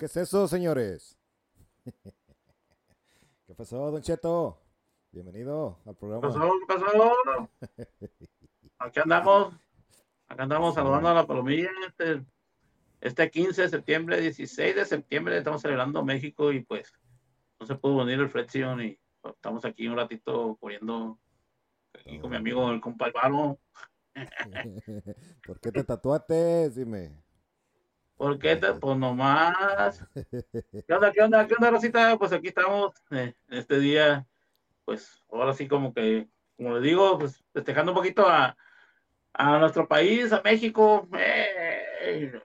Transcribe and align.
¿Qué 0.00 0.06
es 0.06 0.16
eso, 0.16 0.48
señores? 0.48 1.14
¿Qué 3.46 3.54
pasó, 3.54 3.90
Don 3.90 4.00
Cheto? 4.00 4.58
Bienvenido 5.12 5.78
al 5.84 5.94
programa. 5.94 6.22
¿Qué 6.22 6.28
pasó? 6.32 6.52
¿Qué 6.58 6.74
pasó? 6.74 7.50
Aquí 8.78 8.98
andamos. 8.98 9.54
Acá 10.26 10.44
andamos 10.44 10.74
saludando 10.74 11.10
a 11.10 11.12
la 11.12 11.26
palomilla. 11.26 11.68
Este, 11.86 12.24
este 13.02 13.30
15 13.30 13.60
de 13.60 13.68
septiembre, 13.68 14.20
16 14.22 14.74
de 14.74 14.86
septiembre, 14.86 15.36
estamos 15.36 15.60
celebrando 15.60 16.02
México 16.02 16.50
y 16.50 16.60
pues 16.60 16.90
no 17.58 17.66
se 17.66 17.74
pudo 17.74 17.98
venir 17.98 18.20
el 18.20 18.30
Flexion 18.30 18.80
y 18.80 18.98
pues, 19.20 19.34
estamos 19.34 19.66
aquí 19.66 19.86
un 19.86 19.98
ratito 19.98 20.56
corriendo 20.58 21.18
aquí 21.92 22.18
con 22.20 22.30
mi 22.30 22.38
amigo 22.38 22.70
el 22.70 22.80
compa 22.80 23.04
Álvaro. 23.04 23.60
¿Por 25.46 25.60
qué 25.60 25.70
te 25.70 25.84
tatuaste? 25.84 26.70
Dime. 26.70 27.22
¿Por 28.20 28.38
qué 28.38 28.54
te? 28.54 28.74
Pues 28.74 28.98
nomás. 28.98 30.04
¿Qué 30.86 30.92
onda, 30.92 31.10
qué 31.10 31.22
onda, 31.22 31.46
qué 31.46 31.54
onda, 31.54 31.70
Rosita? 31.70 32.18
Pues 32.18 32.30
aquí 32.34 32.48
estamos 32.48 32.92
eh, 33.12 33.34
en 33.48 33.58
este 33.58 33.78
día, 33.78 34.26
pues 34.84 35.24
ahora 35.32 35.54
sí 35.54 35.66
como 35.66 35.94
que, 35.94 36.28
como 36.58 36.76
le 36.76 36.86
digo, 36.86 37.18
pues 37.18 37.42
festejando 37.54 37.92
un 37.92 37.96
poquito 37.96 38.28
a, 38.28 38.54
a 39.32 39.58
nuestro 39.58 39.88
país, 39.88 40.30
a 40.34 40.42
México. 40.42 41.08
Eh, 41.18 42.38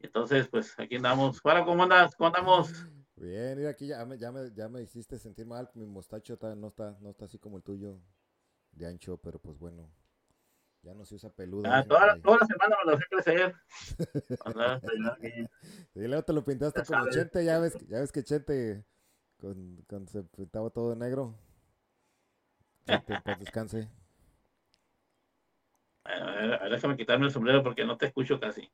entonces, 0.00 0.48
pues 0.48 0.72
aquí 0.78 0.96
andamos. 0.96 1.38
Bueno, 1.42 1.66
¿cómo 1.66 1.82
andas? 1.82 2.16
¿Cómo 2.16 2.28
andamos? 2.28 2.72
Bien, 3.16 3.58
mira 3.58 3.68
aquí 3.68 3.88
ya 3.88 4.06
me, 4.06 4.16
ya 4.16 4.32
me, 4.32 4.50
ya 4.54 4.70
me 4.70 4.80
hiciste 4.80 5.18
sentir 5.18 5.44
mal. 5.44 5.68
Mi 5.74 5.84
mostacho 5.84 6.32
está- 6.32 6.54
no, 6.54 6.68
está, 6.68 6.96
no 7.02 7.10
está 7.10 7.26
así 7.26 7.38
como 7.38 7.58
el 7.58 7.62
tuyo, 7.62 8.00
de 8.72 8.86
ancho, 8.86 9.18
pero 9.18 9.38
pues 9.38 9.58
bueno. 9.58 9.86
Ya 10.84 10.92
no 10.92 11.04
se 11.06 11.14
usa 11.14 11.30
peludo. 11.30 11.62
Ah, 11.66 11.76
dicen 11.76 11.88
toda, 11.88 12.06
la, 12.06 12.20
toda 12.20 12.38
la 12.40 12.46
semana 12.46 12.76
me 12.84 12.90
lo 12.90 12.96
hacía 12.96 13.06
crecer. 13.10 13.54
Y 15.94 16.06
luego 16.06 16.22
te 16.22 16.32
lo 16.34 16.44
pintaste 16.44 16.80
Ya 16.80 16.84
como 16.84 16.98
sabes. 17.00 17.16
Chente, 17.16 17.44
ya 17.44 17.58
ves, 17.58 17.74
que- 17.74 17.86
ya 17.86 18.00
ves 18.00 18.12
que 18.12 18.22
Chente 18.22 18.84
con, 19.40 19.76
con- 19.88 20.06
se 20.08 20.22
pintaba 20.24 20.68
todo 20.70 20.90
de 20.90 20.96
negro. 20.96 21.34
Chente, 22.86 23.14
en 23.14 23.22
paz 23.22 23.38
descanse. 23.38 23.88
A 26.04 26.10
ver, 26.32 26.54
a 26.54 26.62
ver, 26.64 26.72
déjame 26.72 26.96
quitarme 26.98 27.26
el 27.26 27.32
sombrero 27.32 27.62
porque 27.62 27.84
no 27.86 27.96
te 27.96 28.06
escucho 28.06 28.38
casi. 28.38 28.70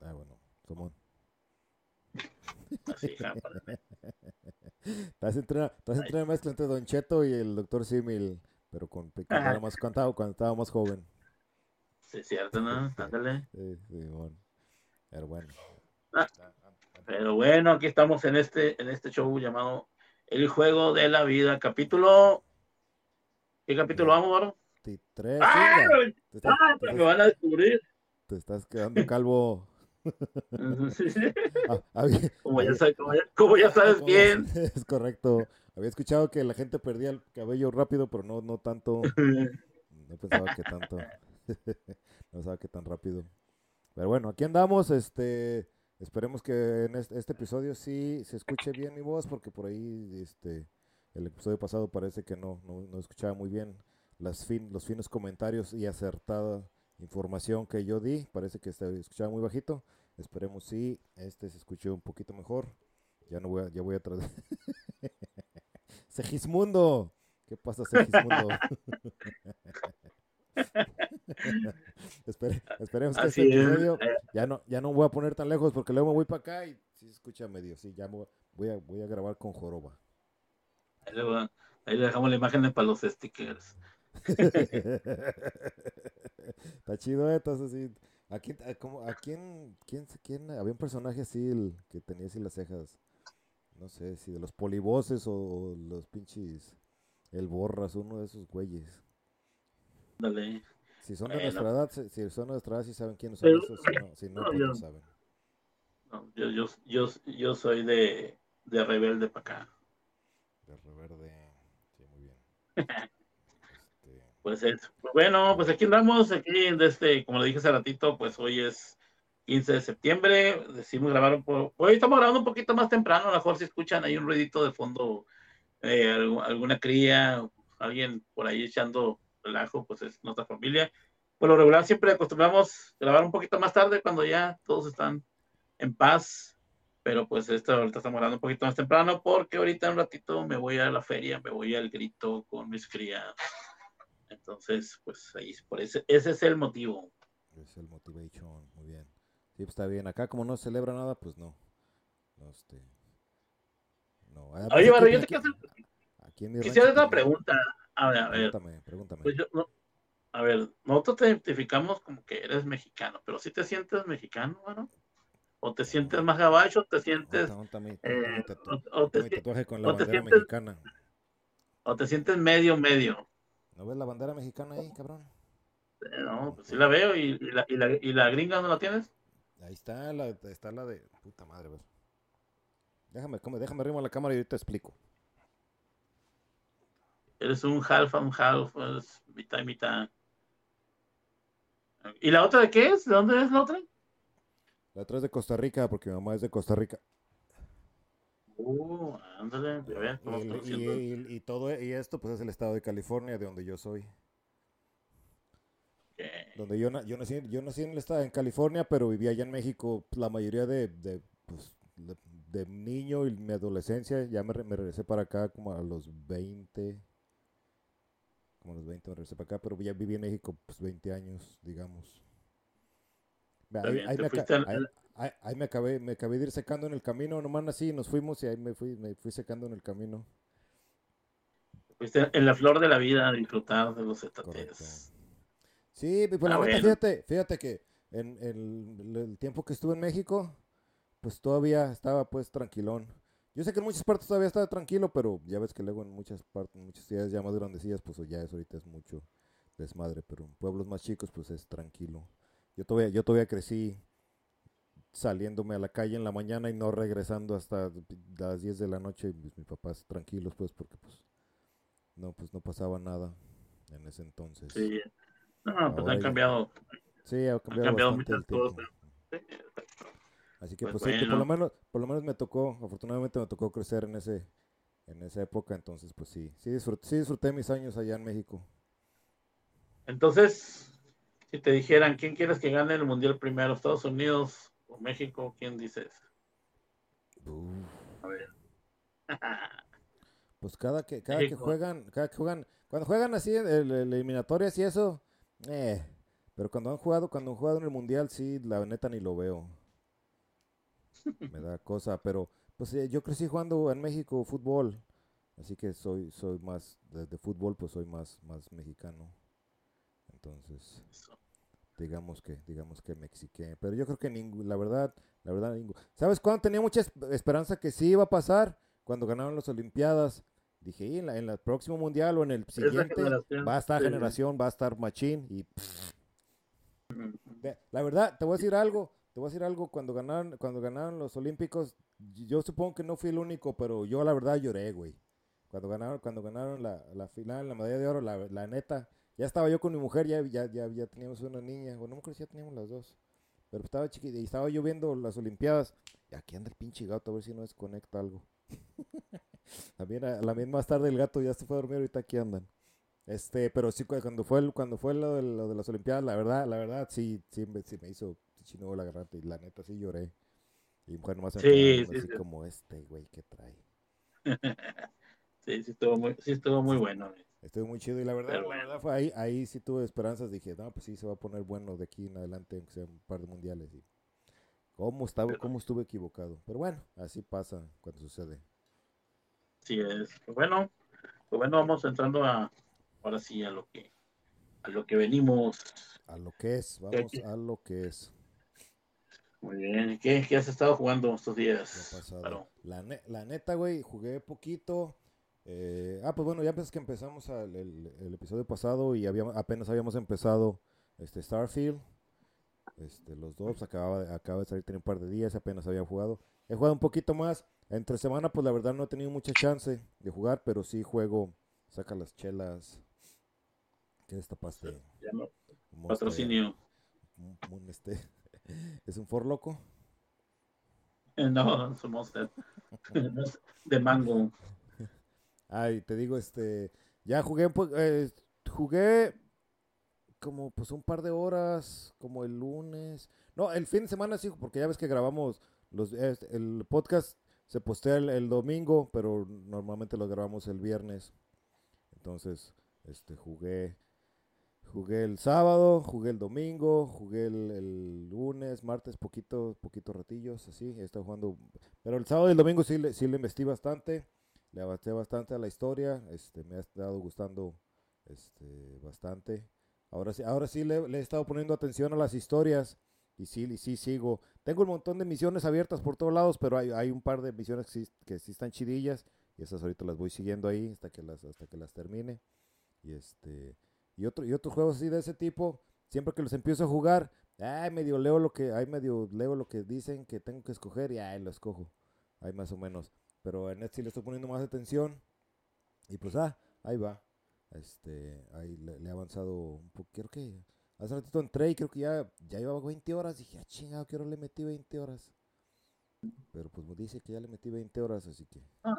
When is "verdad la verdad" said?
314.76-315.76, 356.34-357.08, 368.32-369.00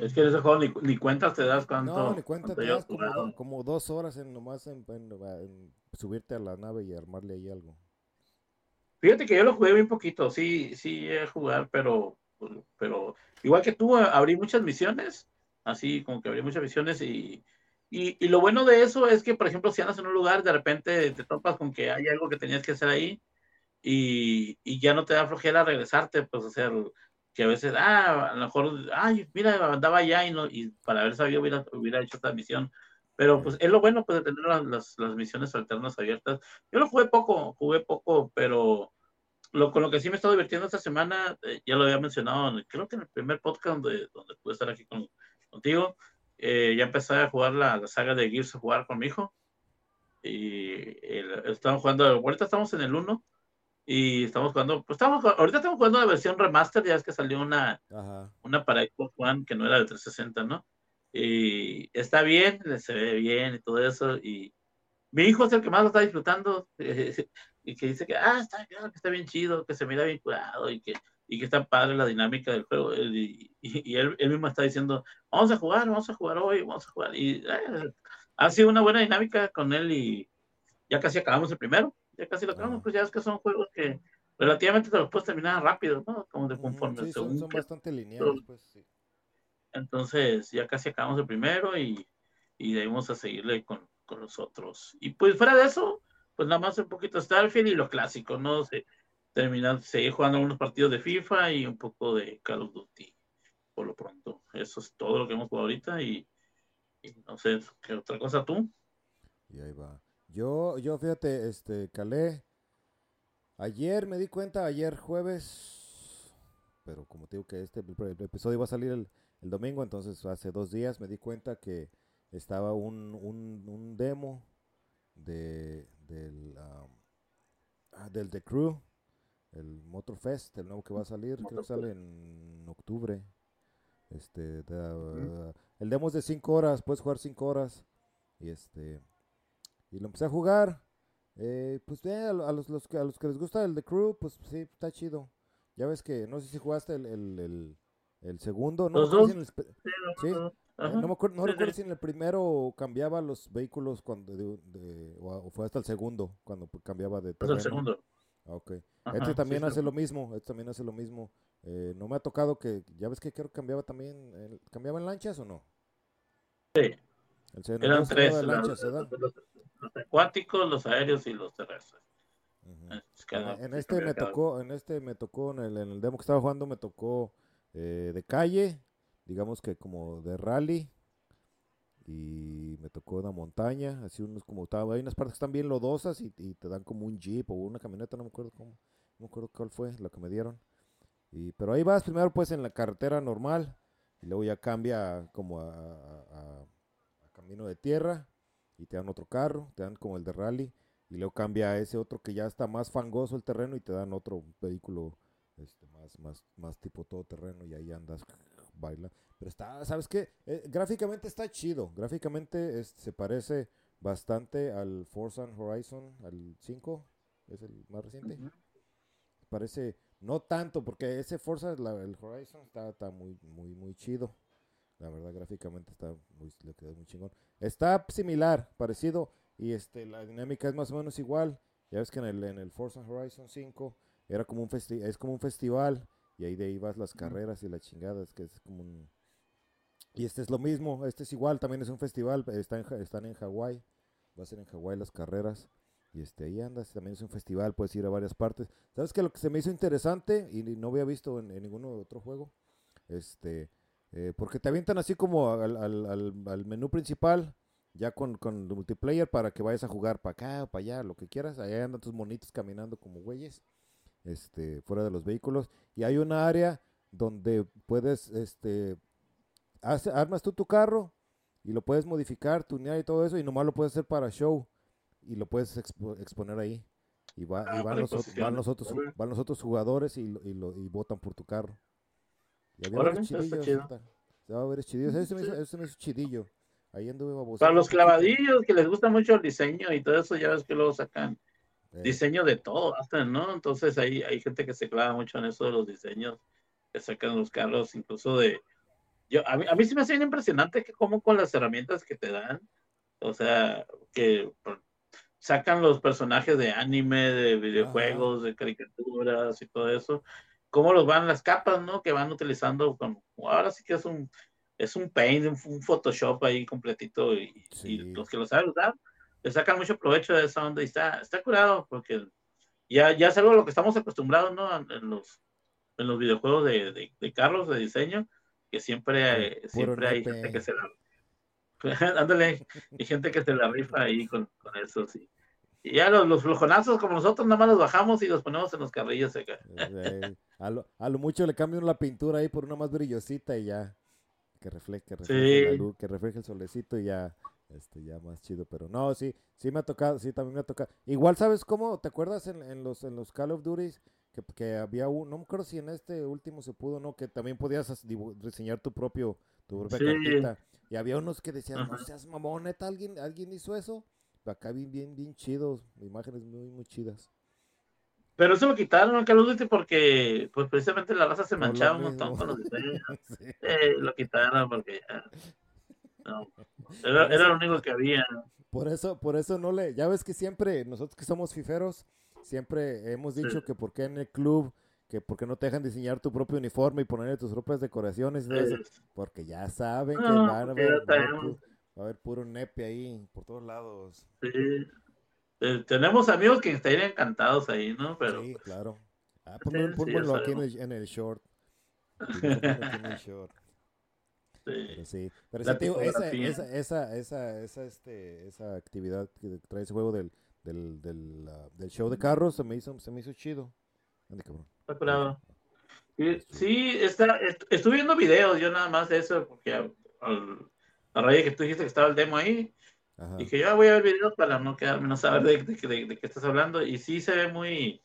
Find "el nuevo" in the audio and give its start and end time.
130.56-130.82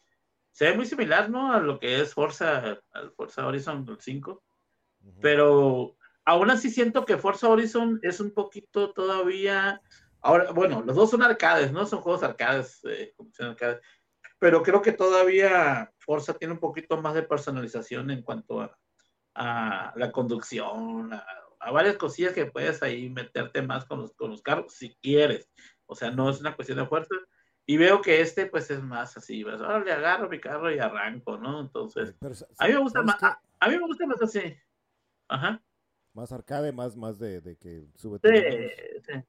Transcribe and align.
se 0.52 0.66
ve 0.66 0.74
muy 0.76 0.86
similar, 0.86 1.30
¿no? 1.30 1.54
A 1.54 1.60
lo 1.60 1.80
que 1.80 2.02
es 2.02 2.14
Forza, 2.14 2.80
al 2.92 3.12
Forza 3.12 3.46
Horizon 3.46 3.98
5. 4.00 4.32
Uh 4.32 5.08
-huh. 5.08 5.20
Pero 5.22 5.98
aún 6.26 6.50
así 6.50 6.70
siento 6.70 7.06
que 7.06 7.18
Forza 7.18 7.50
Horizon 7.50 8.00
es 8.02 8.20
un 8.20 8.32
poquito 8.32 8.92
todavía. 8.92 9.82
Ahora, 10.22 10.52
bueno, 10.52 10.82
los 10.82 10.96
dos 10.96 11.12
son 11.12 11.22
arcades, 11.22 11.72
¿no? 11.72 11.86
Son 11.86 12.02
juegos 12.02 12.24
arcades, 12.24 12.82
eh, 12.86 13.14
arcades. 13.40 13.82
Pero 14.40 14.64
creo 14.64 14.82
que 14.82 14.92
todavía 14.92 15.92
Forza 16.00 16.34
tiene 16.34 16.56
un 16.56 16.60
poquito 16.60 17.02
más 17.02 17.14
de 17.14 17.24
personalización 17.24 18.12
en 18.12 18.22
cuanto 18.22 18.62
a, 18.62 18.78
a 19.36 19.94
la 19.96 20.12
conducción, 20.12 21.14
a, 21.14 21.26
a 21.66 21.72
varias 21.72 21.98
cosillas 21.98 22.34
que 22.34 22.46
puedes 22.46 22.84
ahí 22.84 23.10
meterte 23.10 23.64
más 23.64 23.86
con 23.86 24.02
los, 24.02 24.14
con 24.14 24.30
los 24.30 24.44
carros 24.44 24.72
si 24.74 24.96
quieres. 25.02 25.50
O 25.88 25.96
sea, 25.96 26.12
no 26.12 26.30
es 26.30 26.40
una 26.40 26.56
cuestión 26.56 26.78
de 26.78 26.86
fuerza. 26.86 27.16
Y 27.66 27.78
veo 27.78 28.02
que 28.02 28.22
este, 28.22 28.46
pues, 28.46 28.70
es 28.70 28.84
más 28.84 29.18
así. 29.18 29.42
Ahora 29.42 29.84
le 29.84 29.92
agarro 29.92 30.30
mi 30.30 30.40
carro 30.40 30.72
y 30.72 30.78
arranco, 30.78 31.38
¿no? 31.38 31.60
Entonces, 31.60 32.14
Pero, 32.20 32.36
a 32.60 32.68
mí 32.68 32.74
me 32.74 32.80
gusta 32.80 33.02
más. 33.02 33.24
A, 33.24 33.42
a, 33.60 33.68
mí 33.68 33.78
me 33.80 33.88
gusta 33.88 34.06
más 34.06 34.22
así. 34.22 34.56
Ajá. 35.28 35.60
Más 36.14 36.32
arcade, 36.32 36.72
más, 36.72 36.96
más 36.96 37.18
de, 37.18 37.42
de 37.42 37.56
que 37.58 37.88
sube. 37.96 38.20
Sí, 38.24 39.02
sí, 39.02 39.24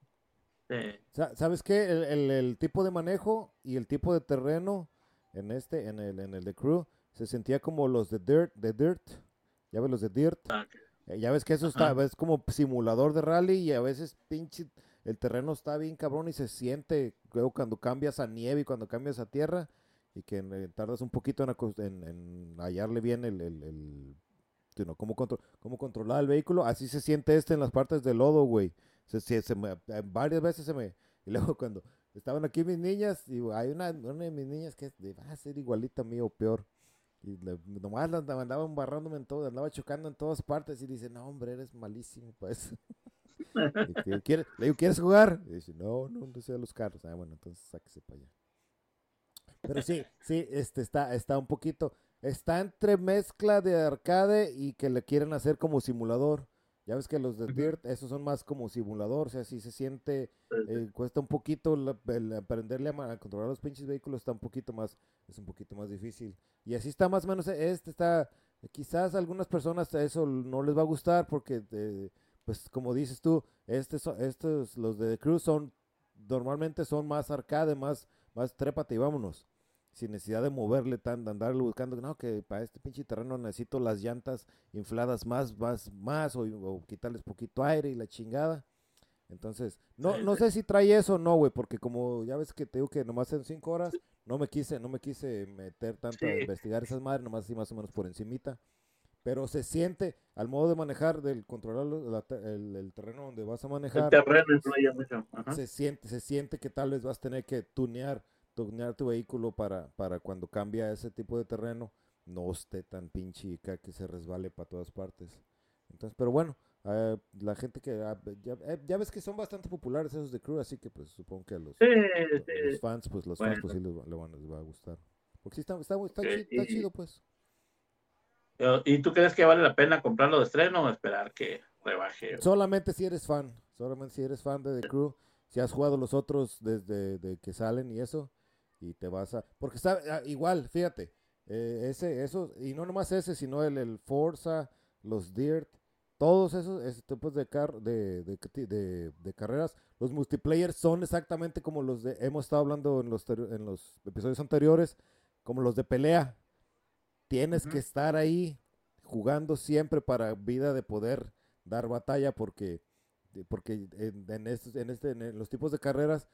sí. 0.69 1.23
¿Sabes 1.33 1.63
qué? 1.63 1.85
El, 1.85 2.03
el, 2.03 2.31
el, 2.31 2.57
tipo 2.59 2.83
de 2.83 2.91
manejo 2.91 3.55
y 3.63 3.77
el 3.77 3.87
tipo 3.87 4.13
de 4.13 4.21
terreno 4.21 4.91
en 5.33 5.49
este, 5.49 5.87
en 5.87 5.99
el, 5.99 6.19
en 6.19 6.35
el 6.35 6.43
de 6.43 6.53
Crew, 6.53 6.85
se 7.13 7.25
sentía 7.25 7.59
como 7.59 7.87
los 7.87 8.11
de 8.11 8.19
Dirt, 8.19 8.53
de 8.53 8.73
Dirt. 8.73 9.01
Ya 9.71 9.81
ves 9.81 9.89
los 9.89 10.01
de 10.01 10.09
Dirt. 10.09 10.39
Okay. 10.45 10.86
Eh, 11.07 11.19
ya 11.19 11.31
ves 11.31 11.43
que 11.45 11.53
eso 11.53 11.67
está, 11.67 11.91
es 12.03 12.15
como 12.15 12.43
simulador 12.47 13.13
de 13.13 13.21
rally 13.21 13.57
y 13.57 13.71
a 13.73 13.81
veces 13.81 14.15
pinche 14.27 14.67
el 15.05 15.17
terreno 15.17 15.53
está 15.53 15.77
bien 15.77 15.95
cabrón 15.95 16.27
y 16.27 16.33
se 16.33 16.49
siente 16.49 17.13
luego 17.31 17.51
cuando 17.51 17.77
cambias 17.77 18.19
a 18.19 18.27
nieve 18.27 18.61
y 18.61 18.65
cuando 18.65 18.87
cambias 18.87 19.19
a 19.19 19.25
tierra 19.25 19.69
y 20.13 20.21
que 20.23 20.39
eh, 20.39 20.69
tardas 20.75 21.01
un 21.01 21.09
poquito 21.09 21.43
en, 21.43 21.55
en, 21.77 22.03
en 22.03 22.55
hallarle 22.59 22.99
bien 22.99 23.23
el, 23.23 23.39
el, 23.39 23.63
el 23.63 24.15
you 24.75 24.83
know, 24.83 24.95
cómo, 24.95 25.15
contro 25.15 25.39
cómo, 25.59 25.77
controlar 25.77 26.21
el 26.21 26.27
vehículo. 26.27 26.65
Así 26.65 26.87
se 26.87 27.01
siente 27.01 27.35
este 27.35 27.53
en 27.53 27.59
las 27.59 27.71
partes 27.71 28.03
de 28.03 28.13
lodo, 28.13 28.43
güey. 28.43 28.73
Se, 29.05 29.21
se, 29.21 29.41
se 29.41 29.55
me, 29.55 29.71
eh, 29.87 30.01
varias 30.03 30.41
veces 30.41 30.65
se 30.65 30.73
me... 30.73 30.95
Y 31.27 31.31
luego 31.31 31.57
cuando 31.57 31.83
estaban 32.13 32.45
aquí 32.45 32.63
mis 32.63 32.77
niñas, 32.77 33.27
y 33.27 33.41
hay 33.51 33.71
una, 33.71 33.89
una 33.89 34.23
de 34.23 34.31
mis 34.31 34.47
niñas 34.47 34.77
que 34.77 34.93
va 35.13 35.29
a 35.29 35.35
ser 35.35 35.57
igualita 35.57 36.03
a 36.03 36.05
mí 36.05 36.21
o 36.21 36.29
peor. 36.29 36.65
Y 37.27 37.35
le, 37.37 37.59
nomás 37.65 38.05
andaba 38.13 38.63
embarrándome 38.63 39.17
en 39.17 39.25
todo, 39.25 39.45
andaba 39.45 39.69
chocando 39.69 40.07
en 40.07 40.15
todas 40.15 40.41
partes 40.41 40.81
y 40.81 40.87
dice, 40.87 41.09
no, 41.09 41.27
hombre, 41.27 41.51
eres 41.51 41.75
malísimo 41.75 42.31
para 42.39 42.53
eso. 42.53 42.73
¿Quiere, 44.23 44.45
le 44.57 44.67
digo, 44.67 44.77
¿quieres 44.77 44.99
jugar? 44.99 45.41
Y 45.45 45.55
dice, 45.55 45.73
no, 45.73 46.07
no, 46.07 46.25
no 46.25 46.41
sé 46.41 46.57
los 46.57 46.73
carros. 46.73 47.03
Ah, 47.03 47.15
bueno, 47.15 47.33
entonces 47.33 47.65
sáquese 47.67 48.01
para 48.01 48.19
allá. 48.19 48.29
Pero 49.61 49.81
sí, 49.81 50.03
sí, 50.21 50.47
este 50.49 50.81
está, 50.81 51.13
está 51.13 51.37
un 51.37 51.47
poquito, 51.47 51.93
está 52.21 52.61
entre 52.61 52.95
mezcla 52.95 53.59
de 53.59 53.75
arcade 53.75 54.53
y 54.53 54.73
que 54.73 54.89
le 54.89 55.03
quieren 55.03 55.33
hacer 55.33 55.57
como 55.57 55.81
simulador. 55.81 56.47
Ya 56.87 56.95
ves 56.95 57.09
que 57.09 57.19
los 57.19 57.37
de 57.37 57.47
Dirt, 57.47 57.85
esos 57.85 58.09
son 58.09 58.23
más 58.23 58.45
como 58.45 58.69
simulador, 58.69 59.27
o 59.27 59.29
sea, 59.29 59.43
si 59.43 59.59
se 59.59 59.71
siente, 59.71 60.31
eh, 60.69 60.89
cuesta 60.93 61.19
un 61.19 61.27
poquito 61.27 61.75
la, 61.75 61.99
el 62.07 62.31
aprenderle 62.31 62.89
a, 62.89 63.11
a, 63.11 63.17
controlar 63.17 63.49
los 63.49 63.59
pinches 63.59 63.85
vehículos, 63.85 64.21
está 64.21 64.31
un 64.31 64.39
poquito 64.39 64.71
más, 64.71 64.97
es 65.27 65.37
un 65.37 65.43
poquito 65.43 65.75
más 65.75 65.89
difícil. 65.89 66.33
Y 66.63 66.75
así 66.75 66.87
está 66.87 67.09
más 67.09 67.25
o 67.25 67.27
menos, 67.27 67.45
este 67.49 67.89
está, 67.89 68.29
quizás 68.71 69.15
a 69.15 69.17
algunas 69.17 69.47
personas 69.47 69.93
eso 69.95 70.25
no 70.25 70.63
les 70.63 70.77
va 70.77 70.81
a 70.81 70.85
gustar 70.85 71.27
porque, 71.27 71.61
eh, 71.71 72.09
pues 72.45 72.69
como 72.69 72.93
dices 72.93 73.19
tú, 73.19 73.43
este, 73.65 73.97
estos, 73.97 74.77
los 74.77 74.97
de 74.97 75.17
Cruz 75.17 75.43
son, 75.43 75.73
normalmente 76.15 76.85
son 76.85 77.05
más 77.05 77.29
arcade, 77.29 77.75
más, 77.75 78.07
más 78.33 78.55
trépate 78.55 78.95
y 78.95 78.97
vámonos 78.97 79.45
sin 79.97 80.11
necesidad 80.11 80.43
de 80.43 80.51
moverle 80.51 80.99
tan, 80.99 81.25
de 81.25 81.31
andarle 81.31 81.61
buscando, 81.61 81.95
no, 81.95 82.15
que 82.15 82.43
para 82.43 82.63
este 82.63 82.79
pinche 82.79 83.03
terreno 83.03 83.37
necesito 83.37 83.79
las 83.79 84.01
llantas 84.01 84.45
infladas 84.71 85.25
más, 85.25 85.57
más, 85.57 85.91
más, 85.91 86.35
o, 86.35 86.41
o 86.41 86.85
quitarles 86.85 87.23
poquito 87.23 87.63
aire 87.63 87.89
y 87.89 87.95
la 87.95 88.05
chingada. 88.05 88.63
Entonces, 89.29 89.79
no, 89.97 90.19
no 90.19 90.35
sé 90.35 90.51
si 90.51 90.61
trae 90.61 90.95
eso 90.95 91.15
o 91.15 91.17
no, 91.17 91.35
güey, 91.35 91.51
porque 91.51 91.79
como 91.79 92.23
ya 92.23 92.37
ves 92.37 92.53
que 92.53 92.67
te 92.67 92.77
digo 92.77 92.87
que 92.87 93.03
nomás 93.03 93.33
en 93.33 93.43
cinco 93.43 93.71
horas, 93.71 93.93
no 94.25 94.37
me 94.37 94.47
quise, 94.47 94.79
no 94.79 94.87
me 94.87 94.99
quise 94.99 95.47
meter 95.47 95.97
tanto 95.97 96.19
sí. 96.19 96.25
a 96.25 96.41
investigar 96.41 96.83
esas 96.83 97.01
madres, 97.01 97.23
nomás 97.23 97.45
así 97.45 97.55
más 97.55 97.71
o 97.71 97.75
menos 97.75 97.91
por 97.91 98.05
encimita. 98.05 98.59
Pero 99.23 99.47
se 99.47 99.63
siente, 99.63 100.15
al 100.35 100.47
modo 100.47 100.69
de 100.69 100.75
manejar, 100.75 101.21
del 101.21 101.43
controlar 101.43 101.85
la, 101.87 102.23
el, 102.47 102.75
el, 102.75 102.93
terreno 102.93 103.23
donde 103.23 103.43
vas 103.43 103.65
a 103.65 103.67
manejar. 103.67 104.13
El 104.13 104.23
terreno 104.23 104.93
mucho. 104.93 105.27
Se 105.53 105.65
siente, 105.65 106.07
se 106.07 106.21
siente 106.21 106.59
que 106.59 106.69
tal 106.69 106.91
vez 106.91 107.03
vas 107.03 107.17
a 107.17 107.21
tener 107.21 107.43
que 107.43 107.63
tunear 107.63 108.23
tunear 108.65 108.95
tu 108.95 109.07
vehículo 109.07 109.51
para, 109.51 109.89
para 109.95 110.19
cuando 110.19 110.47
cambia 110.47 110.91
ese 110.91 111.11
tipo 111.11 111.37
de 111.37 111.45
terreno 111.45 111.93
no 112.25 112.51
esté 112.51 112.83
tan 112.83 113.09
pinche 113.09 113.59
que 113.59 113.91
se 113.91 114.07
resbale 114.07 114.49
para 114.49 114.67
todas 114.67 114.91
partes. 114.91 115.41
Entonces, 115.89 116.15
pero 116.17 116.31
bueno, 116.31 116.57
eh, 116.83 117.17
la 117.39 117.55
gente 117.55 117.79
que 117.79 117.91
ah, 117.91 118.19
ya, 118.41 118.57
eh, 118.65 118.79
ya, 118.85 118.97
ves 118.97 119.09
que 119.09 119.21
son 119.21 119.37
bastante 119.37 119.69
populares 119.69 120.13
esos 120.13 120.31
de 120.31 120.41
crew, 120.41 120.59
así 120.59 120.77
que 120.77 120.89
pues 120.89 121.09
supongo 121.09 121.45
que 121.45 121.55
a 121.55 121.59
los, 121.59 121.75
sí, 121.77 121.85
los, 121.85 122.43
sí. 122.45 122.51
los 122.65 122.79
fans, 122.79 123.07
pues 123.09 123.25
los 123.25 123.37
bueno. 123.37 123.53
fans 123.53 123.61
pues 123.61 123.73
sí 123.73 123.79
les, 123.79 123.93
les, 123.93 124.51
va 124.51 124.59
a 124.59 124.61
gustar. 124.61 124.97
Porque 125.41 125.55
sí 125.55 125.61
está, 125.61 125.79
está, 125.79 125.95
está, 126.05 126.21
chido, 126.23 126.35
está 126.35 126.65
chido, 126.65 126.91
pues. 126.91 127.23
¿Y 128.85 128.99
tú 129.01 129.13
crees 129.13 129.35
que 129.35 129.45
vale 129.45 129.61
la 129.61 129.75
pena 129.75 130.01
comprarlo 130.01 130.39
de 130.39 130.45
estreno 130.45 130.83
o 130.83 130.89
esperar 130.89 131.31
que 131.33 131.61
rebaje? 131.85 132.41
Solamente 132.41 132.91
si 132.91 133.05
eres 133.05 133.25
fan, 133.25 133.53
solamente 133.77 134.15
si 134.15 134.23
eres 134.23 134.41
fan 134.41 134.63
de 134.63 134.81
The 134.81 134.87
Crew, 134.87 135.15
si 135.47 135.59
has 135.59 135.71
jugado 135.71 135.95
los 135.95 136.13
otros 136.13 136.57
desde 136.59 137.19
de 137.19 137.37
que 137.37 137.53
salen 137.53 137.91
y 137.91 137.99
eso, 137.99 138.31
y 138.79 138.93
te 138.93 139.07
vas 139.07 139.33
a... 139.33 139.45
Porque 139.59 139.77
está 139.77 139.99
ah, 140.11 140.21
igual, 140.25 140.67
fíjate, 140.69 141.11
eh, 141.47 141.87
ese, 141.89 142.23
eso, 142.23 142.51
y 142.59 142.73
no 142.73 142.85
nomás 142.85 143.11
ese, 143.11 143.35
sino 143.35 143.63
el, 143.63 143.77
el 143.77 143.99
Forza, 143.99 144.69
los 145.03 145.33
Dirt, 145.33 145.69
todos 146.17 146.53
esos, 146.53 146.83
esos 146.83 147.03
tipos 147.03 147.33
de, 147.33 147.47
car 147.47 147.73
de, 147.81 148.23
de, 148.23 148.37
de, 148.67 149.11
de, 149.11 149.33
carreras, 149.33 149.75
los 149.99 150.11
multiplayer 150.11 150.73
son 150.73 151.03
exactamente 151.03 151.61
como 151.61 151.83
los 151.83 152.03
de, 152.03 152.17
hemos 152.19 152.45
estado 152.45 152.63
hablando 152.63 153.01
en 153.01 153.09
los, 153.09 153.29
en 153.29 153.65
los 153.65 154.01
episodios 154.05 154.39
anteriores, 154.39 154.97
como 155.43 155.61
los 155.61 155.75
de 155.75 155.83
pelea. 155.83 156.35
Tienes 157.27 157.67
que 157.67 157.77
estar 157.77 158.15
ahí 158.15 158.59
jugando 159.03 159.55
siempre 159.57 160.01
para 160.01 160.33
vida 160.33 160.73
de 160.73 160.83
poder 160.83 161.33
dar 161.63 161.87
batalla 161.87 162.31
porque, 162.31 162.81
porque 163.47 163.87
en, 163.97 164.47
estos, 164.47 164.75
en, 164.75 164.89
este, 164.89 165.11
en 165.11 165.37
los 165.37 165.49
tipos 165.49 165.71
de 165.71 165.79
carreras, 165.79 166.27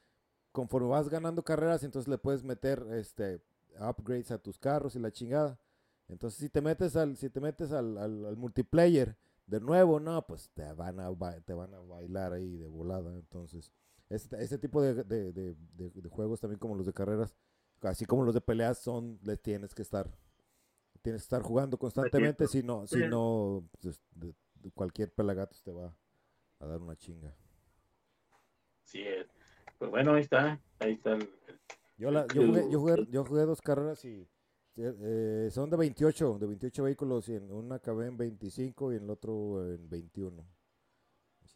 conforme 0.54 0.86
vas 0.86 1.08
ganando 1.08 1.42
carreras, 1.42 1.82
entonces 1.82 2.08
le 2.08 2.16
puedes 2.16 2.44
meter 2.44 2.86
este 2.92 3.42
upgrades 3.76 4.30
a 4.30 4.38
tus 4.38 4.56
carros 4.56 4.94
y 4.94 5.00
la 5.00 5.10
chingada. 5.10 5.58
Entonces 6.06 6.38
si 6.38 6.48
te 6.48 6.60
metes 6.60 6.94
al, 6.94 7.16
si 7.16 7.28
te 7.28 7.40
metes 7.40 7.72
al, 7.72 7.98
al, 7.98 8.36
multiplayer 8.36 9.16
de 9.48 9.60
nuevo, 9.60 9.98
no, 9.98 10.24
pues 10.24 10.50
te 10.54 10.72
van 10.72 11.00
a 11.00 11.10
te 11.44 11.54
van 11.54 11.74
a 11.74 11.80
bailar 11.80 12.34
ahí 12.34 12.56
de 12.56 12.68
volada. 12.68 13.12
Entonces, 13.18 13.72
este, 14.08 14.40
este 14.44 14.56
tipo 14.58 14.80
de, 14.80 15.02
de, 15.02 15.32
de, 15.32 16.08
juegos 16.08 16.38
también 16.40 16.60
como 16.60 16.76
los 16.76 16.86
de 16.86 16.92
carreras, 16.92 17.34
así 17.82 18.06
como 18.06 18.22
los 18.22 18.32
de 18.32 18.40
peleas 18.40 18.78
son, 18.78 19.18
les 19.24 19.42
tienes 19.42 19.74
que 19.74 19.82
estar 19.82 20.08
tienes 21.02 21.22
que 21.22 21.26
estar 21.26 21.42
jugando 21.42 21.76
constantemente, 21.78 22.46
si 22.46 22.62
no, 22.62 22.86
si 22.86 23.08
no, 23.08 23.68
pues, 23.80 24.00
cualquier 24.72 25.12
pelagato 25.12 25.56
te 25.64 25.72
va 25.72 25.96
a 26.60 26.66
dar 26.66 26.80
una 26.80 26.94
chinga. 26.94 27.34
Sí, 28.84 29.04
pues 29.78 29.90
bueno, 29.90 30.14
ahí 30.14 30.22
está, 30.22 30.60
ahí 30.78 30.92
está 30.92 31.14
el, 31.14 31.28
yo, 31.96 32.10
la, 32.10 32.26
yo, 32.28 32.46
jugué, 32.46 32.70
yo, 32.70 32.80
jugué, 32.80 33.06
yo 33.10 33.24
jugué 33.24 33.42
dos 33.42 33.62
carreras 33.62 34.04
y 34.04 34.26
eh, 34.76 35.48
son 35.52 35.70
de 35.70 35.76
28, 35.76 36.38
de 36.40 36.46
28 36.46 36.82
vehículos 36.82 37.28
y 37.28 37.36
en 37.36 37.52
una 37.52 37.76
acabé 37.76 38.06
en 38.06 38.16
25 38.16 38.92
y 38.92 38.96
en 38.96 39.04
el 39.04 39.10
otro 39.10 39.64
en 39.64 39.88
21. 39.88 40.44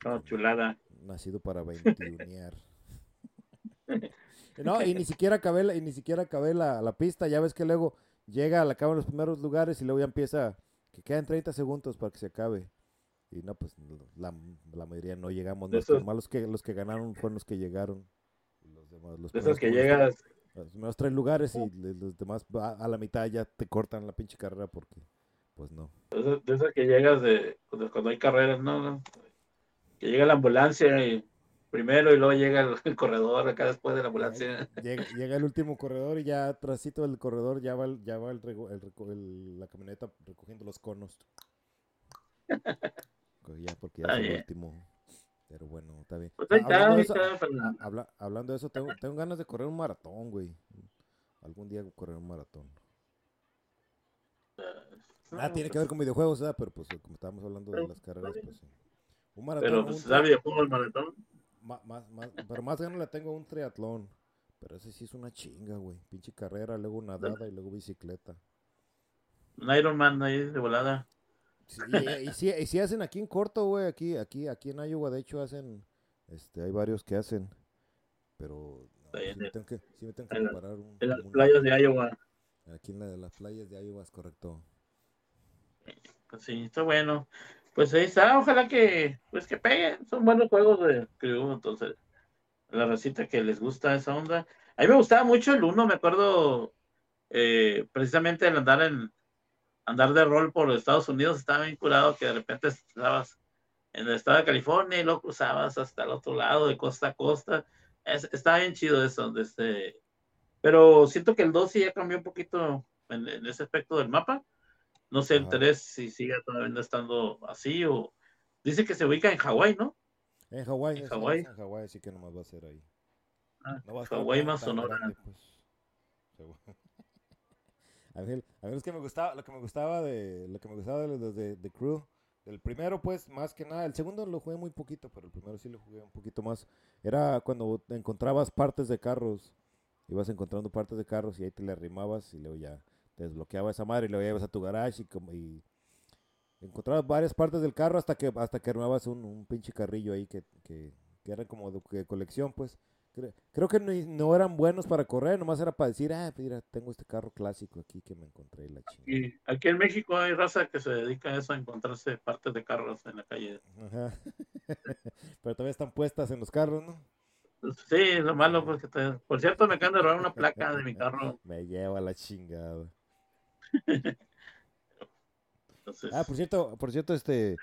Oh, 0.06 0.18
chulada. 0.20 0.78
Nacido 1.02 1.40
para 1.40 1.62
21 1.62 2.52
no, 4.64 4.82
y 4.82 4.94
ni 4.94 5.04
siquiera 5.04 5.36
acabé, 5.36 5.64
la, 5.64 5.74
y 5.74 5.80
ni 5.80 5.92
siquiera 5.92 6.22
acabé 6.22 6.54
la, 6.54 6.82
la 6.82 6.92
pista, 6.92 7.26
ya 7.26 7.40
ves 7.40 7.54
que 7.54 7.64
luego 7.64 7.96
llega, 8.26 8.64
la 8.64 8.72
acaba 8.72 8.92
en 8.92 8.98
los 8.98 9.06
primeros 9.06 9.40
lugares 9.40 9.80
y 9.80 9.84
luego 9.84 9.98
ya 9.98 10.04
empieza, 10.04 10.56
que 10.92 11.02
quedan 11.02 11.26
30 11.26 11.52
segundos 11.52 11.96
para 11.96 12.12
que 12.12 12.18
se 12.18 12.26
acabe. 12.26 12.68
Y 13.30 13.42
no, 13.42 13.54
pues 13.54 13.74
la, 14.16 14.32
la 14.72 14.86
mayoría 14.86 15.16
no 15.16 15.30
llegamos. 15.30 15.70
Los, 15.70 16.28
que, 16.28 16.46
los 16.46 16.62
que 16.62 16.72
ganaron 16.72 17.14
fueron 17.14 17.34
los 17.34 17.44
que 17.44 17.58
llegaron. 17.58 18.06
Los 18.74 18.88
demás, 18.90 19.18
los 19.18 19.34
esos 19.34 19.58
que 19.58 19.70
llegas. 19.70 20.16
Los 20.54 20.70
primeros 20.70 20.96
tres 20.96 21.12
lugares 21.12 21.54
y 21.54 21.70
los 21.94 22.16
demás 22.16 22.44
a, 22.54 22.88
la 22.88 22.98
mitad 22.98 23.26
ya 23.26 23.44
te 23.44 23.66
cortan 23.66 24.06
la 24.06 24.12
pinche 24.12 24.36
carrera 24.36 24.66
porque, 24.66 25.00
pues 25.54 25.70
no. 25.70 25.90
De 26.10 26.54
esos 26.54 26.72
que 26.72 26.86
llegas 26.86 27.22
de 27.22 27.58
cuando 27.92 28.10
hay 28.10 28.18
carreras, 28.18 28.60
¿no? 28.60 29.02
Que 29.98 30.10
llega 30.10 30.26
la 30.26 30.32
ambulancia 30.32 31.06
y 31.06 31.24
primero 31.70 32.12
y 32.12 32.16
luego 32.16 32.32
llega 32.32 32.76
el, 32.82 32.96
corredor 32.96 33.48
acá 33.48 33.66
después 33.66 33.94
de 33.94 34.02
la 34.02 34.08
ambulancia. 34.08 34.68
Llega, 34.82 35.36
el 35.36 35.44
último 35.44 35.76
corredor 35.76 36.18
y 36.18 36.24
ya 36.24 36.52
trasito 36.54 37.02
del 37.02 37.18
corredor 37.18 37.60
ya 37.60 37.74
va, 37.74 37.86
ya 38.02 38.18
va 38.18 38.30
el, 38.30 38.40
el, 38.44 39.60
la 39.60 39.68
camioneta 39.68 40.10
recogiendo 40.26 40.64
los 40.64 40.78
conos. 40.78 41.18
ya 43.56 43.74
porque 43.80 44.02
ya 44.02 44.14
es 44.14 44.18
el 44.18 44.36
último. 44.36 44.86
Pero 45.48 45.66
bueno, 45.66 45.98
está 46.00 46.18
bien. 46.18 46.30
Pues 46.36 46.48
hablando, 46.50 46.96
de 46.96 47.02
eso, 47.02 47.14
hablando, 48.18 48.52
de 48.52 48.56
eso, 48.56 48.68
tengo, 48.68 48.88
tengo 49.00 49.14
ganas 49.14 49.38
de 49.38 49.46
correr 49.46 49.66
un 49.66 49.76
maratón, 49.76 50.30
güey. 50.30 50.54
Algún 51.40 51.68
día 51.68 51.82
correr 51.94 52.16
un 52.16 52.28
maratón. 52.28 52.68
Ah, 55.30 55.52
tiene 55.52 55.70
que 55.70 55.78
ver 55.78 55.88
con 55.88 55.98
videojuegos, 55.98 56.40
¿verdad? 56.40 56.56
Pero 56.58 56.70
pues 56.70 56.88
como 57.00 57.14
estábamos 57.14 57.44
hablando 57.44 57.72
de 57.72 57.88
las 57.88 58.00
carreras, 58.00 58.34
pues 58.42 58.56
sí. 58.56 58.66
Un 59.34 59.46
maratón. 59.46 59.70
Pero 59.70 59.86
pues 59.86 60.04
da 60.06 60.20
videojuego 60.20 60.62
el 60.62 60.68
maratón. 60.68 61.14
Más, 61.62 61.84
más, 61.84 62.04
pero 62.46 62.62
más 62.62 62.80
ganas 62.80 62.98
le 62.98 63.06
tengo 63.06 63.32
un 63.32 63.46
triatlón. 63.46 64.08
Pero 64.58 64.76
ese 64.76 64.90
sí 64.92 65.04
es 65.04 65.14
una 65.14 65.30
chinga, 65.30 65.76
güey. 65.76 65.98
Pinche 66.08 66.32
carrera, 66.32 66.76
luego 66.76 67.00
nadada 67.00 67.46
y 67.46 67.52
luego 67.52 67.70
bicicleta. 67.70 68.36
Un 69.56 69.74
Ironman 69.74 70.22
ahí 70.22 70.50
de 70.50 70.58
volada. 70.58 71.06
Sí, 71.68 71.82
y, 72.22 72.28
si, 72.32 72.48
y 72.48 72.66
si 72.66 72.80
hacen 72.80 73.02
aquí 73.02 73.18
en 73.18 73.26
corto, 73.26 73.66
güey. 73.66 73.86
Aquí, 73.86 74.16
aquí, 74.16 74.48
aquí 74.48 74.70
en 74.70 74.78
Iowa, 74.78 75.10
de 75.10 75.20
hecho, 75.20 75.40
hacen. 75.40 75.84
Este, 76.26 76.62
hay 76.62 76.70
varios 76.72 77.04
que 77.04 77.16
hacen. 77.16 77.48
Pero. 78.38 78.88
No, 79.12 79.20
sí, 79.20 79.24
me 79.36 79.50
tengo 79.50 79.66
que, 79.66 79.78
sí 79.78 80.06
me 80.06 80.12
tengo 80.12 80.28
que 80.28 80.40
preparar 80.40 80.72
un. 80.72 80.96
En 80.98 81.08
las 81.08 81.20
playas 81.30 81.62
de 81.62 81.80
Iowa. 81.82 82.18
Aquí 82.72 82.92
en 82.92 82.98
la 82.98 83.06
de 83.06 83.18
las 83.18 83.32
playas 83.32 83.68
de 83.68 83.84
Iowa 83.84 84.02
es 84.02 84.10
correcto. 84.10 84.62
Pues 86.28 86.42
sí, 86.42 86.64
está 86.64 86.82
bueno. 86.82 87.28
Pues 87.74 87.94
ahí 87.94 88.04
está, 88.04 88.38
ojalá 88.38 88.66
que, 88.66 89.20
pues 89.30 89.46
que 89.46 89.56
peguen, 89.56 90.04
son 90.06 90.24
buenos 90.24 90.48
juegos 90.48 90.80
de 90.84 91.06
crew, 91.16 91.52
entonces, 91.52 91.94
la 92.70 92.86
recita 92.86 93.28
que 93.28 93.44
les 93.44 93.60
gusta 93.60 93.94
esa 93.94 94.16
onda. 94.16 94.46
A 94.76 94.82
mí 94.82 94.88
me 94.88 94.96
gustaba 94.96 95.22
mucho 95.22 95.54
el 95.54 95.62
uno, 95.62 95.86
me 95.86 95.94
acuerdo, 95.94 96.74
eh, 97.30 97.86
precisamente 97.92 98.48
el 98.48 98.56
andar 98.56 98.82
en, 98.82 99.12
andar 99.88 100.12
de 100.12 100.24
rol 100.24 100.52
por 100.52 100.68
los 100.68 100.78
Estados 100.78 101.08
Unidos, 101.08 101.38
estaba 101.38 101.64
bien 101.64 101.76
curado 101.76 102.16
que 102.16 102.26
de 102.26 102.34
repente 102.34 102.68
estabas 102.68 103.38
en 103.92 104.06
el 104.06 104.14
estado 104.14 104.38
de 104.38 104.44
California 104.44 105.00
y 105.00 105.04
lo 105.04 105.20
cruzabas 105.20 105.78
hasta 105.78 106.04
el 106.04 106.10
otro 106.10 106.34
lado, 106.34 106.68
de 106.68 106.76
costa 106.76 107.08
a 107.08 107.14
costa. 107.14 107.64
estaba 108.04 108.58
bien 108.58 108.74
chido 108.74 109.04
eso, 109.04 109.32
este 109.36 110.00
pero 110.60 111.06
siento 111.06 111.36
que 111.36 111.42
el 111.42 111.52
2 111.52 111.70
sí 111.70 111.80
ya 111.80 111.92
cambió 111.92 112.18
un 112.18 112.24
poquito 112.24 112.84
en, 113.08 113.28
en 113.28 113.46
ese 113.46 113.62
aspecto 113.62 113.96
del 113.96 114.08
mapa 114.08 114.42
no 115.10 115.22
sé 115.22 115.36
el 115.36 115.48
3 115.48 115.80
si 115.80 116.10
sigue 116.10 116.34
todavía 116.44 116.80
estando 116.80 117.38
así 117.48 117.84
o 117.84 118.12
dice 118.62 118.84
que 118.84 118.94
se 118.94 119.06
ubica 119.06 119.32
en 119.32 119.38
Hawái, 119.38 119.76
¿no? 119.76 119.96
En 120.50 120.64
Hawái, 120.64 120.98
en 120.98 121.06
Hawái. 121.06 121.38
En 121.40 121.54
Hawái 121.54 121.88
sí 121.88 122.00
que 122.00 122.12
nomás 122.12 122.36
va 122.36 122.42
a 122.42 122.44
ser 122.44 122.64
ahí. 122.64 122.82
Ah, 123.64 123.82
no 123.86 124.04
Hawái 124.04 124.44
más 124.44 124.60
Sonora. 124.60 124.98
pues. 125.24 126.76
A, 128.18 128.22
mí, 128.22 128.34
mí, 128.62 128.80
que 128.82 128.92
me 128.92 128.98
gustaba, 128.98 129.34
lo 129.34 129.44
que 129.44 129.52
me 129.52 129.60
gustaba 129.60 130.02
de 130.02 130.46
lo 130.48 130.58
que 130.58 130.68
me 130.68 130.74
gustaba 130.74 131.06
de 131.06 131.56
de, 131.56 131.70
Crew, 131.70 132.04
el 132.46 132.60
primero 132.60 133.00
pues 133.00 133.28
más 133.28 133.54
que 133.54 133.64
nada, 133.64 133.84
el 133.84 133.94
segundo 133.94 134.26
lo 134.26 134.40
jugué 134.40 134.56
muy 134.56 134.70
poquito, 134.70 135.08
pero 135.08 135.26
el 135.26 135.32
primero 135.32 135.56
sí 135.58 135.68
lo 135.68 135.78
jugué 135.78 136.02
un 136.02 136.10
poquito 136.10 136.42
más. 136.42 136.66
Era 137.02 137.40
cuando 137.40 137.82
encontrabas 137.88 138.50
partes 138.50 138.88
de 138.88 138.98
carros, 138.98 139.54
ibas 140.08 140.28
encontrando 140.28 140.70
partes 140.70 140.98
de 140.98 141.04
carros 141.04 141.38
y 141.38 141.44
ahí 141.44 141.50
te 141.50 141.62
le 141.62 141.72
arrimabas 141.72 142.32
y 142.34 142.38
luego 142.38 142.56
ya 142.56 142.80
desbloqueaba 143.16 143.70
esa 143.70 143.84
madre 143.84 144.06
y 144.06 144.08
lo 144.08 144.20
llevas 144.20 144.42
a 144.42 144.48
tu 144.48 144.60
garage 144.60 145.02
y, 145.02 145.04
como, 145.04 145.32
y 145.34 145.62
encontrabas 146.60 147.06
varias 147.06 147.34
partes 147.34 147.60
del 147.60 147.74
carro 147.74 147.98
hasta 147.98 148.14
que 148.14 148.32
hasta 148.34 148.60
que 148.60 148.70
armabas 148.70 149.06
un, 149.06 149.24
un 149.24 149.46
pinche 149.46 149.72
carrillo 149.72 150.12
ahí 150.12 150.26
que, 150.26 150.42
que 150.62 150.92
era 151.32 151.44
como 151.44 151.70
de, 151.70 152.04
colección, 152.06 152.52
pues. 152.52 152.78
Creo, 153.52 153.68
que 153.68 153.80
no, 153.80 154.34
eran 154.34 154.56
buenos 154.56 154.86
para 154.86 155.04
correr, 155.04 155.38
nomás 155.38 155.60
era 155.60 155.72
para 155.72 155.88
decir, 155.88 156.12
ah, 156.12 156.32
mira, 156.36 156.60
tengo 156.70 156.90
este 156.90 157.04
carro 157.04 157.30
clásico 157.30 157.80
aquí 157.80 158.00
que 158.02 158.14
me 158.14 158.26
encontré 158.26 158.68
la 158.68 158.80
Y 159.06 159.34
aquí 159.46 159.68
en 159.68 159.78
México 159.78 160.16
hay 160.16 160.32
raza 160.34 160.66
que 160.66 160.78
se 160.78 160.90
dedica 160.90 161.30
a 161.30 161.38
eso, 161.38 161.52
a 161.52 161.56
encontrarse 161.56 162.18
partes 162.18 162.52
de 162.54 162.64
carros 162.64 163.04
en 163.06 163.16
la 163.16 163.24
calle. 163.24 163.60
Ajá. 163.86 164.14
Pero 165.42 165.54
todavía 165.54 165.70
están 165.70 165.92
puestas 165.92 166.30
en 166.30 166.40
los 166.40 166.50
carros, 166.50 166.84
¿no? 166.84 167.02
Sí, 167.88 168.14
lo 168.20 168.36
malo, 168.36 168.64
porque 168.64 168.86
por 169.26 169.40
cierto, 169.40 169.66
me 169.66 169.74
acaban 169.74 169.94
de 169.94 170.02
robar 170.02 170.20
una 170.20 170.32
placa 170.32 170.76
de 170.76 170.82
mi 170.84 170.94
carro. 170.94 171.40
me 171.44 171.66
lleva 171.66 172.00
la 172.00 172.14
chingada. 172.14 172.86
Ah, 176.12 176.22
por 176.26 176.36
cierto, 176.36 176.76
por 176.76 176.92
cierto, 176.92 177.14
este, 177.14 177.56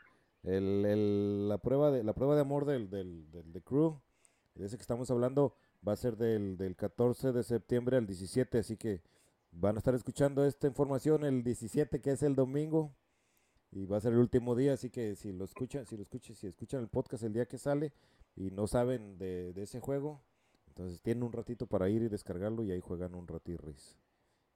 el, 0.43 1.47
la 1.47 1.57
prueba 1.57 1.91
de 1.91 2.03
la 2.03 2.13
prueba 2.13 2.35
de 2.35 2.41
amor 2.41 2.65
del, 2.65 2.89
del, 2.89 3.29
del, 3.31 3.53
de 3.53 3.61
Crew, 3.61 4.01
ese 4.55 4.77
que 4.77 4.81
estamos 4.81 5.11
hablando, 5.11 5.53
va 5.87 5.93
a 5.93 5.97
ser 5.97 6.17
del, 6.17 6.57
del 6.57 6.75
14 6.75 7.31
de 7.31 7.43
septiembre 7.43 7.97
al 7.97 8.07
17, 8.07 8.59
así 8.59 8.77
que 8.77 9.01
van 9.51 9.75
a 9.75 9.79
estar 9.79 9.95
escuchando 9.95 10.45
esta 10.45 10.67
información 10.67 11.23
el 11.23 11.43
17, 11.43 12.01
que 12.01 12.11
es 12.11 12.23
el 12.23 12.35
domingo, 12.35 12.95
y 13.71 13.85
va 13.85 13.97
a 13.97 14.01
ser 14.01 14.13
el 14.13 14.19
último 14.19 14.55
día, 14.55 14.73
así 14.73 14.89
que 14.89 15.15
si 15.15 15.33
lo 15.33 15.45
escuchan, 15.45 15.85
si 15.85 15.97
lo 15.97 16.03
escuchan, 16.03 16.35
si 16.35 16.47
escuchan 16.47 16.81
el 16.81 16.87
podcast 16.87 17.23
el 17.23 17.33
día 17.33 17.45
que 17.45 17.57
sale 17.57 17.93
y 18.35 18.51
no 18.51 18.67
saben 18.67 19.17
de, 19.17 19.53
de 19.53 19.63
ese 19.63 19.79
juego, 19.79 20.21
entonces 20.67 21.01
tienen 21.01 21.23
un 21.23 21.31
ratito 21.31 21.67
para 21.67 21.89
ir 21.89 22.01
y 22.01 22.07
descargarlo 22.07 22.63
y 22.63 22.71
ahí 22.71 22.79
juegan 22.79 23.15
un 23.15 23.27
ratirris. 23.27 23.97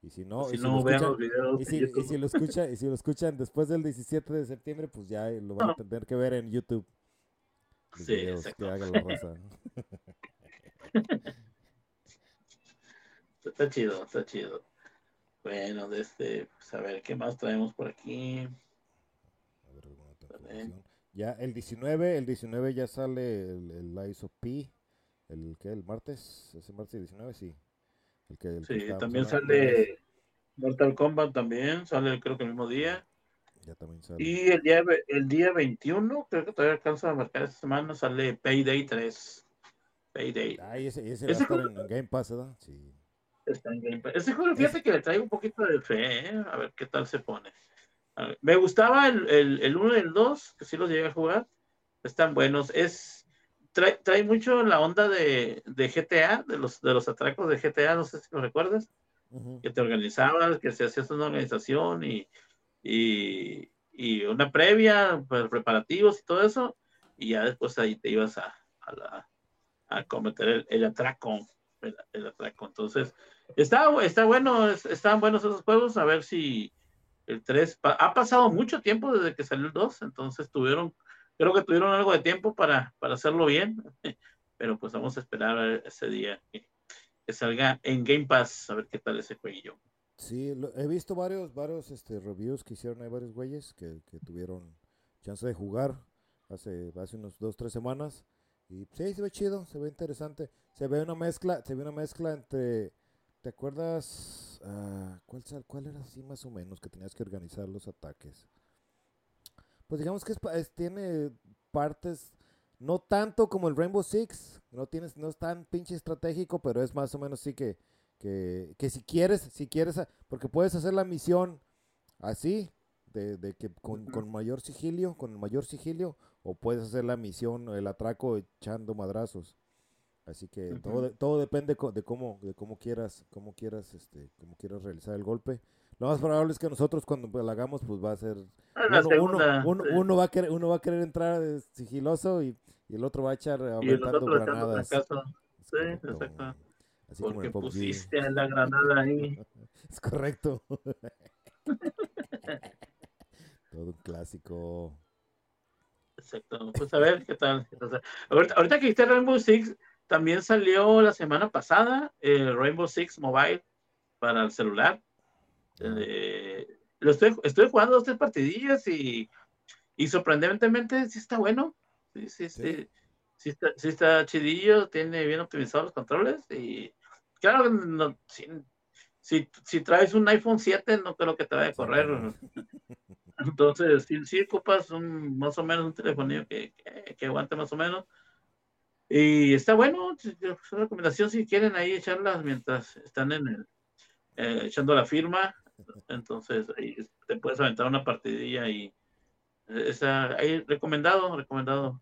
Y 0.02 0.10
si 0.10 0.24
no, 0.24 0.48
y 0.50 0.58
si, 0.58 0.64
lo 0.64 0.78
escuchan, 0.78 1.16
y 1.60 1.66
si, 1.66 1.78
y 1.78 2.04
si, 2.04 2.18
lo 2.18 2.28
escuchan, 2.28 2.72
y 2.72 2.76
si 2.78 2.86
lo 2.86 2.94
escuchan 2.94 3.38
después 3.38 3.68
del 3.68 3.84
17 3.84 4.34
de 4.34 4.46
septiembre, 4.46 4.88
pues 4.88 5.10
ya 5.10 5.30
lo 5.30 5.56
van 5.56 5.72
a 5.72 5.76
tener 5.76 6.06
que 6.06 6.16
ver 6.16 6.34
en 6.34 6.50
YouTube. 6.52 6.86
Sí, 7.96 8.16
videos 8.16 8.46
que 8.46 8.66
haga 8.68 8.86
la 8.88 9.02
raza. 9.02 9.34
está 13.46 13.70
chido, 13.70 14.04
está 14.04 14.26
chido. 14.26 14.64
Bueno, 15.44 15.88
de 15.88 16.02
este, 16.02 16.48
pues 16.48 16.74
a 16.74 16.82
ver, 16.82 17.02
¿qué 17.02 17.16
más 17.16 17.38
traemos 17.38 17.74
por 17.74 17.88
aquí? 17.88 18.48
A 19.66 20.38
ver, 20.48 20.72
ya 21.14 21.32
el 21.34 21.54
19, 21.54 22.18
el 22.18 22.26
19 22.26 22.74
ya 22.74 22.88
sale 22.88 23.50
el, 23.50 23.72
el 23.72 24.10
ISOP, 24.10 24.46
el 25.30 25.58
que 25.60 25.72
el 25.72 25.84
martes, 25.84 26.54
ese 26.56 26.74
martes 26.74 27.00
19, 27.00 27.34
sí 27.34 27.56
sí, 28.68 28.88
también 29.00 29.26
sale 29.26 30.00
Mortal 30.58 30.94
Kombat 30.96 31.34
también, 31.34 31.86
sale 31.86 32.20
creo 32.20 32.38
que 32.38 32.44
el 32.44 32.50
mismo 32.50 32.68
día. 32.68 33.06
Ya 33.66 33.76
también 33.76 34.02
sale. 34.02 34.24
Y 34.24 34.48
el 34.50 34.62
día, 34.62 34.84
el 35.08 35.28
día 35.28 35.52
21, 35.52 36.28
creo 36.30 36.46
que 36.46 36.54
todavía 36.54 36.76
alcanza 36.76 37.10
a 37.10 37.16
marcar 37.16 37.44
esta 37.44 37.60
semana, 37.60 37.94
sale 37.94 38.36
Payday 38.36 38.86
3. 38.86 39.48
Payday. 40.12 40.58
Ah, 40.62 40.78
ese, 40.78 41.12
ese, 41.12 41.26
va 41.26 41.32
a 41.32 41.36
estar 41.36 41.60
en, 41.60 41.88
Game 41.88 42.08
Pass, 42.08 42.32
¿verdad? 42.32 42.56
Sí. 42.60 42.94
Está 43.46 43.74
en 43.74 43.82
Game 43.82 44.00
Pass. 44.00 44.14
Ese 44.16 44.34
juego, 44.34 44.56
fíjate 44.56 44.82
que 44.82 44.92
le 44.92 45.02
traigo 45.02 45.24
un 45.24 45.30
poquito 45.30 45.64
de 45.64 45.82
fe, 45.82 46.30
¿eh? 46.30 46.44
a 46.52 46.58
ver 46.58 46.74
qué 46.76 46.86
tal 46.86 47.06
se 47.06 47.20
pone. 47.20 47.52
me 48.42 48.56
gustaba 48.56 49.08
el, 49.08 49.30
el, 49.30 49.62
el 49.62 49.78
1 49.78 49.98
y 49.98 50.00
el 50.00 50.14
2, 50.14 50.56
que 50.58 50.66
sí 50.66 50.78
los 50.78 50.90
llegué 50.90 51.08
a 51.08 51.14
jugar. 51.14 51.48
Están 52.02 52.34
buenos. 52.34 52.72
Es, 52.74 53.28
trae, 53.74 54.00
trae 54.02 54.24
mucho 54.24 54.64
la 54.64 54.80
onda 54.80 55.10
de, 55.10 55.62
de, 55.66 55.88
GTA, 55.90 56.44
de 56.48 56.58
los, 56.58 56.82
de 56.82 56.94
los 56.94 57.10
atracos 57.10 57.50
de 57.50 57.58
GTA, 57.58 57.96
no 57.96 58.06
sé 58.06 58.20
si 58.20 58.28
lo 58.32 58.42
recuerdas. 58.42 58.90
Que 59.62 59.70
te 59.70 59.82
organizabas, 59.82 60.58
que 60.58 60.72
se 60.72 60.86
hacía 60.86 61.06
una 61.12 61.28
organización 61.28 62.04
y, 62.04 62.28
y, 62.84 63.70
una 64.26 64.52
previa, 64.52 65.24
pues, 65.28 65.48
preparativos 65.50 66.20
y 66.20 66.26
todo 66.26 66.42
eso. 66.42 66.78
Y 67.18 67.30
ya 67.30 67.44
después 67.44 67.78
ahí 67.78 67.96
te 67.96 68.10
ibas 68.10 68.38
a, 68.38 68.56
a, 69.90 70.04
cometer 70.06 70.66
el, 70.70 70.86
atraco 70.86 71.40
el, 71.82 72.28
atraco. 72.28 72.68
Entonces, 72.68 73.14
está, 73.56 73.90
está 74.04 74.26
bueno, 74.26 74.70
están 74.70 75.20
buenos 75.20 75.44
esos 75.44 75.64
juegos, 75.64 75.98
a 75.98 76.06
ver 76.06 76.24
si 76.24 76.72
el 77.28 77.44
3, 77.44 77.80
ha 77.84 78.14
pasado 78.14 78.50
mucho 78.50 78.82
tiempo 78.82 79.16
desde 79.16 79.36
que 79.36 79.44
salió 79.44 79.68
el 79.68 79.74
2, 79.74 80.02
entonces 80.02 80.50
tuvieron, 80.50 80.96
creo 81.38 81.54
que 81.54 81.64
tuvieron 81.64 81.94
algo 81.94 82.12
de 82.12 82.20
tiempo 82.20 82.56
para, 82.56 82.96
para 82.98 83.14
hacerlo 83.14 83.46
bien, 83.46 83.84
pero 84.58 84.80
pues 84.80 84.94
vamos 84.94 85.16
a 85.16 85.20
esperar 85.20 85.84
ese 85.86 86.08
día 86.08 86.42
que, 86.52 86.68
salga 87.32 87.80
en 87.84 88.04
Game 88.04 88.26
Pass, 88.26 88.72
a 88.72 88.74
ver 88.74 88.88
qué 88.88 88.98
tal 88.98 89.20
ese 89.20 89.36
jueguillo. 89.36 89.80
Sí, 90.20 90.54
he 90.76 90.86
visto 90.86 91.16
varios, 91.16 91.54
varios 91.54 91.90
este, 91.92 92.20
reviews 92.20 92.62
que 92.62 92.74
hicieron, 92.74 93.02
hay 93.02 93.08
varios 93.08 93.34
güeyes 93.34 93.74
que, 93.74 94.02
que 94.06 94.20
tuvieron 94.20 94.76
chance 95.22 95.48
de 95.48 95.54
jugar 95.54 95.98
hace, 96.50 96.92
hace 96.98 97.16
unos 97.16 97.40
dos, 97.40 97.56
tres 97.56 97.72
semanas. 97.72 98.26
Y 98.68 98.86
sí, 98.92 99.14
se 99.14 99.22
ve 99.22 99.32
chido, 99.32 99.66
se 99.66 99.80
ve 99.80 99.88
interesante. 99.88 100.52
Se 100.74 100.88
ve 100.88 101.02
una 101.02 101.16
mezcla, 101.16 101.64
se 101.64 101.74
ve 101.74 101.84
una 101.84 101.94
mezcla 101.94 102.34
entre, 102.34 102.92
¿te 103.42 103.50
acuerdas? 103.50 104.60
Uh, 104.62 105.18
¿cuál, 105.26 105.44
¿Cuál 105.66 105.88
era 105.88 106.02
así 106.02 106.22
más 106.22 106.46
o 106.46 106.52
menos 106.52 106.82
que 106.82 106.90
tenías 106.90 107.16
que 107.16 107.24
organizar 107.24 107.70
los 107.70 107.88
ataques? 107.88 108.50
Pues 109.88 110.00
digamos 110.00 110.26
que 110.26 110.34
es, 110.34 110.72
tiene 110.76 111.32
partes, 111.72 112.34
no 112.78 113.00
tanto 113.00 113.48
como 113.48 113.70
el 113.70 113.76
Rainbow 113.78 114.04
Six, 114.04 114.62
no 114.70 114.86
tienes, 114.86 115.16
no 115.16 115.30
es 115.30 115.38
tan 115.38 115.64
pinche 115.64 115.96
estratégico, 115.96 116.60
pero 116.60 116.84
es 116.84 116.94
más 116.94 117.16
o 117.16 117.20
menos 117.20 117.40
sí 117.40 117.54
que, 117.54 117.78
que, 118.20 118.76
que 118.78 118.90
si 118.90 119.02
quieres, 119.02 119.42
si 119.42 119.68
quieres, 119.68 120.00
porque 120.28 120.48
puedes 120.48 120.76
hacer 120.76 120.94
la 120.94 121.04
misión 121.04 121.60
así, 122.20 122.70
de, 123.14 123.38
de 123.38 123.54
que 123.56 123.70
con, 123.82 124.06
con 124.06 124.30
mayor 124.30 124.62
sigilio, 124.62 125.16
con 125.16 125.40
mayor 125.40 125.66
sigilio, 125.66 126.16
o 126.44 126.54
puedes 126.54 126.84
hacer 126.84 127.06
la 127.06 127.18
misión, 127.18 127.70
el 127.70 127.88
atraco 127.88 128.38
echando 128.38 128.94
madrazos. 128.94 129.56
Así 130.26 130.48
que 130.48 130.80
todo, 130.84 131.10
todo 131.12 131.40
depende 131.40 131.74
de 131.74 132.04
cómo, 132.04 132.40
de 132.44 132.54
cómo 132.54 132.78
quieras, 132.78 133.26
cómo 133.32 133.54
quieras, 133.54 133.96
este, 133.96 134.30
cómo 134.38 134.56
quieras 134.58 134.84
realizar 134.84 135.16
el 135.16 135.24
golpe. 135.24 135.60
Lo 135.98 136.08
más 136.08 136.20
probable 136.20 136.52
es 136.52 136.60
que 136.60 136.70
nosotros 136.70 137.04
cuando 137.04 137.28
lo 137.28 137.50
hagamos, 137.50 137.82
pues 137.86 138.04
va 138.04 138.12
a 138.12 138.16
ser 138.16 138.38
uno, 139.20 139.40
uno, 139.96 140.16
va 140.16 140.26
a 140.26 140.28
querer, 140.28 140.52
uno 140.52 140.70
va 140.70 140.76
a 140.76 140.82
querer 140.82 141.02
entrar 141.02 141.42
sigiloso 141.72 142.44
y, 142.44 142.56
y 142.88 142.96
el 142.96 143.04
otro 143.04 143.24
va 143.24 143.32
a 143.32 143.34
echar 143.34 143.62
aumentando 143.62 144.26
granadas. 144.26 144.88
Sí, 144.88 145.78
exacto. 145.78 146.56
Así 147.10 147.24
Porque 147.24 147.52
como 147.52 147.68
pusiste 147.68 148.22
la 148.32 148.48
granada 148.48 149.02
ahí. 149.02 149.40
es 149.90 150.00
correcto. 150.00 150.64
Todo 153.72 153.82
un 153.82 153.94
clásico. 153.94 155.00
Exacto. 156.18 156.72
Pues 156.74 156.94
a 156.94 157.00
ver 157.00 157.26
qué 157.26 157.36
tal. 157.36 157.68
Ahorita, 158.30 158.78
que 158.78 158.88
dijiste 158.88 159.06
Rainbow 159.06 159.40
Six, 159.40 159.76
también 160.08 160.42
salió 160.42 161.02
la 161.02 161.14
semana 161.14 161.50
pasada 161.50 162.14
el 162.20 162.58
Rainbow 162.58 162.88
Six 162.88 163.20
Mobile 163.20 163.64
para 164.20 164.44
el 164.44 164.52
celular. 164.52 165.02
Eh, 165.80 166.68
lo 167.00 167.12
estoy, 167.12 167.36
estoy 167.44 167.70
jugando 167.70 167.96
dos 167.96 168.04
tres 168.04 168.18
partidillas 168.18 168.86
y, 168.88 169.30
y 169.96 170.08
sorprendentemente 170.08 171.08
sí 171.10 171.20
está 171.20 171.38
bueno. 171.38 171.76
Sí, 172.14 172.30
sí, 172.30 172.50
sí. 172.50 172.90
Sí, 173.40 173.52
está, 173.52 173.70
sí 173.78 173.88
está 173.88 174.26
chidillo, 174.26 174.90
tiene 174.90 175.26
bien 175.26 175.40
optimizados 175.40 175.86
los 175.86 175.94
controles 175.94 176.44
y 176.52 176.94
claro, 177.40 177.70
no, 177.70 178.18
si, 178.28 179.50
si, 179.64 179.82
traes 179.82 180.14
un 180.14 180.28
iPhone 180.28 180.60
7 180.60 181.00
no 181.04 181.16
creo 181.16 181.36
que 181.36 181.46
te 181.46 181.56
vaya 181.56 181.70
a 181.70 181.74
correr 181.74 182.08
Entonces, 183.40 184.06
si, 184.06 184.26
si 184.26 184.42
ocupas 184.42 184.92
un, 184.92 185.38
más 185.38 185.58
o 185.58 185.64
menos 185.64 185.86
un 185.86 185.94
telefonillo 185.94 186.46
que, 186.46 186.74
que, 187.18 187.26
aguante 187.26 187.56
más 187.56 187.72
o 187.72 187.78
menos. 187.78 188.06
Y 189.08 189.54
está 189.54 189.76
bueno, 189.76 190.14
es 190.22 190.36
una 190.74 190.84
recomendación 190.84 191.30
si 191.30 191.46
quieren 191.46 191.76
ahí 191.78 191.94
echarlas 191.94 192.44
mientras 192.44 192.98
están 192.98 193.32
en 193.32 193.48
el, 193.48 193.68
eh, 194.36 194.66
echando 194.66 194.94
la 194.94 195.06
firma. 195.06 195.56
Entonces, 196.10 196.68
ahí 196.78 196.98
te 197.28 197.38
puedes 197.38 197.62
aventar 197.62 197.88
una 197.88 198.04
partidilla 198.04 198.68
y 198.68 198.94
está 199.68 200.36
ahí 200.36 200.60
recomendado, 200.68 201.38
recomendado. 201.38 202.02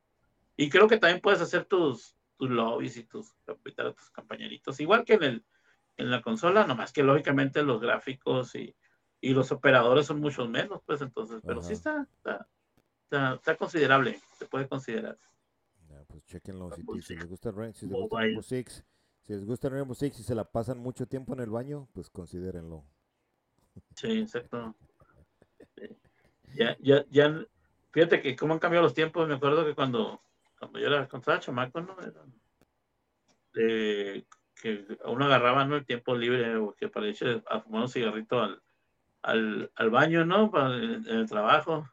Y 0.56 0.70
creo 0.70 0.88
que 0.88 0.98
también 0.98 1.22
puedes 1.22 1.42
hacer 1.42 1.66
tus, 1.66 2.17
tus 2.38 2.50
lobbies 2.50 2.98
y 2.98 3.04
tus, 3.04 3.36
tus 3.46 4.10
compañeritos, 4.12 4.80
igual 4.80 5.04
que 5.04 5.14
en 5.16 5.24
el 5.24 5.46
en 5.98 6.12
la 6.12 6.22
consola, 6.22 6.66
nomás 6.66 6.94
que 6.94 7.04
lógicamente 7.04 7.64
los 7.64 7.82
gráficos 7.82 8.56
y, 8.56 8.76
y 9.20 9.34
los 9.34 9.52
operadores 9.52 10.06
son 10.06 10.20
muchos 10.20 10.48
menos, 10.48 10.82
pues 10.86 11.02
entonces, 11.02 11.42
pero 11.46 11.62
sí 11.62 11.74
está, 11.74 12.08
está, 12.18 12.48
está, 13.34 13.58
considerable, 13.58 14.20
se 14.38 14.46
puede 14.46 14.68
considerar. 14.68 15.18
pues 16.08 16.24
chequenlo, 16.26 16.70
si, 16.72 16.84
si, 17.02 17.16
les 17.16 17.28
gusta, 17.28 17.52
si 17.74 17.88
les 17.88 17.96
gusta 17.96 18.20
Rainbow 18.20 18.44
Six, 18.44 18.86
si 19.24 19.34
les 19.34 19.44
gusta 19.44 19.70
Rainbow 19.70 19.96
Six 19.96 20.20
y 20.20 20.24
se 20.24 20.36
la 20.36 20.46
pasan 20.46 20.78
mucho 20.78 21.08
tiempo 21.08 21.34
en 21.34 21.40
el 21.40 21.50
baño, 21.50 21.90
pues 21.94 22.10
considérenlo. 22.10 22.86
Sí, 23.96 24.20
exacto. 24.20 24.76
Ya, 26.56 26.78
ya, 26.80 27.06
ya, 27.10 27.46
fíjate 27.92 28.22
que 28.22 28.36
cómo 28.38 28.54
han 28.54 28.60
cambiado 28.60 28.86
los 28.86 28.94
tiempos, 28.94 29.28
me 29.28 29.36
acuerdo 29.36 29.66
que 29.66 29.76
cuando, 29.76 30.22
cuando 30.58 30.80
yo 30.80 30.88
era, 30.88 31.08
cuando 31.08 31.20
estaba 31.20 31.40
chamaco, 31.40 31.82
¿no? 31.82 31.96
que 33.54 34.26
uno 35.06 35.26
agarraba 35.26 35.66
¿no? 35.66 35.76
el 35.76 35.86
tiempo 35.86 36.16
libre 36.16 36.56
o 36.58 36.74
que 36.74 36.90
para 36.90 37.08
irse 37.08 37.44
a 37.48 37.62
fumar 37.62 37.84
un 37.84 37.90
cigarrito 37.90 38.42
al, 38.42 38.62
al, 39.22 39.72
al 39.76 39.90
baño, 39.90 40.26
¿no? 40.26 40.52
Para, 40.52 40.76
en, 40.76 41.08
el 41.08 41.28
trabajo. 41.28 41.90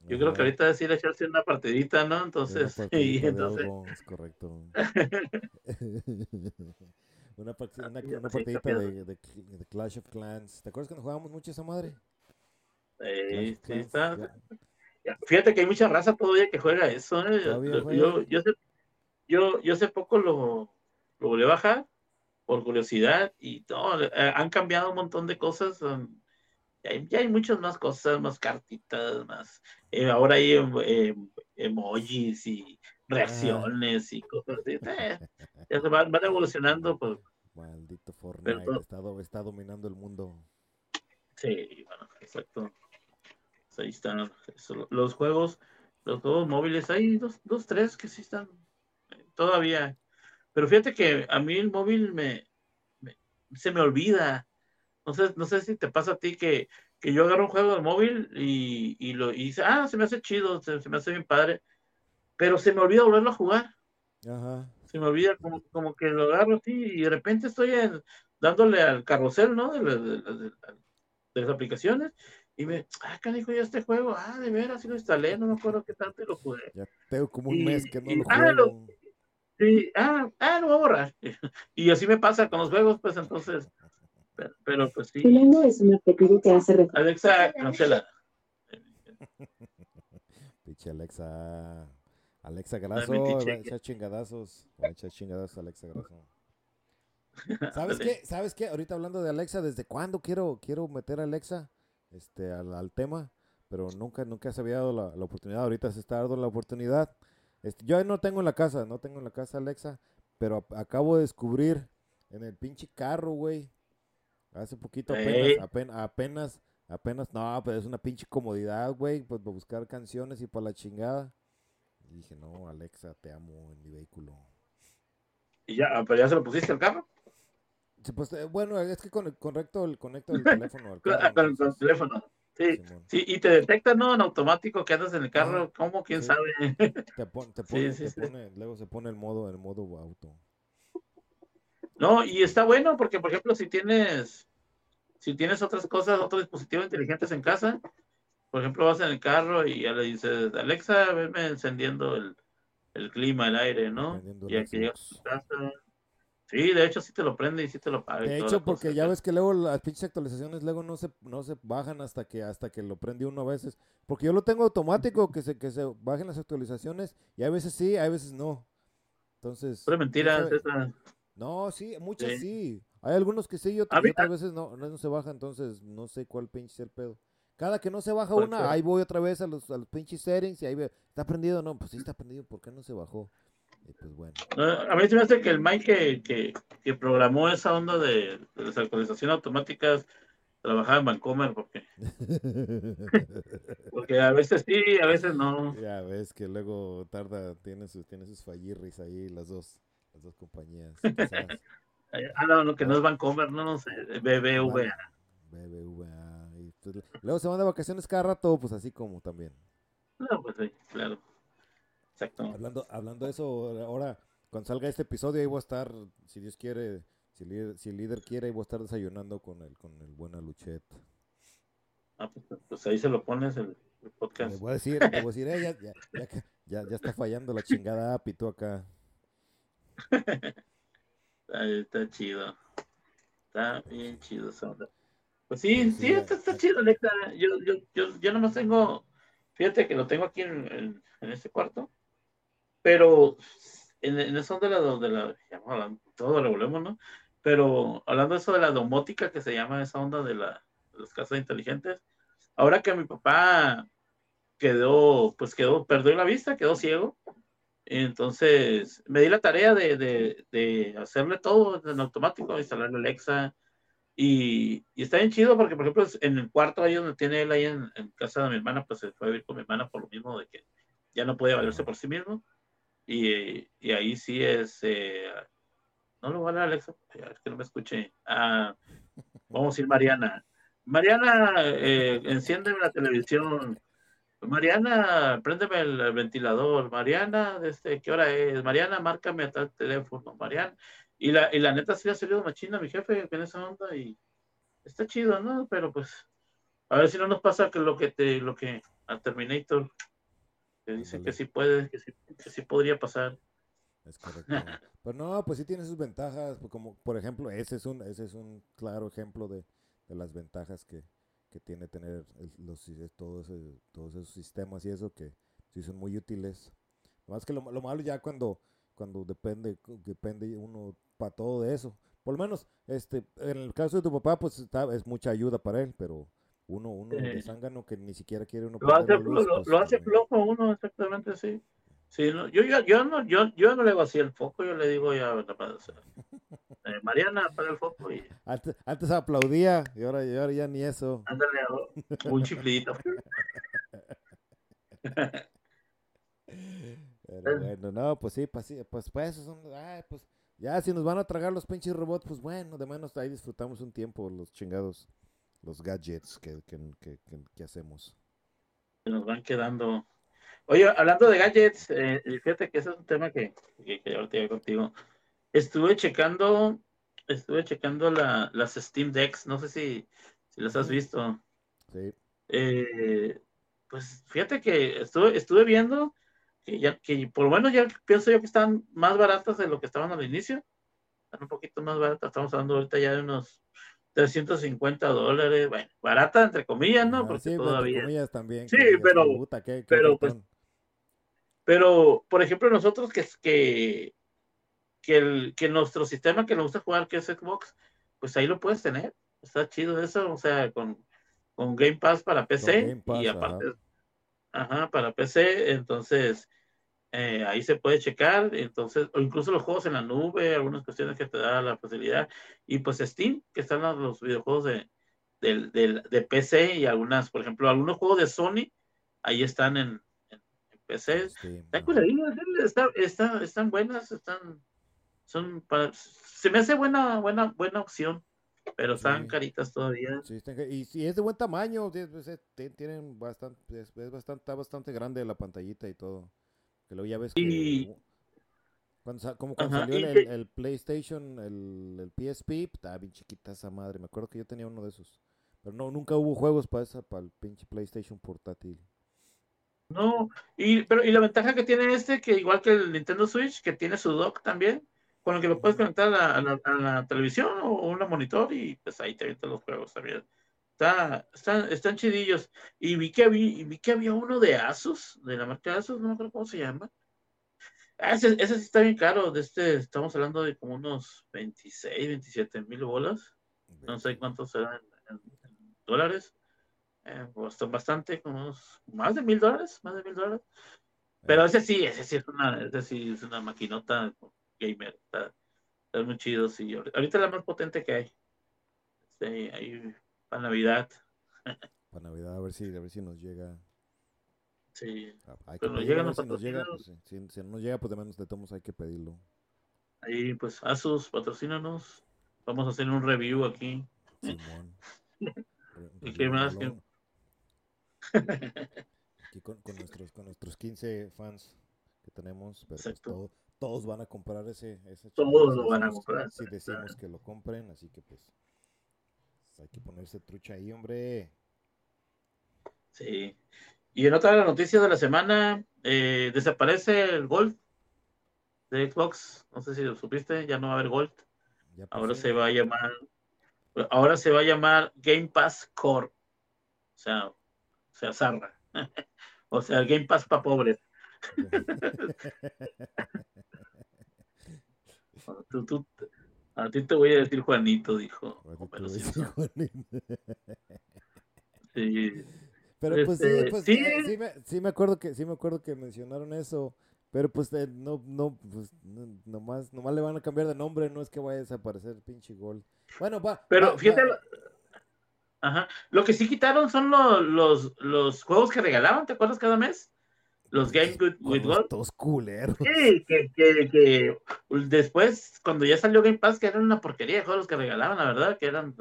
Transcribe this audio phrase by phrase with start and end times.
[0.00, 2.24] Yo creo que ahorita decir echarse una partidita, ¿no?
[2.24, 3.70] Entonces, sí, entonces...
[3.92, 4.64] es correcto.
[7.36, 10.60] una, partida, una, una partidita de, de, de, Clash of Clans.
[10.62, 11.94] ¿Te acuerdas cuando jugábamos mucho esa madre?
[12.98, 14.34] Sí, sí está.
[15.26, 17.26] Fíjate que hay mucha raza todavía que juega eso.
[17.26, 17.42] ¿eh?
[17.44, 18.52] Yo, yo, yo, sé,
[19.26, 20.74] yo, yo hace poco lo,
[21.18, 21.86] lo volví a bajar
[22.44, 24.04] por curiosidad y todo.
[24.04, 25.80] Eh, han cambiado un montón de cosas.
[25.82, 26.22] Um,
[27.08, 29.62] ya hay, muchas más cosas, más cartitas, más.
[29.90, 30.52] Eh, ahora hay
[30.84, 31.14] eh,
[31.54, 34.78] emojis y reacciones y cosas así.
[34.82, 35.18] Eh,
[35.70, 36.98] ya se van, evolucionando.
[36.98, 37.18] Pues.
[37.54, 38.64] Maldito Fortnite,
[39.20, 40.42] está, dominando el mundo.
[41.36, 42.72] Sí, bueno, exacto.
[43.74, 44.30] Pues ahí están
[44.90, 45.58] los juegos,
[46.04, 46.90] los juegos móviles.
[46.90, 48.48] Hay dos, dos, tres que sí están
[49.34, 49.96] todavía.
[50.52, 52.46] Pero fíjate que a mí el móvil me
[53.54, 54.46] se me olvida
[55.04, 56.68] no sé, no sé si te pasa a ti que,
[57.00, 60.04] que yo agarro un juego de móvil y, y lo y dice, ah, se me
[60.04, 61.62] hace chido, se, me hace bien padre,
[62.36, 63.74] pero se me olvida volverlo a jugar.
[64.28, 64.68] Ajá.
[64.84, 67.72] Se me olvida como, como que lo agarro así y de repente estoy
[68.40, 69.72] dándole al carrusel, ¿no?
[69.72, 70.52] De, de,
[71.34, 72.12] las aplicaciones
[72.56, 75.54] y me, ah, canijo, ya este juego, ah, de veras, sí lo instalé, no me
[75.54, 76.70] acuerdo qué tanto lo jugué.
[76.74, 78.86] Ya tengo como un mes que no lo ah, juego.
[79.58, 81.14] sí, ah, ah, lo voy a borrar.
[81.74, 83.68] Y así me pasa con los juegos, pues entonces
[84.64, 85.22] pero, pues sí.
[85.64, 87.34] es un apellido que hace referencia.
[87.34, 88.06] Alexa, cancela.
[90.64, 91.86] Piche Alexa.
[92.42, 94.66] Alexa Graso, va a echar chingadazos.
[94.82, 96.26] Va a echar chingadazos Alexa Graso.
[97.72, 98.20] ¿Sabes qué?
[98.24, 98.68] ¿Sabes qué?
[98.68, 101.70] Ahorita hablando de Alexa, ¿desde cuándo quiero, quiero meter a Alexa
[102.12, 103.30] este, al, tema?
[103.68, 105.62] Pero nunca, nunca se había dado la, oportunidad.
[105.62, 107.14] Ahorita se está dando la oportunidad.
[107.62, 110.00] Este, yo no tengo en la casa, no tengo en la casa Alexa,
[110.38, 111.88] pero acabo de descubrir
[112.30, 113.70] en el pinche carro, güey.
[114.52, 119.52] Hace poquito apenas, apenas, apenas, apenas, no, pero es una pinche comodidad, güey, pues para
[119.52, 121.32] buscar canciones y para la chingada.
[122.10, 124.36] Y dije, no, Alexa, te amo en mi vehículo.
[125.66, 127.08] ¿Y ya, pero ya se lo pusiste al carro?
[128.14, 131.34] Pues, eh, bueno, es que con, conecto, el, conecto el teléfono al carro.
[131.34, 132.24] con, el teléfono.
[132.54, 134.14] Sí, sí, y te detecta, ¿no?
[134.14, 136.02] En automático que andas en el carro, ¿cómo?
[136.02, 136.52] ¿Quién sabe?
[137.16, 140.36] Te, pone, te pone, luego se pone el modo, el modo auto.
[141.96, 144.48] No, y está bueno porque, por ejemplo, si tienes,
[145.18, 147.80] si tienes otras cosas, otros dispositivos inteligentes en casa,
[148.50, 152.36] por ejemplo, vas en el carro y ya le dices, Alexa, venme encendiendo el,
[152.92, 154.22] el clima, el aire, ¿no?
[154.46, 155.72] Y aquí llegas a tu casa.
[156.52, 158.26] Sí, de hecho sí te lo prende y sí te lo paga.
[158.26, 161.56] De hecho, porque ya ves que luego las pinches actualizaciones luego no se, no se
[161.62, 163.78] bajan hasta que hasta que lo prende uno a veces.
[164.04, 167.72] Porque yo lo tengo automático, que se, que se bajen las actualizaciones y a veces
[167.72, 168.66] sí, a veces no.
[169.36, 169.82] Entonces...
[169.86, 170.92] Pero mentira, esa...
[171.34, 172.84] No, sí, muchas sí.
[173.00, 176.48] Hay algunos que sí y otras, veces no, no se baja, entonces no sé cuál
[176.48, 177.18] pinche es el pedo.
[177.56, 180.20] Cada que no se baja una, ahí voy otra vez a los, a los pinches
[180.20, 181.62] settings y ahí ve, ¿está prendido?
[181.62, 183.30] No, pues sí está prendido, ¿por qué no se bajó?
[183.88, 184.32] Y pues bueno.
[184.88, 188.78] a mí se me hace que el Mike que, que, programó esa onda de, las
[188.78, 190.06] actualizaciones automáticas
[190.60, 191.84] trabajaba en Vancomer porque
[193.90, 195.74] porque a veces sí, a veces no.
[195.80, 199.80] Ya ves que luego tarda, tiene sus, tiene sus fallirris ahí las dos,
[200.14, 200.94] las dos compañías.
[202.36, 203.90] ah, no, no, que no es Vancomer, no, no sé,
[204.20, 204.94] BBVA.
[205.50, 206.42] BBVA.
[206.82, 209.52] Pues, luego se van de vacaciones cada rato, pues así como también.
[210.18, 211.18] No, pues sí, claro.
[212.24, 212.44] Exacto.
[212.44, 214.18] Hablando, hablando de eso, ahora,
[214.50, 215.92] cuando salga este episodio, ahí voy a estar,
[216.26, 217.44] si Dios quiere, si,
[217.76, 220.82] si el líder quiere, ahí voy a estar desayunando con el, con el buen Aluchet.
[222.18, 223.76] Ah, pues, pues, ahí se lo pones el,
[224.18, 224.52] podcast.
[224.54, 225.92] Le voy a decir, le voy a decir, eh, ya, ya,
[226.66, 228.84] ya, ya, está fallando la chingada app acá.
[231.48, 232.56] está, chido.
[233.46, 234.74] Está bien chido esa
[235.52, 237.10] pues sí, sí, está, chido, Alexa.
[237.36, 239.04] Yo, yo, yo, yo nomás tengo,
[239.52, 241.90] fíjate que lo tengo aquí en, en, este cuarto,
[242.82, 243.36] pero
[244.00, 245.36] en, en eso de la, de la,
[246.18, 246.98] volvemos, ¿no?
[247.40, 250.98] Pero hablando de eso de la domótica, que se llama esa onda de, la, de
[250.98, 252.00] las casas inteligentes,
[252.56, 253.88] ahora que mi papá
[254.58, 257.16] quedó, pues quedó, perdió la vista, quedó ciego,
[257.84, 263.54] entonces me di la tarea de, de, de hacerle todo en automático, instalarle Alexa,
[264.14, 267.64] y, está bien chido porque, por ejemplo, en el cuarto ahí donde tiene él, ahí
[267.64, 270.08] en, casa de mi hermana, pues se fue a vivir con mi hermana por lo
[270.08, 270.66] mismo de que
[271.14, 272.44] ya no podía valerse por sí mismo.
[273.06, 274.78] Y, y ahí sí es.
[274.82, 275.32] Eh,
[276.22, 278.14] no lo vale Alexa, es que no me escuche.
[278.24, 278.76] Ah,
[279.48, 280.44] vamos a ir Mariana.
[280.84, 283.78] Mariana, eh, enciéndeme la televisión.
[284.40, 286.90] Mariana, préndeme el ventilador.
[286.90, 288.62] Mariana, desde qué hora es?
[288.64, 290.34] Mariana, márcame a tal teléfono.
[290.34, 290.76] Mariana,
[291.18, 294.18] y la, y la neta sí ha salido machina mi jefe en esa onda y
[294.84, 295.68] está chido, ¿no?
[295.68, 296.26] Pero pues,
[296.88, 299.90] a ver si no nos pasa que lo que te, lo que a Terminator,
[300.84, 303.38] que dicen que sí puede, que sí, que sí podría pasar.
[304.04, 304.52] Es correcto.
[305.02, 308.24] Pero no, pues sí tiene sus ventajas, pues, como por ejemplo, ese es un, ese
[308.24, 309.64] es un claro ejemplo de,
[310.08, 311.04] de las ventajas que,
[311.50, 312.24] que tiene tener
[312.58, 313.50] los, todos,
[313.92, 315.34] todos esos sistemas y eso que
[315.74, 316.72] sí son muy útiles.
[317.26, 318.60] Más que lo, lo malo ya cuando,
[318.94, 321.96] cuando depende, depende uno para todo de eso.
[322.22, 325.58] Por lo menos, este, en el caso de tu papá, pues está, es mucha ayuda
[325.58, 326.28] para él, pero
[326.72, 328.78] uno, uno de zángano que ni siquiera quiere uno.
[328.80, 331.62] Lo hace, lo, pues, hace flojo uno, exactamente, sí.
[332.08, 334.74] Sí, no, yo, yo, yo, no, yo, yo no le hago así el foco, yo
[334.74, 335.32] le digo ya,
[336.84, 338.22] eh, Mariana, apaga el foco y...
[338.44, 341.22] Antes, antes aplaudía y ahora, y ahora ya ni eso.
[341.24, 341.60] Ándale,
[342.26, 342.92] un chiflito.
[347.26, 351.04] Pero bueno, no, pues sí, pues, sí, pues, pues, son, ay, pues, ya, si nos
[351.04, 354.52] van a tragar los pinches robots, pues bueno, de menos ahí disfrutamos un tiempo los
[354.52, 355.08] chingados,
[355.62, 357.18] los gadgets que, que,
[357.54, 358.14] que, hacemos.
[359.04, 360.06] Nos van quedando.
[360.66, 363.54] Oye, hablando de gadgets, eh, fíjate que ese es un tema que,
[364.06, 364.92] ahorita contigo.
[365.52, 366.80] Estuve checando,
[367.26, 370.08] estuve checando la, las Steam Decks, no sé si,
[370.48, 371.40] si las has visto.
[371.92, 372.12] Sí.
[372.48, 373.42] Eh,
[373.88, 376.14] pues fíjate que estuve, estuve viendo
[376.64, 379.80] que ya, que por lo menos ya pienso yo que están más baratas de lo
[379.80, 380.64] que estaban al inicio.
[381.24, 383.62] Están un poquito más baratas, estamos hablando ahorita ya de unos
[384.12, 387.18] 350 dólares, bueno, barata entre comillas, ¿no?
[387.18, 388.00] Ah, Porque sí, todavía.
[388.00, 388.68] Entre comillas también.
[388.68, 389.48] Sí, pero,
[389.86, 390.36] pero, pues,
[391.64, 394.14] pero, por ejemplo, nosotros que, que,
[395.00, 397.74] que, el, que nuestro sistema que nos gusta jugar, que es Xbox,
[398.18, 399.14] pues ahí lo puedes tener.
[399.40, 401.04] Está chido eso, o sea, con,
[401.54, 403.74] con Game Pass para PC y aparte,
[404.52, 404.90] ajá.
[404.90, 406.48] para PC, entonces
[407.12, 411.16] eh, ahí se puede checar, entonces, o incluso los juegos en la nube, algunas cuestiones
[411.16, 412.28] que te da la facilidad,
[412.66, 414.88] y pues Steam, que están los, videojuegos de,
[415.40, 418.72] de, PC y algunas, por ejemplo, algunos juegos de Sony,
[419.22, 420.00] ahí están en,
[420.86, 421.28] PC.
[423.04, 424.62] están, están buenas, están,
[425.24, 428.24] son se me hace buena, buena, buena opción
[428.76, 430.22] pero están caritas todavía.
[430.70, 435.88] y si es de buen tamaño, tienen bastante, es, bastante, está bastante grande la pantallita
[435.88, 436.30] y todo.
[436.92, 437.96] Que luego ya ves que
[439.02, 443.98] cuando, como cuando salió el, PlayStation, el, el, PSP, estaba bien chiquita esa madre.
[443.98, 445.18] Me acuerdo que yo tenía uno de esos.
[445.62, 448.78] Pero no, nunca hubo juegos para esa, para el pinche PlayStation portátil.
[449.88, 453.62] No, y, pero, y la ventaja que tiene este, que igual que el Nintendo Switch,
[453.62, 454.86] que tiene su dock también,
[455.22, 459.14] con el que lo puedes conectar a, la, televisión o, un monitor y pues ahí
[459.14, 460.22] te avientan los juegos también.
[460.82, 462.50] Está, están, están chidillos.
[462.80, 466.08] Y vi que había, vi que había uno de Asus, de la marca Asus, no
[466.08, 466.90] me acuerdo cómo se llama.
[467.98, 469.30] Ah, ese, ese, sí está bien caro.
[469.30, 473.32] De este, estamos hablando de como unos 26, 27 mil bolas.
[473.82, 475.20] No sé cuántos serán en,
[475.86, 476.34] dólares.
[477.04, 477.28] Eh,
[477.68, 478.52] bastante, como
[478.86, 480.40] más de mil dólares, más de mil dólares.
[481.24, 484.12] Pero ese sí, ese sí es una, ese sí es una maquinota
[484.58, 484.98] gamer.
[485.04, 485.32] Está,
[486.02, 486.74] muy chido, sí.
[486.74, 488.12] Ahorita es la más potente que hay.
[489.20, 489.94] Sí, ahí
[490.32, 490.88] para Navidad.
[491.90, 493.54] Para Navidad, a ver si, a ver si nos llega.
[494.72, 495.14] Sí.
[495.26, 497.96] Ah, hay que nos llega, si nos llega, pues, si, no nos llega, pues de
[497.96, 499.20] menos de tomos hay que pedirlo.
[500.00, 502.02] Ahí, pues, Asus, patrocínanos.
[502.46, 503.84] Vamos a hacer un review aquí.
[504.22, 504.74] Simón.
[506.00, 506.56] ¿Y qué más?
[509.28, 511.54] Aquí con, con, nuestros, con nuestros 15 fans
[512.02, 514.80] que tenemos, pero pues todo, todos van a comprar ese.
[514.86, 516.30] ese todos lo van a comprar.
[516.30, 518.20] Si decimos que lo compren, así que pues
[519.58, 521.30] hay que ponerse trucha ahí, hombre.
[522.90, 523.36] Sí.
[523.94, 527.58] Y en otra noticia de la semana, eh, desaparece el Gold
[528.70, 529.46] de Xbox.
[529.52, 531.12] No sé si lo supiste, ya no va a haber Gold.
[531.90, 532.92] ahora se va a llamar,
[533.90, 536.06] ahora se va a llamar Game Pass Core.
[536.06, 537.36] O sea, o
[537.92, 538.54] sea, zarra.
[539.48, 540.82] o sea, Game Pass para pobres.
[546.54, 548.42] a ti te voy a decir Juanito, dijo.
[551.74, 552.24] sí.
[552.78, 553.78] Pero pues, sí, este, pues ¿sí?
[554.18, 556.74] me, sí, me, acuerdo que sí me acuerdo que mencionaron eso,
[557.12, 558.72] pero pues eh, no no pues
[559.24, 562.34] nomás nomás le van a cambiar de nombre, no es que vaya a desaparecer pinche
[562.34, 562.64] gol.
[562.98, 563.40] Bueno, va.
[563.48, 564.02] Pero fíjate
[565.42, 565.68] Ajá.
[565.90, 569.91] Lo que sí quitaron son los, los, los juegos que regalaban, ¿te acuerdas cada mes?
[570.52, 571.68] Los Game Good with Gold.
[571.68, 572.56] Todos culeros.
[572.58, 574.18] Sí, que, que, que,
[574.50, 578.04] después, cuando ya salió Game Pass, que eran una porquería de juegos que regalaban, la
[578.04, 578.74] verdad, que eran,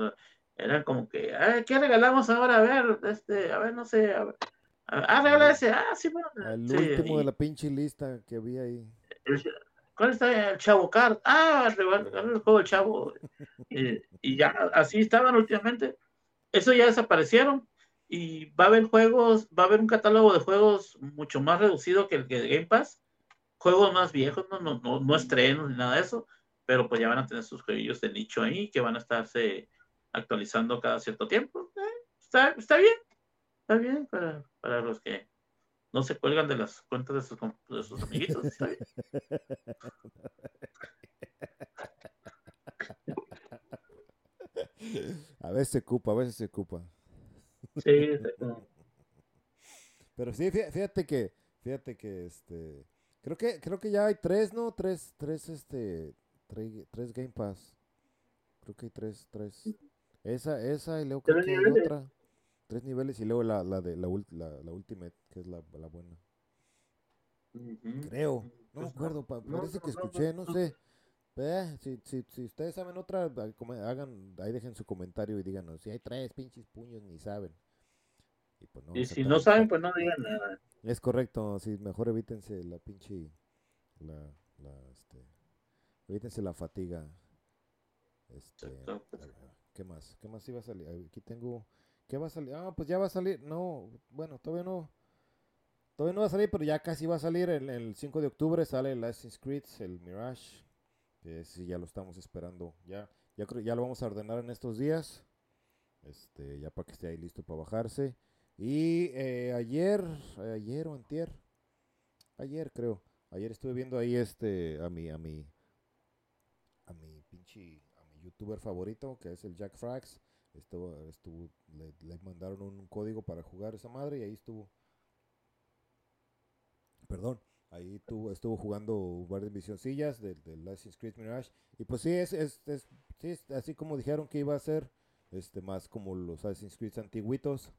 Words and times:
eran 0.57 0.83
como 0.83 1.07
que, 1.07 1.33
¿qué 1.65 1.79
regalamos 1.79 2.29
ahora? 2.29 2.57
A 2.57 2.61
ver, 2.61 2.99
este, 3.05 3.53
a 3.53 3.59
ver, 3.59 3.73
no 3.73 3.85
sé, 3.85 4.13
a 4.13 4.25
ver. 4.25 4.35
Ah, 4.85 5.21
regala 5.23 5.51
ese, 5.51 5.69
ah, 5.69 5.95
sí, 5.95 6.09
bueno. 6.09 6.27
El 6.45 6.69
último 6.69 7.19
de 7.19 7.23
la 7.23 7.31
pinche 7.31 7.69
lista 7.69 8.19
que 8.27 8.35
había 8.35 8.63
ahí. 8.63 8.85
¿Cuál 9.95 10.09
está? 10.09 10.51
El 10.51 10.57
Chavo 10.57 10.89
Card. 10.89 11.19
Ah, 11.23 11.73
el 11.77 12.39
juego 12.41 12.57
del 12.57 12.67
Chavo. 12.67 13.13
y, 13.69 14.01
y 14.21 14.35
ya, 14.35 14.49
así 14.73 14.99
estaban 14.99 15.35
últimamente. 15.35 15.95
Eso 16.51 16.73
ya 16.73 16.85
desaparecieron 16.85 17.65
y 18.13 18.51
va 18.55 18.65
a 18.65 18.67
haber 18.67 18.83
juegos, 18.83 19.47
va 19.57 19.63
a 19.63 19.67
haber 19.67 19.79
un 19.79 19.87
catálogo 19.87 20.33
de 20.33 20.39
juegos 20.39 20.97
mucho 20.99 21.39
más 21.39 21.61
reducido 21.61 22.09
que 22.09 22.15
el 22.15 22.27
de 22.27 22.49
Game 22.49 22.67
Pass, 22.67 23.01
juegos 23.57 23.93
más 23.93 24.11
viejos, 24.11 24.47
no, 24.51 24.59
no, 24.59 24.81
no, 24.83 24.99
no 24.99 25.15
estrenos 25.15 25.69
ni 25.69 25.77
nada 25.77 25.95
de 25.95 26.01
eso, 26.01 26.27
pero 26.65 26.89
pues 26.89 26.99
ya 26.99 27.07
van 27.07 27.19
a 27.19 27.25
tener 27.25 27.41
sus 27.41 27.61
jueguillos 27.61 28.01
de 28.01 28.11
nicho 28.11 28.43
ahí 28.43 28.69
que 28.69 28.81
van 28.81 28.95
a 28.95 28.99
estarse 28.99 29.69
actualizando 30.11 30.81
cada 30.81 30.99
cierto 30.99 31.25
tiempo. 31.25 31.71
Eh, 31.77 32.05
está, 32.19 32.49
está 32.49 32.75
bien, 32.75 32.95
está 33.61 33.77
bien 33.77 34.05
para, 34.07 34.43
para 34.59 34.81
los 34.81 34.99
que 34.99 35.29
no 35.93 36.03
se 36.03 36.17
cuelgan 36.17 36.49
de 36.49 36.57
las 36.57 36.81
cuentas 36.81 37.15
de 37.15 37.21
sus, 37.21 37.39
de 37.69 37.83
sus 37.83 38.03
amiguitos. 38.03 38.43
Está 38.43 38.67
bien. 38.67 38.77
A 45.39 45.51
veces 45.51 45.69
se 45.69 45.77
ocupa, 45.77 46.11
a 46.11 46.15
veces 46.15 46.35
se 46.35 46.45
ocupa. 46.45 46.83
Sí, 47.77 48.09
Pero 50.15 50.33
sí, 50.33 50.51
fíjate 50.51 51.05
que, 51.05 51.33
fíjate 51.61 51.95
que 51.95 52.25
este, 52.25 52.85
creo 53.21 53.37
que, 53.37 53.59
creo 53.61 53.79
que 53.79 53.91
ya 53.91 54.07
hay 54.07 54.15
tres, 54.15 54.53
¿no? 54.53 54.73
Tres, 54.73 55.13
tres, 55.17 55.47
este, 55.49 56.13
tres, 56.47 57.13
Game 57.13 57.29
Pass. 57.29 57.75
Creo 58.59 58.75
que 58.75 58.87
hay 58.87 58.89
tres, 58.91 59.27
tres. 59.31 59.69
Esa, 60.23 60.61
esa 60.63 61.01
y 61.01 61.05
luego 61.05 61.21
creo 61.21 61.43
que 61.43 61.51
hay 61.51 61.65
otra. 61.65 62.11
Tres 62.67 62.83
niveles 62.83 63.19
y 63.19 63.25
luego 63.25 63.43
la, 63.43 63.63
la 63.63 63.81
de 63.81 63.97
la, 63.97 64.07
la, 64.29 64.49
la 64.63 64.71
Ultimate, 64.71 65.15
que 65.29 65.41
es 65.41 65.47
la, 65.47 65.63
la 65.73 65.87
buena. 65.87 66.17
Creo, 68.09 68.43
no 68.73 68.81
me 68.81 68.87
pues 68.87 68.95
acuerdo, 68.95 69.25
parece 69.25 69.79
que 69.79 69.89
escuché, 69.89 70.33
no 70.33 70.45
sé. 70.45 70.73
Eh, 71.37 71.77
si, 71.79 71.97
si, 72.03 72.23
si 72.23 72.43
ustedes 72.43 72.75
saben 72.75 72.97
otra, 72.97 73.23
hagan, 73.23 74.35
ahí 74.39 74.51
dejen 74.51 74.75
su 74.75 74.83
comentario 74.85 75.39
y 75.39 75.43
díganos. 75.43 75.81
Si 75.81 75.89
hay 75.89 75.99
tres 75.99 76.33
pinches 76.33 76.67
puños, 76.67 77.01
ni 77.03 77.17
saben. 77.19 77.53
Y, 78.59 78.67
pues 78.67 78.85
no, 78.85 78.93
si 79.05 79.23
no 79.23 79.39
saben, 79.39 79.67
pues 79.67 79.81
no 79.81 79.91
digan 79.95 80.21
nada. 80.21 80.59
Es 80.83 80.99
correcto, 80.99 81.57
si 81.59 81.77
mejor 81.77 82.09
evítense 82.09 82.63
la 82.63 82.79
pinche. 82.79 83.31
La, 83.99 84.15
la, 84.57 84.71
este, 84.91 85.25
evítense 86.07 86.41
la 86.41 86.53
fatiga. 86.53 87.07
Este, 88.29 88.67
¿Qué 89.73 89.83
más? 89.83 90.17
¿Qué 90.19 90.27
más 90.27 90.47
iba 90.49 90.59
a 90.59 90.63
salir? 90.63 90.87
Aquí 91.07 91.21
tengo. 91.21 91.65
¿Qué 92.07 92.17
va 92.17 92.27
a 92.27 92.29
salir? 92.29 92.53
Ah, 92.55 92.73
pues 92.75 92.89
ya 92.89 92.97
va 92.97 93.05
a 93.05 93.09
salir. 93.09 93.41
No, 93.41 93.89
bueno, 94.09 94.37
todavía 94.39 94.65
no. 94.65 94.91
Todavía 95.95 96.15
no 96.15 96.21
va 96.21 96.27
a 96.27 96.31
salir, 96.31 96.49
pero 96.49 96.63
ya 96.63 96.79
casi 96.79 97.05
va 97.05 97.15
a 97.15 97.19
salir. 97.19 97.49
El, 97.49 97.69
el 97.69 97.95
5 97.95 98.21
de 98.21 98.27
octubre 98.27 98.65
sale 98.65 98.91
el 98.91 99.03
Assassin's 99.03 99.39
Creed, 99.39 99.63
el 99.79 99.99
Mirage 100.01 100.70
que 101.21 101.45
sí 101.45 101.65
ya 101.65 101.77
lo 101.77 101.85
estamos 101.85 102.17
esperando. 102.17 102.75
Ya, 102.85 103.09
ya 103.37 103.45
creo 103.45 103.61
ya 103.61 103.75
lo 103.75 103.83
vamos 103.83 104.01
a 104.03 104.07
ordenar 104.07 104.39
en 104.39 104.49
estos 104.49 104.77
días. 104.77 105.23
Este, 106.03 106.59
ya 106.59 106.71
para 106.71 106.85
que 106.85 106.93
esté 106.93 107.07
ahí 107.07 107.17
listo 107.17 107.43
para 107.43 107.59
bajarse. 107.59 108.15
Y 108.57 109.05
eh, 109.13 109.53
ayer, 109.53 110.03
ayer 110.53 110.87
o 110.87 110.95
antier, 110.95 111.31
ayer 112.37 112.71
creo, 112.71 113.01
ayer 113.29 113.51
estuve 113.51 113.73
viendo 113.73 113.97
ahí 113.97 114.15
este 114.15 114.79
a 114.81 114.89
mi 114.89 115.09
a 115.09 115.17
mi 115.17 115.47
a 116.85 116.93
mi 116.93 117.21
pinche, 117.29 117.81
a 117.97 118.05
mi 118.05 118.21
youtuber 118.21 118.59
favorito, 118.59 119.17
que 119.19 119.31
es 119.33 119.43
el 119.45 119.55
Jack 119.55 119.77
Frax. 119.77 120.19
Estuvo, 120.53 121.07
estuvo, 121.07 121.49
le 122.01 122.17
mandaron 122.23 122.61
un 122.61 122.87
código 122.87 123.21
para 123.21 123.41
jugar 123.41 123.73
esa 123.73 123.87
madre 123.89 124.19
y 124.19 124.23
ahí 124.23 124.33
estuvo. 124.33 124.69
Perdón, 127.07 127.39
ahí 127.71 127.95
estuvo, 127.95 128.31
estuvo 128.31 128.57
jugando 128.57 128.95
un 128.95 129.27
par 129.27 129.41
de 129.41 129.49
misioncillas 129.49 130.21
del 130.21 130.41
de 130.43 130.71
Assassin's 130.71 130.97
Creed 130.97 131.15
Mirage. 131.17 131.51
Y 131.77 131.85
pues 131.85 132.01
sí, 132.01 132.11
es, 132.11 132.33
es, 132.33 132.61
es, 132.67 132.87
sí, 133.17 133.35
así 133.53 133.73
como 133.73 133.97
dijeron 133.97 134.27
que 134.27 134.39
iba 134.39 134.55
a 134.55 134.59
ser, 134.59 134.91
este, 135.31 135.61
más 135.61 135.87
como 135.87 136.13
los 136.13 136.45
Assassin's 136.45 136.77
Creed 136.77 136.99
antiguitos. 136.99 137.71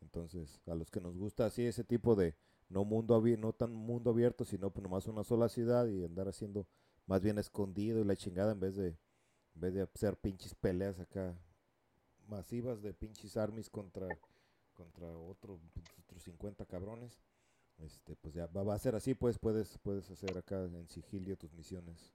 Entonces, 0.00 0.60
a 0.66 0.74
los 0.74 0.90
que 0.90 1.00
nos 1.00 1.16
gusta 1.16 1.46
así 1.46 1.64
ese 1.64 1.84
tipo 1.84 2.14
de, 2.14 2.34
no 2.68 2.84
mundo 2.84 3.20
no 3.38 3.52
tan 3.52 3.72
mundo 3.74 4.10
abierto, 4.10 4.44
sino 4.44 4.70
pues 4.70 4.82
nomás 4.82 5.06
una 5.06 5.24
sola 5.24 5.48
ciudad 5.48 5.86
y 5.86 6.04
andar 6.04 6.28
haciendo 6.28 6.66
más 7.06 7.22
bien 7.22 7.38
escondido 7.38 8.00
y 8.00 8.04
la 8.04 8.16
chingada 8.16 8.52
en 8.52 8.60
vez 8.60 8.76
de, 8.76 8.88
en 8.88 9.60
vez 9.60 9.74
de 9.74 9.82
hacer 9.82 10.16
pinches 10.16 10.54
peleas 10.54 10.98
acá 11.00 11.36
masivas 12.28 12.82
de 12.82 12.94
pinches 12.94 13.36
armies 13.36 13.68
contra, 13.68 14.08
contra 14.72 15.06
otro, 15.16 15.60
otros 16.02 16.22
50 16.22 16.64
cabrones. 16.66 17.18
Este, 17.78 18.16
pues 18.16 18.34
ya 18.34 18.46
va, 18.46 18.62
va 18.62 18.74
a 18.74 18.78
ser 18.78 18.94
así, 18.94 19.14
pues 19.14 19.38
puedes, 19.38 19.78
puedes 19.78 20.10
hacer 20.10 20.36
acá 20.38 20.62
en 20.64 20.88
sigilio 20.88 21.36
tus 21.36 21.52
misiones. 21.52 22.14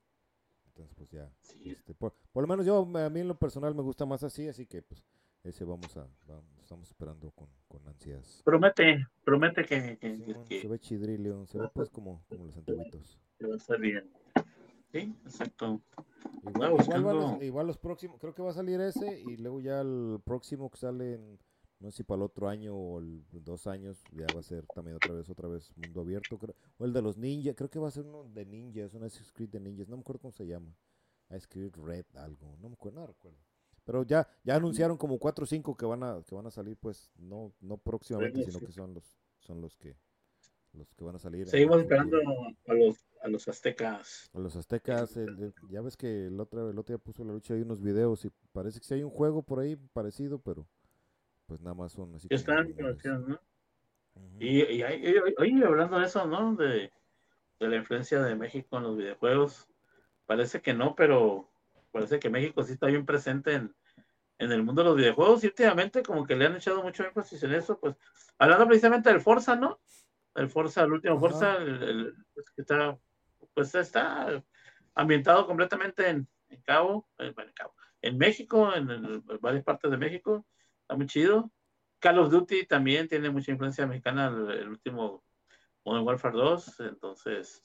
Entonces, 0.68 0.94
pues 0.96 1.10
ya. 1.10 1.30
Sí. 1.42 1.70
Este, 1.72 1.94
por, 1.94 2.14
por 2.32 2.44
lo 2.44 2.48
menos 2.48 2.66
yo, 2.66 2.80
a 2.98 3.10
mí 3.10 3.20
en 3.20 3.28
lo 3.28 3.38
personal 3.38 3.76
me 3.76 3.82
gusta 3.82 4.06
más 4.06 4.24
así, 4.24 4.48
así 4.48 4.66
que 4.66 4.82
pues 4.82 5.04
ese 5.44 5.66
vamos 5.66 5.96
a, 5.98 6.08
vamos, 6.28 6.46
estamos 6.62 6.88
esperando 6.90 7.32
con, 7.32 7.50
con 7.68 7.86
ansias. 7.88 8.42
Promete, 8.46 9.06
promete 9.24 9.64
que, 9.66 9.98
que, 9.98 10.18
Sí, 10.18 10.34
que- 10.48 10.62
se 10.62 10.68
ve 10.68 10.80
chidrillo, 10.80 11.46
se 11.48 11.58
ve 11.58 11.70
pues 11.74 11.90
como, 11.90 12.24
como 12.30 12.46
los 12.46 12.56
antiguitos. 12.58 13.20
que 13.38 13.48
va 13.48 13.54
a 13.54 13.58
estar 13.58 13.80
bien. 13.80 14.10
Sí, 14.92 15.14
exacto. 15.26 15.82
Igual, 16.44 16.74
igual, 16.98 17.16
los, 17.18 17.42
igual 17.44 17.68
los 17.68 17.78
próximos, 17.78 18.20
creo 18.20 18.34
que 18.34 18.42
va 18.42 18.50
a 18.52 18.54
salir 18.54 18.80
ese 18.82 19.20
y 19.22 19.38
luego 19.38 19.60
ya 19.60 19.82
el 19.82 20.20
próximo 20.24 20.70
que 20.70 20.78
sale 20.78 21.14
en, 21.14 21.40
no 21.80 21.92
sé 21.92 21.98
si 21.98 22.04
para 22.04 22.18
el 22.18 22.24
otro 22.24 22.50
año 22.50 22.76
o 22.76 23.00
el, 23.00 23.24
dos 23.32 23.68
años, 23.68 23.98
ya 24.12 24.26
va 24.34 24.42
a 24.42 24.44
ser 24.44 24.66
también 24.68 24.98
otra 24.98 25.14
vez, 25.14 25.30
otra 25.30 25.48
vez 25.48 25.72
mundo 25.78 26.02
abierto. 26.02 26.38
creo- 26.38 26.56
o 26.78 26.86
el 26.86 26.94
de 26.94 27.02
los 27.02 27.18
ninjas, 27.18 27.56
creo 27.56 27.70
que 27.70 27.80
va 27.80 27.88
a 27.88 27.92
ser 27.92 28.06
uno 28.06 28.24
de 28.26 28.46
ninjas, 28.46 28.94
un 28.94 29.04
Assassin's 29.04 29.32
Creed 29.32 29.50
de 29.50 29.60
ninjas, 29.60 29.88
no 29.88 29.96
me 29.98 30.02
acuerdo 30.02 30.22
cómo 30.22 30.32
se 30.34 30.46
llama. 30.46 30.76
Assassin's 31.30 31.48
Creed 31.48 31.76
Red 31.78 32.06
algo, 32.16 32.58
no 32.62 32.70
me 32.70 32.74
acuerdo, 32.74 33.00
no 33.02 33.08
recuerdo. 33.08 33.38
Pero 33.86 34.04
ya, 34.04 34.28
ya 34.44 34.56
anunciaron 34.56 34.98
como 34.98 35.18
cuatro 35.18 35.44
o 35.44 35.48
cinco 35.48 35.76
que 35.76 35.86
van 35.86 36.04
a, 36.04 36.22
que 36.28 36.36
van 36.36 36.46
a 36.46 36.52
salir, 36.52 36.78
pues, 36.78 37.10
no, 37.18 37.54
no 37.62 37.78
próximamente, 37.78 38.44
sino 38.44 38.60
que 38.60 38.72
son 38.74 38.94
los, 38.94 39.16
son 39.40 39.62
los 39.62 39.76
que, 39.78 39.96
los 40.74 40.94
que 40.94 41.04
van 41.04 41.16
a 41.16 41.20
salir. 41.20 41.48
Seguimos 41.48 41.80
esperando 41.82 42.18
a 42.68 42.74
los, 42.74 43.08
a 43.24 43.28
los 43.30 43.48
aztecas. 43.48 44.30
A 44.34 44.40
los 44.40 44.56
aztecas, 44.56 45.18
el- 45.18 45.30
el- 45.42 45.54
ya 45.70 45.82
ves 45.82 45.98
que 45.98 46.28
el 46.28 46.40
otro, 46.40 46.70
el 46.70 46.78
otro 46.78 46.94
día 46.96 47.04
puso 47.04 47.24
la 47.24 47.34
lucha 47.34 47.54
ahí 47.56 47.62
unos 47.62 47.82
videos 47.82 48.26
y 48.26 48.32
parece 48.52 48.80
que 48.80 48.86
sí 48.86 48.94
hay 48.94 49.04
un 49.04 49.10
juego 49.10 49.42
por 49.42 49.60
ahí 49.60 49.76
parecido, 49.76 50.38
pero 50.40 50.68
pues 51.50 51.62
nada 51.62 51.74
más 51.74 51.92
son 51.92 52.16
así 52.16 52.28
están. 52.30 52.74
¿no? 52.78 53.40
Ujú. 54.16 54.38
Y, 54.40 54.62
y, 54.62 54.84
y- 54.84 55.16
oye, 55.38 55.66
hablando 55.66 56.00
de 56.00 56.06
eso, 56.06 56.26
¿no? 56.26 56.56
De, 56.56 56.92
de 57.60 57.68
la 57.68 57.76
influencia 57.76 58.22
de 58.22 58.36
México 58.36 58.78
en 58.78 58.84
los 58.84 58.96
videojuegos. 58.96 59.68
Parece 60.28 60.62
que 60.62 60.74
no, 60.76 60.96
pero 60.96 61.50
parece 61.92 62.20
que 62.20 62.30
México 62.30 62.62
sí 62.64 62.74
está 62.74 62.86
bien 62.86 63.04
presente 63.06 63.54
en, 63.56 63.76
en 64.38 64.52
el 64.52 64.62
mundo 64.64 64.84
de 64.84 64.90
los 64.90 64.98
videojuegos 64.98 65.44
y 65.44 65.48
últimamente 65.48 66.04
como 66.04 66.24
que 66.26 66.36
le 66.36 66.46
han 66.46 66.56
echado 66.56 66.84
mucho 66.84 67.04
énfasis 67.04 67.42
en 67.44 67.54
eso, 67.54 67.80
pues 67.80 67.96
hablando 68.38 68.68
precisamente 68.68 69.10
del 69.10 69.22
Forza, 69.22 69.56
¿no? 69.56 69.80
El 70.36 70.50
Forza, 70.50 70.84
el 70.84 70.94
último. 70.94 71.20
Forza, 71.20 71.58
el, 71.58 71.84
el- 71.84 72.14
pues, 72.36 72.50
que 72.52 72.62
está, 72.62 72.96
pues 73.56 73.74
está 73.74 74.44
ambientado 74.94 75.48
completamente 75.48 76.08
en, 76.08 76.28
en 76.50 76.62
Cabo, 76.62 77.10
eh, 77.18 77.32
bueno, 77.34 77.50
en 77.50 77.56
Cabo, 77.56 77.74
en 78.04 78.18
México, 78.20 78.74
en, 78.76 78.90
en 78.92 79.24
varias 79.42 79.64
partes 79.64 79.90
de 79.90 79.98
México, 79.98 80.46
está 80.90 80.96
muy 80.98 81.06
chido. 81.06 81.52
Call 82.00 82.18
of 82.18 82.32
Duty 82.32 82.66
también 82.66 83.08
tiene 83.08 83.30
mucha 83.30 83.52
influencia 83.52 83.86
mexicana, 83.86 84.28
el, 84.28 84.50
el 84.58 84.70
último 84.70 85.24
Modern 85.86 86.06
Warfare 86.08 86.36
2, 86.36 86.80
entonces 86.80 87.64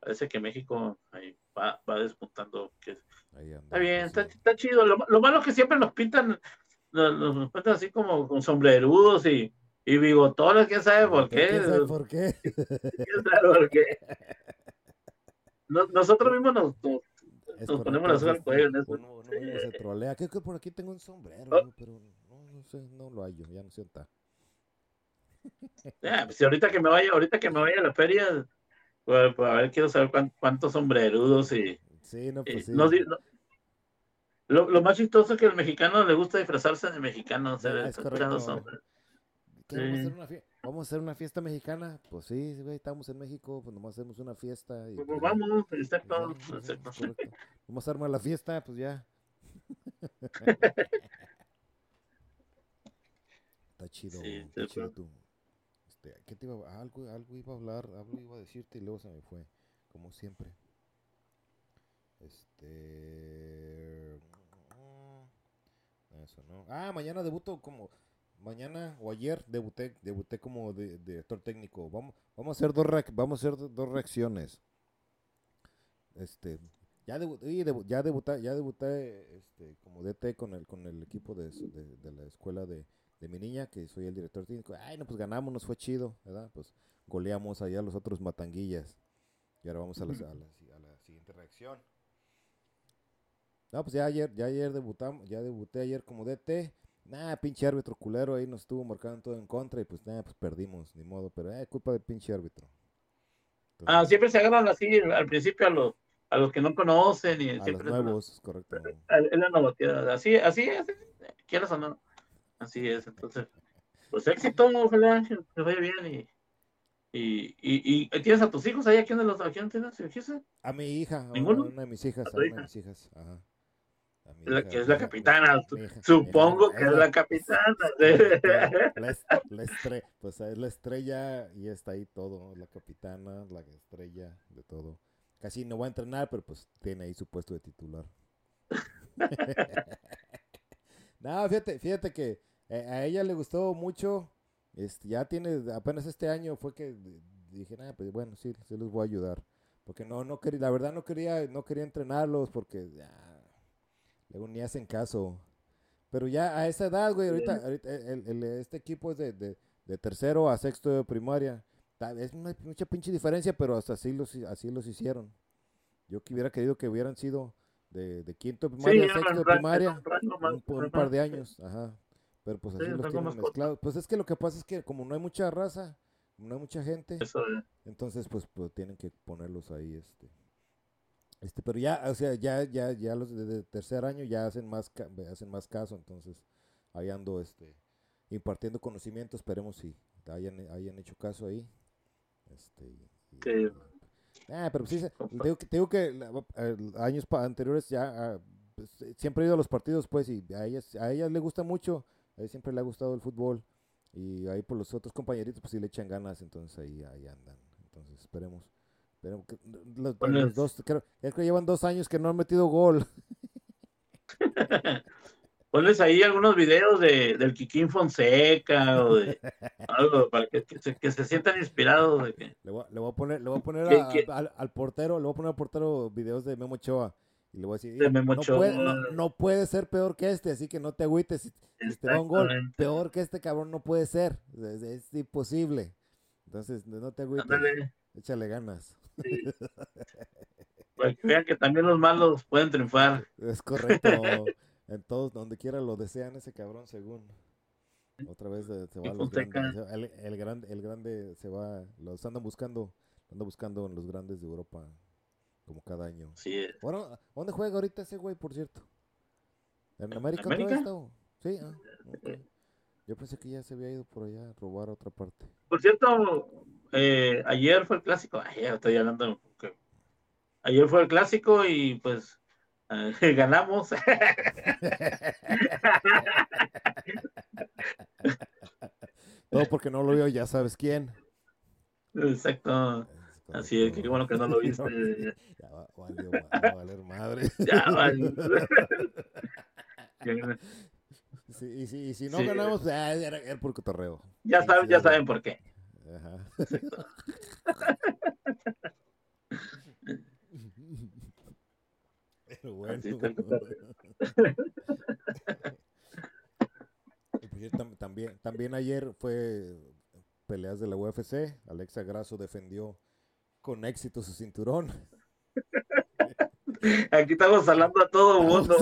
parece 0.00 0.26
que 0.28 0.40
México 0.40 0.98
ahí 1.12 1.36
va, 1.56 1.80
va 1.88 1.98
despuntando, 2.00 2.72
que 2.80 2.92
anda, 2.92 3.58
Está 3.60 3.78
bien, 3.78 4.00
pues, 4.00 4.06
está, 4.06 4.24
sí. 4.24 4.30
está 4.38 4.56
chido. 4.56 4.84
Lo, 4.86 4.96
lo 5.06 5.20
malo 5.20 5.38
es 5.38 5.44
que 5.44 5.52
siempre 5.52 5.78
nos 5.78 5.92
pintan, 5.92 6.40
nos, 6.92 7.18
nos 7.18 7.52
pintan 7.52 7.74
así 7.74 7.90
como 7.90 8.26
con 8.26 8.42
sombrerudos 8.42 9.24
y, 9.26 9.54
y 9.84 9.98
bigotones, 9.98 10.66
quién 10.66 10.82
sabe 10.82 11.06
por 11.08 11.28
qué. 11.28 11.46
¿Quién 11.48 11.62
sabe 11.64 11.86
por 11.86 12.08
qué? 12.08 12.34
¿Quién 12.42 13.22
sabe 13.22 13.54
por 13.54 13.70
qué? 13.70 13.84
No- 15.68 15.86
nosotros 15.88 16.32
mismos 16.32 16.54
nos, 16.54 16.74
nos- 16.82 17.68
Nos 17.68 17.80
ponemos 17.82 18.08
la 18.10 18.18
soga 18.18 18.32
al 18.32 18.42
cuello 18.42 18.66
en 18.66 18.76
eso. 18.76 18.92
Uno, 18.92 19.12
uno 19.14 19.30
mismo 19.30 19.58
se 19.60 19.70
trolea. 19.78 20.14
Creo 20.16 20.28
que 20.28 20.40
por 20.40 20.56
aquí 20.56 20.70
tengo 20.70 20.90
un 20.90 21.00
sombrero, 21.00 21.44
Oh. 21.50 21.70
pero 21.76 22.00
no, 22.54 22.62
sé, 22.64 22.80
no 22.92 23.10
lo 23.10 23.22
hallo, 23.24 23.46
ya 23.50 23.62
no 23.62 23.70
sé 23.70 23.82
dónde 23.82 24.00
está. 24.02 24.08
Ah, 26.02 26.22
pues, 26.24 26.36
si 26.36 26.44
ahorita 26.44 26.70
que 26.70 26.80
me 26.80 26.88
vaya, 26.88 27.10
ahorita 27.12 27.38
que 27.38 27.50
me 27.50 27.60
vaya 27.60 27.80
a 27.80 27.82
la 27.82 27.92
feria, 27.92 28.46
pues, 29.04 29.34
pues, 29.34 29.50
a 29.50 29.54
ver, 29.54 29.70
quiero 29.70 29.88
saber 29.88 30.10
cuán- 30.10 30.32
cuántos 30.38 30.72
sombrerudos 30.72 31.52
y, 31.52 31.78
Sí, 32.00 32.32
no, 32.32 32.42
y 32.46 32.52
pues 32.52 32.66
sí. 32.66 32.72
no 32.72 32.88
lo, 34.48 34.68
lo 34.68 34.82
más 34.82 34.96
chistoso 34.96 35.32
es 35.34 35.40
que 35.40 35.46
al 35.46 35.56
mexicano 35.56 36.04
le 36.04 36.14
gusta 36.14 36.38
disfrazarse 36.38 36.90
de 36.90 37.00
mexicano, 37.00 37.54
o 37.54 37.58
sea, 37.58 37.72
Ah, 37.72 37.88
es 37.88 37.98
está 37.98 38.10
tirando 38.10 38.36
correcto. 38.38 38.54
sombra. 38.54 38.80
¿Qué, 39.66 39.76
vamos, 39.78 39.98
a 39.98 40.00
hacer 40.02 40.12
una 40.12 40.26
fie- 40.28 40.44
¿Vamos 40.62 40.78
a 40.78 40.88
hacer 40.88 41.00
una 41.00 41.14
fiesta 41.14 41.40
mexicana? 41.40 41.98
Pues 42.10 42.26
sí, 42.26 42.60
güey, 42.62 42.76
estamos 42.76 43.08
en 43.08 43.18
México, 43.18 43.62
pues 43.62 43.74
nomás 43.74 43.94
hacemos 43.94 44.18
una 44.18 44.34
fiesta. 44.34 44.88
Y, 44.90 44.94
Pues, 44.96 45.06
pues, 45.06 45.20
vamos, 45.20 45.64
exacto, 45.72 46.36
exacto. 46.58 47.14
Vamos 47.66 47.88
a 47.88 47.90
armar 47.90 48.10
la 48.10 48.20
fiesta, 48.20 48.62
pues 48.62 48.78
ya. 48.78 49.06
Está 53.74 53.88
chido, 53.90 54.20
Sí, 54.22 54.36
está 54.36 54.66
chido 54.66 54.90
tú. 54.90 55.08
Este, 55.88 56.14
¿qué 56.26 56.36
te 56.36 56.46
iba 56.46 56.68
a- 56.70 56.80
algo, 56.80 57.08
algo 57.10 57.36
iba 57.36 57.52
a 57.52 57.56
hablar, 57.56 57.90
algo 57.96 58.20
iba 58.20 58.36
a 58.36 58.40
decirte 58.40 58.78
y 58.78 58.80
luego 58.80 58.98
se 59.00 59.08
me 59.10 59.20
fue, 59.22 59.44
como 59.92 60.12
siempre. 60.12 60.48
Este... 62.20 64.14
Eso, 66.22 66.42
¿no? 66.48 66.64
Ah, 66.68 66.92
mañana 66.92 67.22
debuto 67.22 67.60
como... 67.60 67.90
Mañana 68.40 68.96
o 69.00 69.10
ayer 69.10 69.44
debuté, 69.46 69.96
debuté 70.02 70.38
como 70.38 70.72
de- 70.72 70.98
director 70.98 71.40
técnico. 71.40 71.88
Vamos, 71.90 72.14
vamos 72.36 72.56
a 72.56 72.58
hacer 72.58 72.72
dos, 72.74 72.86
reac- 72.86 73.10
vamos 73.12 73.42
a 73.42 73.48
hacer 73.48 73.58
do- 73.58 73.68
dos 73.68 73.88
reacciones. 73.90 74.60
Este, 76.14 76.58
ya 77.06 77.18
debuté, 77.18 77.54
ya 77.86 78.02
debuté, 78.02 78.42
ya 78.42 78.54
debuté 78.54 79.36
este, 79.38 79.76
como 79.82 80.02
DT 80.02 80.34
con 80.36 80.52
el, 80.54 80.66
con 80.66 80.86
el 80.86 81.02
equipo 81.02 81.34
de, 81.34 81.50
de- 81.50 81.96
de 81.96 82.12
la 82.12 82.24
escuela 82.24 82.66
de, 82.66 82.84
de 83.24 83.28
mi 83.28 83.38
niña, 83.38 83.66
que 83.66 83.88
soy 83.88 84.06
el 84.06 84.14
director 84.14 84.44
técnico. 84.44 84.74
Ay, 84.80 84.98
no, 84.98 85.06
pues 85.06 85.16
ganamos, 85.18 85.52
nos 85.52 85.64
fue 85.64 85.76
chido, 85.76 86.16
¿verdad? 86.24 86.50
Pues 86.52 86.74
goleamos 87.06 87.62
allá 87.62 87.78
a 87.78 87.82
los 87.82 87.94
otros 87.94 88.20
matanguillas. 88.20 88.98
Y 89.62 89.68
ahora 89.68 89.80
vamos 89.80 90.00
a 90.00 90.04
la, 90.04 90.12
a 90.12 90.34
la, 90.34 90.46
si- 90.52 90.70
a 90.70 90.78
la 90.78 90.98
siguiente 90.98 91.32
reacción. 91.32 91.78
No, 93.72 93.82
pues 93.82 93.94
ya 93.94 94.04
ayer, 94.04 94.32
ya 94.34 94.44
ayer 94.46 94.72
debutamos, 94.72 95.28
ya 95.28 95.40
debuté 95.42 95.80
ayer 95.80 96.04
como 96.04 96.24
DT. 96.24 96.72
Nah, 97.06 97.34
pinche 97.36 97.66
árbitro 97.66 97.94
culero 97.96 98.34
ahí 98.34 98.46
nos 98.46 98.60
estuvo 98.62 98.84
marcando 98.84 99.20
todo 99.22 99.38
en 99.38 99.46
contra 99.46 99.80
y 99.80 99.84
pues 99.84 100.06
nada, 100.06 100.22
pues 100.22 100.34
perdimos, 100.36 100.94
ni 100.94 101.02
modo, 101.04 101.30
pero 101.30 101.52
eh, 101.52 101.66
culpa 101.66 101.92
del 101.92 102.00
pinche 102.00 102.32
árbitro. 102.32 102.66
Ah, 103.86 104.04
siempre 104.06 104.30
se 104.30 104.38
agarran 104.38 104.68
así 104.68 105.00
al 105.00 105.26
principio 105.26 105.66
a 105.66 105.70
los, 105.70 105.94
a 106.30 106.38
los 106.38 106.52
que 106.52 106.60
no 106.62 106.74
conocen 106.74 107.40
y 107.42 107.50
a 107.50 107.54
los 107.54 107.64
siempre 107.64 107.88
es 107.88 107.92
una- 107.94 108.02
nuevos, 108.02 108.28
es 108.30 108.40
correcto. 108.40 108.76
es 108.76 109.38
la 109.38 109.48
novateada. 109.50 110.14
Así, 110.14 110.36
así 110.36 110.62
es, 110.62 110.86
quieras 111.46 111.70
o 111.72 111.78
no. 111.78 112.00
Así 112.64 112.88
es, 112.88 113.06
entonces, 113.06 113.48
pues 114.10 114.26
éxito, 114.26 114.70
ojalá 114.74 115.22
que 115.26 115.36
te 115.54 115.62
vaya 115.62 115.80
bien 115.80 116.06
y, 116.06 116.18
y, 117.12 117.56
y, 117.62 118.08
y 118.12 118.22
tienes 118.22 118.42
a 118.42 118.50
tus 118.50 118.66
hijos 118.66 118.86
ahí, 118.86 118.98
¿a 118.98 119.04
quién 119.04 119.18
de 119.18 119.24
los, 119.24 119.40
a 119.40 119.50
quién 119.50 119.68
tienes? 119.68 119.96
¿Dijiste? 119.98 120.40
A 120.62 120.72
mi 120.72 120.84
hija, 121.00 121.20
a 121.20 121.34
¿Ninguno? 121.34 121.64
una 121.66 121.82
de 121.82 121.86
mis 121.86 122.04
hijas, 122.04 122.26
¿A 122.26 122.36
a 122.36 122.38
una 122.38 122.46
hija? 122.46 122.56
de 122.56 122.62
mis 122.62 122.76
hijas, 122.76 123.10
ajá. 123.14 123.40
A 124.26 124.32
La 124.50 124.60
hija, 124.60 124.68
que 124.70 124.80
es 124.80 124.88
la 124.88 124.98
capitana, 124.98 125.62
hija, 125.76 126.02
Supongo 126.02 126.68
hija, 126.70 126.78
que 126.78 126.84
es 126.84 126.92
la 126.92 127.10
capitana. 127.10 127.76
La, 128.96 129.10
es- 129.10 129.24
la 129.50 129.64
estre- 129.64 130.02
pues 130.20 130.40
es 130.40 130.58
la 130.58 130.68
estrella 130.68 131.50
y 131.54 131.68
está 131.68 131.92
ahí 131.92 132.06
todo, 132.06 132.54
la 132.56 132.66
capitana, 132.66 133.44
la 133.50 133.60
estrella, 133.60 134.36
de 134.48 134.62
todo. 134.62 134.98
Casi 135.40 135.64
no 135.64 135.78
va 135.78 135.86
a 135.86 135.88
entrenar, 135.88 136.30
pero 136.30 136.42
pues 136.42 136.66
tiene 136.80 137.04
ahí 137.04 137.14
su 137.14 137.26
puesto 137.26 137.52
de 137.54 137.60
titular. 137.60 138.06
no, 141.20 141.48
fíjate, 141.48 141.78
fíjate 141.78 142.12
que 142.12 142.40
eh, 142.68 142.86
a 142.88 143.04
ella 143.04 143.22
le 143.24 143.34
gustó 143.34 143.74
mucho. 143.74 144.30
Este, 144.76 145.08
ya 145.08 145.24
tiene, 145.26 145.62
apenas 145.72 146.06
este 146.06 146.28
año 146.28 146.56
fue 146.56 146.74
que 146.74 146.96
dije, 147.50 147.76
nada, 147.76 147.92
pues 147.94 148.10
bueno, 148.10 148.34
sí, 148.36 148.54
sí 148.66 148.76
les 148.76 148.90
voy 148.90 149.02
a 149.02 149.10
ayudar. 149.10 149.42
Porque 149.84 150.04
no, 150.04 150.24
no 150.24 150.40
quería, 150.40 150.60
la 150.60 150.70
verdad 150.70 150.92
no 150.92 151.04
quería, 151.04 151.46
no 151.46 151.64
quería 151.64 151.84
entrenarlos 151.84 152.50
porque 152.50 152.90
ah, 153.02 153.40
luego 154.30 154.48
ni 154.48 154.60
hacen 154.62 154.86
caso. 154.86 155.38
Pero 156.10 156.26
ya 156.28 156.56
a 156.56 156.68
esa 156.68 156.86
edad, 156.86 157.12
güey, 157.14 157.28
ahorita, 157.28 157.56
ahorita 157.64 157.88
el- 157.94 158.26
el- 158.28 158.42
este 158.44 158.76
equipo 158.78 159.12
es 159.12 159.18
de, 159.18 159.32
de- 159.32 159.58
de 159.84 159.98
tercero 159.98 160.48
a 160.48 160.56
sexto 160.56 160.90
de 160.90 161.04
primaria. 161.04 161.62
Es 162.18 162.32
una, 162.32 162.54
mucha 162.60 162.84
pinche 162.86 163.12
diferencia, 163.12 163.52
pero 163.56 163.76
hasta 163.76 163.92
así 163.94 164.12
los, 164.12 164.34
así 164.48 164.70
los 164.70 164.86
hicieron. 164.86 165.32
Yo 166.08 166.22
que 166.22 166.34
hubiera 166.34 166.50
querido 166.50 166.76
que 166.76 166.88
hubieran 166.88 167.16
sido 167.16 167.54
de, 167.90 168.22
de 168.24 168.34
quinto 168.34 168.68
primaria, 168.70 169.02
Sí, 169.02 169.08
sexto 169.14 169.38
de 169.38 169.44
primaria, 169.56 169.90
un, 170.54 170.62
un 170.84 170.90
par 170.90 171.10
de 171.10 171.20
años, 171.20 171.60
ajá. 171.60 171.94
Pero 172.44 172.58
pues 172.58 172.74
Sí, 172.74 172.80
así 172.82 172.90
los 172.90 173.10
tienen 173.10 173.36
mezclados. 173.36 173.78
Pues 173.80 173.96
es 173.96 174.06
que 174.06 174.16
lo 174.16 174.24
que 174.26 174.36
pasa 174.36 174.58
es 174.58 174.64
que 174.64 174.82
como 174.84 175.04
no 175.04 175.14
hay 175.14 175.20
mucha 175.20 175.50
raza, 175.50 175.96
no 176.36 176.54
hay 176.54 176.60
mucha 176.60 176.82
gente, 176.82 177.18
Eso, 177.20 177.40
eh, 177.40 177.64
entonces 177.84 178.28
pues, 178.28 178.46
pues 178.52 178.72
tienen 178.72 178.96
que 178.96 179.10
ponerlos 179.24 179.70
ahí, 179.70 179.94
este. 179.94 180.28
Este, 181.40 181.62
pero 181.62 181.78
ya, 181.78 182.02
o 182.06 182.14
sea, 182.14 182.34
ya, 182.34 182.62
ya, 182.64 182.92
ya 182.92 183.14
los 183.14 183.30
de, 183.30 183.44
de 183.44 183.62
tercer 183.64 184.04
año 184.04 184.24
ya 184.24 184.46
hacen 184.46 184.66
más, 184.66 184.90
hacen 185.30 185.50
más 185.50 185.68
caso, 185.68 185.94
entonces 185.94 186.42
ahí 186.94 187.10
ando, 187.10 187.40
este, 187.40 187.74
impartiendo 188.30 188.78
conocimiento, 188.80 189.36
esperemos 189.36 189.76
si 189.76 189.94
hayan, 190.26 190.58
hayan 190.70 190.98
hecho 190.98 191.14
caso 191.16 191.46
ahí. 191.46 191.66
Este, 192.50 192.84
y- 192.86 193.08
Sí. 193.42 193.68
Ah, 194.48 194.68
pero 194.72 194.86
sí, 194.86 194.98
se- 195.00 195.10
te 195.10 195.28
digo 195.42 195.56
que, 195.56 195.66
te 195.66 195.76
digo 195.76 195.88
que 195.88 196.06
eh, 196.56 196.76
años 196.96 197.26
anteriores 197.30 197.88
ya 197.88 198.34
ah, 198.34 198.40
pues, 198.74 199.02
eh, 199.02 199.14
siempre 199.16 199.44
he 199.44 199.46
ido 199.46 199.54
a 199.54 199.56
los 199.58 199.68
partidos, 199.68 200.06
pues, 200.08 200.28
y 200.28 200.44
a 200.54 200.66
ellas, 200.66 200.94
a 200.96 201.12
ellas 201.12 201.30
le 201.30 201.38
gusta 201.40 201.62
mucho, 201.62 202.04
a 202.36 202.40
ella 202.40 202.48
siempre 202.48 202.72
le 202.72 202.80
ha 202.80 202.82
gustado 202.84 203.14
el 203.14 203.20
fútbol, 203.20 203.62
y 204.12 204.46
ahí 204.48 204.62
por 204.62 204.76
los 204.78 204.92
otros 204.94 205.12
compañeritos, 205.12 205.60
pues 205.60 205.70
sí 205.72 205.80
le 205.80 205.86
echan 205.88 206.08
ganas, 206.08 206.40
entonces 206.42 206.78
ahí, 206.78 207.02
ahí 207.04 207.26
andan. 207.26 207.56
Entonces 207.84 208.20
esperemos. 208.20 208.62
esperemos 209.14 209.46
que, 209.46 209.58
los, 209.96 210.16
los 210.20 210.54
dos, 210.54 210.82
creo, 210.84 211.02
creo 211.20 211.32
que 211.32 211.42
llevan 211.44 211.66
dos 211.66 211.84
años 211.84 212.08
que 212.08 212.18
no 212.18 212.28
han 212.28 212.36
metido 212.36 212.66
gol. 212.66 213.04
Ponles 215.70 216.00
ahí 216.00 216.22
algunos 216.22 216.54
videos 216.54 217.00
de, 217.00 217.36
del 217.36 217.52
Kikín 217.52 217.88
Fonseca 217.90 219.04
o 219.04 219.16
de 219.16 219.40
algo 219.88 220.30
para 220.30 220.46
que, 220.46 220.62
que 220.62 220.78
se, 220.78 220.94
que 220.96 221.10
se 221.10 221.24
sientan 221.24 221.58
inspirados 221.58 222.22
de 222.24 222.32
que 222.34 222.56
Le 222.62 222.70
voy, 222.70 222.84
a- 222.84 222.90
le 222.92 223.00
voy 223.00 223.10
a 223.10 223.14
poner, 223.14 223.40
le 223.42 223.48
voy 223.50 223.58
a 223.58 223.62
poner 223.62 223.88
al 224.56 224.70
portero, 224.70 225.18
le 225.18 225.24
voy 225.24 225.32
a 225.32 225.34
poner 225.34 225.48
al 225.48 225.56
portero 225.56 226.10
videos 226.10 226.44
de 226.44 226.56
Memo 226.56 226.74
Ochoa. 226.76 227.12
Y 227.54 227.58
le 227.58 227.66
voy 227.66 227.74
a 227.74 227.78
decir, 227.78 228.12
no, 228.12 228.40
puede, 228.56 228.76
no, 228.76 228.94
no 229.12 229.36
puede 229.36 229.66
ser 229.66 229.88
peor 229.88 230.16
que 230.16 230.28
este, 230.30 230.50
así 230.50 230.66
que 230.66 230.80
no 230.80 230.92
te 230.92 231.04
agüites. 231.04 231.42
Si, 231.42 231.52
si 231.88 231.96
te 231.96 232.08
va 232.08 232.20
un 232.20 232.26
gol, 232.26 232.48
peor 232.76 233.12
que 233.12 233.20
este 233.20 233.40
cabrón 233.40 233.70
no 233.70 233.80
puede 233.80 234.06
ser. 234.06 234.40
Es, 234.58 234.82
es 234.82 235.14
imposible. 235.14 235.94
Entonces, 236.46 236.84
no 236.84 237.12
te 237.12 237.22
agüites. 237.22 237.48
ándale, 237.48 237.92
Échale 238.14 238.48
ganas. 238.48 238.96
sí. 239.22 239.44
para 240.96 241.14
que 241.14 241.26
vean 241.26 241.44
que 241.44 241.56
también 241.56 241.86
los 241.86 241.98
malos 241.98 242.44
pueden 242.44 242.72
triunfar. 242.72 243.26
Es 243.38 243.62
correcto. 243.62 244.08
en 244.88 245.02
todos, 245.04 245.32
donde 245.32 245.56
quiera 245.56 245.80
lo 245.80 245.96
desean 245.96 246.34
ese 246.34 246.52
cabrón, 246.52 246.88
según. 246.88 247.24
Otra 248.28 248.48
vez 248.48 248.66
se 248.66 249.00
va 249.00 249.10
a 249.10 249.14
los 249.14 249.30
grandes. 249.30 249.92
El, 249.92 250.04
el 250.04 250.36
grande, 250.36 250.72
el 250.72 250.82
grande 250.82 251.34
se 251.36 251.48
va. 251.48 251.84
Los 251.98 252.26
andan 252.26 252.42
buscando. 252.42 252.92
Andan 253.30 253.44
buscando 253.44 253.86
en 253.86 253.94
los 253.94 254.06
grandes 254.06 254.40
de 254.40 254.46
Europa. 254.46 254.88
Como 255.64 255.80
cada 255.82 256.04
año. 256.06 256.30
Sí, 256.34 256.66
Bueno, 256.82 257.18
¿dónde 257.34 257.52
juega 257.52 257.74
ahorita 257.76 258.02
ese 258.02 258.16
güey, 258.18 258.34
por 258.36 258.52
cierto? 258.52 258.82
¿En 259.98 260.12
¿En 260.12 260.18
América 260.18 260.42
América? 260.44 260.74
está, 260.76 260.92
o? 260.92 261.10
Sí, 261.42 261.58
ah. 261.62 261.72
Yo 263.06 263.16
pensé 263.16 263.38
que 263.38 263.48
ya 263.50 263.62
se 263.62 263.74
había 263.74 263.90
ido 263.90 264.04
por 264.04 264.24
allá 264.24 264.48
a 264.48 264.52
robar 264.54 264.88
a 264.88 264.92
otra 264.92 265.10
parte. 265.10 265.46
Por 265.68 265.80
cierto, 265.80 266.66
eh, 266.92 267.42
ayer 267.46 267.86
fue 267.86 267.96
el 267.96 268.02
clásico. 268.02 268.40
Ayer 268.40 268.74
estoy 268.74 268.96
hablando. 268.96 269.40
que- 269.58 269.74
ayer 270.62 270.88
fue 270.88 271.02
el 271.02 271.08
clásico 271.08 271.64
y 271.64 271.94
pues 272.00 272.40
eh, 272.90 272.90
ganamos. 273.36 273.90
Todo 279.50 279.68
porque 279.68 279.90
no 279.90 280.02
lo 280.02 280.12
vio, 280.12 280.26
ya 280.28 280.46
sabes 280.46 280.76
quién. 280.76 281.10
Exacto. 282.14 283.06
Así 283.52 283.76
es, 283.76 283.82
correcto. 283.90 284.02
qué 284.02 284.08
bueno 284.08 284.26
que 284.26 284.34
no 284.36 284.48
lo 284.48 284.60
viste. 284.60 285.34
Ya 285.60 285.68
va, 285.70 285.86
valió 285.96 286.30
a 286.50 286.74
valer 286.74 286.98
madre. 287.02 287.48
Ya, 287.58 287.84
vale. 287.90 288.34
Sí, 291.50 291.66
y, 291.66 291.86
si, 291.86 291.98
y 291.98 292.14
si 292.14 292.28
no 292.30 292.38
Sí. 292.38 292.46
ganamos, 292.46 292.86
ah, 292.86 293.12
era, 293.14 293.36
era 293.38 293.60
por 293.60 293.74
cotorreo. 293.74 294.22
Ya 294.42 294.62
Sí, 294.62 294.66
saben, 294.66 294.88
ya 294.88 294.98
saben 294.98 295.26
por 295.26 295.42
qué. 295.42 295.60
Ajá. 296.16 296.48
Pero 302.46 302.74
bueno. 302.74 303.02
También, 307.98 308.38
también 308.42 308.74
ayer 308.74 309.12
fue 309.18 309.76
peleas 310.46 310.80
de 310.80 310.86
la 310.86 310.96
UFC. 310.96 311.56
Alexa 311.66 312.02
Grasso 312.02 312.36
defendió 312.36 312.98
con 313.64 313.82
éxito 313.86 314.22
su 314.22 314.32
cinturón. 314.34 314.92
Aquí 317.10 317.32
estamos 317.32 317.66
hablando 317.66 318.02
a 318.02 318.08
todo 318.10 318.42
mundo. 318.42 318.76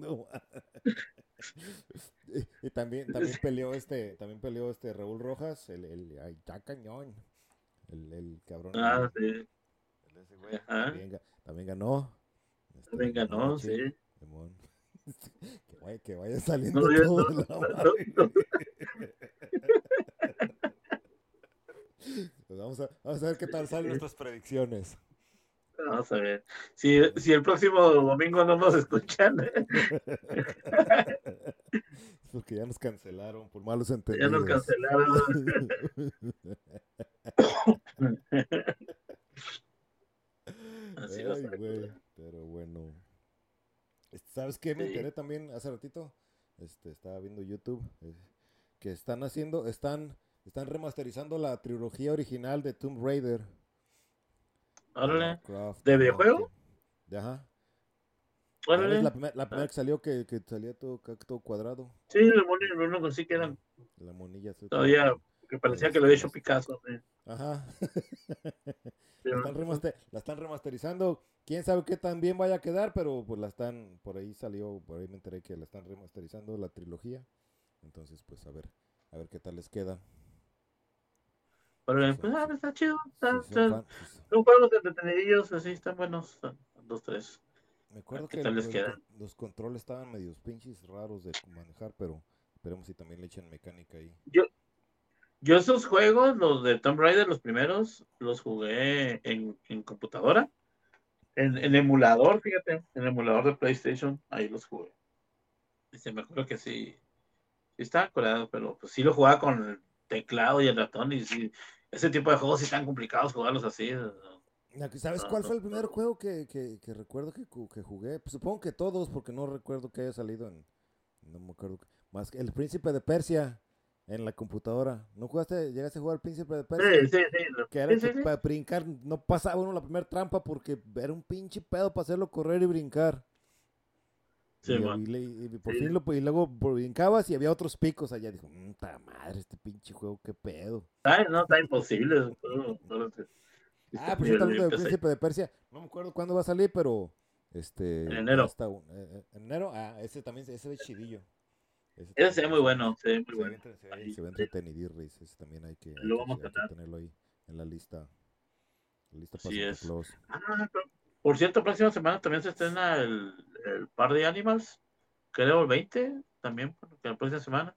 No, 0.00 0.28
y, 2.28 2.66
y 2.66 2.70
también, 2.70 3.08
también 3.12 3.36
peleó 3.42 3.72
este, 3.74 4.14
también 4.16 4.40
peleó 4.40 4.70
este 4.70 4.92
Raúl 4.92 5.18
Rojas, 5.18 5.68
el, 5.70 5.84
el 5.86 6.18
ay, 6.20 6.38
ya 6.46 6.60
cañón. 6.60 7.16
El, 7.88 8.12
el 8.12 8.40
cabrón. 8.46 8.74
Ah, 8.76 9.10
sí. 9.16 9.24
el 9.26 10.16
ese 10.18 10.36
güey, 10.36 10.54
Ajá. 10.54 10.84
también, 10.86 11.10
ga- 11.10 11.22
también 11.42 11.66
ganó. 11.66 12.16
Este, 12.76 12.90
También 12.90 13.12
ganó, 13.12 13.58
sí. 13.58 13.76
Que, 15.66 15.76
vaya, 15.80 15.98
que 15.98 16.14
vaya 16.14 16.38
saliendo 16.38 16.80
No, 16.80 16.92
yo- 16.92 17.02
todo 17.02 17.28
no, 17.30 17.60
la 17.68 17.82
no. 18.14 18.30
Pues 22.52 22.60
vamos, 22.60 22.80
a, 22.80 22.90
vamos 23.02 23.22
a 23.22 23.26
ver 23.28 23.38
qué 23.38 23.46
tal 23.46 23.66
salen 23.66 23.88
nuestras 23.88 24.14
predicciones. 24.14 24.98
Vamos 25.78 26.12
a 26.12 26.16
ver. 26.16 26.44
Si, 26.74 27.00
si 27.16 27.32
el 27.32 27.40
próximo 27.40 27.80
domingo 27.80 28.44
no 28.44 28.56
nos 28.56 28.74
escuchan, 28.74 29.36
Porque 32.30 32.56
ya 32.56 32.66
nos 32.66 32.78
cancelaron 32.78 33.48
por 33.48 33.62
malos 33.62 33.88
ya 33.88 33.94
entendidos. 33.94 34.32
nos 34.32 34.44
cancelaron. 34.44 35.08
Así 40.96 41.22
Ay, 41.22 41.46
güey, 41.56 41.90
pero 42.14 42.44
bueno. 42.44 42.94
Este, 44.10 44.30
¿Sabes 44.30 44.58
qué? 44.58 44.74
Me 44.74 44.84
Sí. 44.84 44.90
enteré 44.92 45.10
también 45.12 45.50
hace 45.52 45.70
ratito. 45.70 46.12
Este, 46.58 46.90
estaba 46.90 47.18
viendo 47.18 47.40
YouTube. 47.40 47.82
eh, 48.02 48.14
que 48.78 48.90
están 48.90 49.22
haciendo, 49.22 49.66
están, 49.68 50.18
están 50.44 50.66
remasterizando 50.66 51.38
la 51.38 51.60
trilogía 51.62 52.12
original 52.12 52.62
de 52.62 52.74
Tomb 52.74 53.04
Raider. 53.04 53.40
Órale. 54.94 55.40
¿De 55.84 55.96
videojuego? 55.96 56.50
Ajá. 57.16 57.46
Órale. 58.68 59.02
La, 59.02 59.10
primer- 59.12 59.34
la 59.36 59.48
primera 59.48 59.66
que 59.68 59.74
salió 59.74 60.00
que, 60.00 60.24
que 60.26 60.40
salía 60.40 60.74
todo, 60.74 60.98
todo 61.26 61.40
cuadrado. 61.40 61.92
Sí, 62.08 62.20
mono, 62.20 62.84
el 62.84 62.90
mono 62.90 63.10
sí 63.10 63.26
que 63.26 63.34
eran 63.34 63.58
La 63.98 64.12
monilla. 64.12 64.54
todavía 64.54 65.14
que 65.48 65.58
parecía 65.58 65.90
que 65.90 65.98
lo 65.98 66.04
había 66.06 66.16
hecho 66.16 66.30
Picasso. 66.30 66.80
sí. 66.86 66.94
Ajá. 67.26 67.66
La 69.24 69.36
están, 69.36 69.54
remaster- 69.54 69.94
la 70.10 70.18
están 70.18 70.36
remasterizando. 70.38 71.24
Quién 71.46 71.62
sabe 71.62 71.84
qué 71.84 71.96
tan 71.96 72.20
bien 72.20 72.36
vaya 72.36 72.56
a 72.56 72.60
quedar, 72.60 72.92
pero 72.92 73.24
pues 73.24 73.38
la 73.40 73.46
están, 73.48 74.00
por 74.02 74.16
ahí 74.16 74.34
salió, 74.34 74.82
por 74.84 74.98
ahí 74.98 75.06
me 75.06 75.14
enteré 75.14 75.42
que 75.42 75.56
la 75.56 75.62
están 75.64 75.84
remasterizando 75.84 76.56
la 76.58 76.68
trilogía. 76.70 77.24
Entonces, 77.82 78.20
pues 78.24 78.44
a 78.48 78.50
ver, 78.50 78.68
a 79.12 79.18
ver 79.18 79.28
qué 79.28 79.38
tal 79.38 79.54
les 79.54 79.68
queda. 79.68 80.00
Órale, 81.84 82.12
Sí, 82.12 82.18
pues, 82.20 82.34
ah, 82.34 82.46
sí. 82.48 82.54
está 82.54 82.72
chido. 82.72 82.96
Está, 83.06 83.30
son 83.30 83.42
está- 83.42 83.84
son 84.28 84.44
juegos 84.44 84.72
entretenidillos, 84.72 85.52
así 85.52 85.70
están 85.70 85.96
buenos. 85.96 86.38
son 86.40 86.58
Dos, 86.86 87.02
tres. 87.02 87.40
me 87.90 88.00
acuerdo 88.00 88.28
¿qué 88.28 88.42
que 88.42 88.84
los, 89.18 89.34
controles 89.34 89.82
estaban 89.82 90.10
medios 90.12 90.36
pinches 90.38 90.86
raros 90.86 91.24
de 91.24 91.32
manejar, 91.54 91.92
pero 91.96 92.22
esperemos 92.54 92.86
si 92.86 92.94
también 92.94 93.20
le 93.20 93.26
echan 93.26 93.48
mecánica 93.48 93.98
ahí. 93.98 94.14
Yo 95.44 95.56
esos 95.56 95.86
juegos, 95.86 96.36
los 96.36 96.62
de 96.62 96.78
Tomb 96.78 97.00
Raider, 97.00 97.26
los 97.26 97.40
primeros, 97.40 98.06
los 98.20 98.40
jugué 98.40 99.20
en, 99.28 99.58
en 99.68 99.82
computadora. 99.82 100.48
En, 101.34 101.58
en 101.58 101.74
emulador, 101.74 102.40
fíjate, 102.40 102.84
en 102.94 103.06
emulador 103.08 103.46
de 103.46 103.56
PlayStation, 103.56 104.22
ahí 104.28 104.48
los 104.48 104.66
jugué. 104.66 104.92
Y 105.90 105.98
se 105.98 106.12
me 106.12 106.20
acuerdo 106.20 106.46
que 106.46 106.58
sí, 106.58 106.96
sí 107.76 107.82
estaba 107.82 108.08
curado, 108.10 108.48
pero 108.50 108.78
pues 108.78 108.92
sí 108.92 109.02
lo 109.02 109.12
jugaba 109.12 109.40
con 109.40 109.82
teclado 110.12 110.60
y 110.60 110.68
el 110.68 110.76
ratón, 110.76 111.12
y 111.12 111.24
ese 111.90 112.10
tipo 112.10 112.30
de 112.30 112.36
juegos 112.36 112.60
sí 112.60 112.64
están 112.64 112.84
complicados 112.84 113.32
jugarlos 113.32 113.64
así. 113.64 113.90
¿Sabes 114.96 115.24
cuál 115.24 115.44
fue 115.44 115.56
el 115.56 115.62
primer 115.62 115.86
juego 115.86 116.18
que, 116.18 116.46
que, 116.46 116.78
que 116.80 116.94
recuerdo 116.94 117.32
que, 117.32 117.44
jugué? 117.82 118.20
Pues 118.20 118.32
supongo 118.32 118.60
que 118.60 118.72
todos, 118.72 119.10
porque 119.10 119.32
no 119.32 119.46
recuerdo 119.46 119.90
que 119.90 120.02
haya 120.02 120.12
salido 120.12 120.48
en... 120.48 120.64
No 121.22 121.38
me 121.38 121.52
acuerdo. 121.52 121.78
Más 122.10 122.30
que 122.30 122.38
El 122.38 122.52
Príncipe 122.52 122.92
de 122.92 123.00
Persia 123.00 123.60
en 124.06 124.24
la 124.24 124.32
computadora. 124.32 125.06
¿No 125.14 125.28
jugaste? 125.28 125.72
¿Llegaste 125.72 125.98
a 125.98 126.02
jugar 126.02 126.16
El 126.16 126.20
Príncipe 126.20 126.54
de 126.54 126.64
Persia? 126.64 126.90
Sí, 126.90 127.06
sí, 127.08 127.18
sí. 127.30 127.62
Que 127.70 127.78
era 127.78 127.94
sí, 127.94 128.00
sí, 128.00 128.06
que 128.08 128.14
sí. 128.14 128.22
para 128.22 128.36
brincar 128.36 128.86
no 128.86 129.22
pasaba 129.22 129.60
uno 129.60 129.72
la 129.72 129.82
primera 129.82 130.08
trampa 130.08 130.42
porque 130.42 130.78
era 130.96 131.12
un 131.12 131.22
pinche 131.22 131.60
pedo 131.60 131.92
para 131.92 132.02
hacerlo 132.02 132.30
correr 132.30 132.62
y 132.62 132.66
brincar. 132.66 133.24
Sí, 134.62 134.72
y, 134.74 134.76
y 134.76 135.06
le- 135.06 135.20
y 135.20 135.58
por 135.58 135.74
Sí. 135.74 135.80
fin 135.80 135.92
lo 135.92 136.02
y 136.14 136.20
luego 136.20 136.46
brincabas 136.46 137.28
y 137.30 137.34
había 137.34 137.50
otros 137.50 137.76
picos 137.76 138.12
allá. 138.12 138.30
Dijo, 138.30 138.48
puta 138.48 138.98
madre, 139.00 139.40
este 139.40 139.56
pinche 139.56 139.92
juego, 139.92 140.20
qué 140.24 140.32
pedo. 140.34 140.86
No, 141.30 141.42
está 141.42 141.58
imposible. 141.60 142.20
no, 142.20 142.78
no, 142.88 142.98
no, 142.98 143.10
sí 143.10 143.22
Ah, 143.98 144.04
está 144.12 144.16
pues 144.16 144.30
bien, 144.30 144.42
hablando 144.42 144.62
de. 144.64 144.76
Príncipe 144.76 145.08
de 145.08 145.16
Persia. 145.16 145.50
No 145.70 145.80
me 145.80 145.86
acuerdo 145.86 146.12
cuándo 146.12 146.34
va 146.34 146.40
a 146.42 146.44
salir, 146.44 146.70
pero 146.72 147.12
Este, 147.54 148.04
En 148.04 148.12
enero. 148.12 148.44
hasta 148.44 148.64
eh, 148.66 148.80
eh, 148.90 149.24
en 149.34 149.42
enero, 149.44 149.72
ah, 149.74 150.00
ese 150.00 150.22
también, 150.22 150.48
ese 150.48 150.68
ve 150.70 150.78
chidillo. 150.78 151.20
Ese 151.96 152.12
Ese 152.16 152.32
se 152.32 152.40
ve 152.40 152.46
también 152.46 152.50
muy 152.50 152.60
bueno, 152.60 152.96
se 152.96 153.08
ve 153.10 153.16
muy 153.18 153.26
se 153.26 153.34
bueno. 153.34 153.58
se 153.62 153.68
ve- 153.68 153.92
Ahí, 153.92 154.12
se 154.14 154.22
ve 154.22 154.28
sí. 154.28 154.42
entretenidirris, 154.42 155.20
ese 155.20 155.36
también 155.36 155.64
hay 155.66 155.76
que, 155.76 155.90
hay 155.90 155.96
Lo 155.96 156.16
que- 156.16 156.20
vamos 156.22 156.38
a 156.40 156.44
hay 156.44 156.48
que 156.48 156.52
tratar. 156.54 156.68
tenerlo 156.70 156.96
ahí 156.96 157.12
en 157.48 157.56
la 157.58 157.64
lista. 157.66 158.08
La 159.10 159.18
lista 159.18 159.36
para 159.36 159.54
Santa 159.54 159.68
es. 160.00 160.14
Ah, 160.28 160.68
pero- 160.72 160.84
por 161.22 161.38
cierto, 161.38 161.62
próxima 161.64 161.90
semana 161.90 162.20
también 162.20 162.42
se 162.42 162.50
estrena 162.50 162.96
el, 162.96 163.34
el 163.64 163.88
par 163.88 164.12
de 164.12 164.26
Animals, 164.26 164.80
creo 165.30 165.62
el 165.62 165.68
20, 165.68 166.22
también, 166.40 166.76
que 167.02 167.08
la 167.08 167.16
próxima 167.16 167.40
semana. 167.40 167.76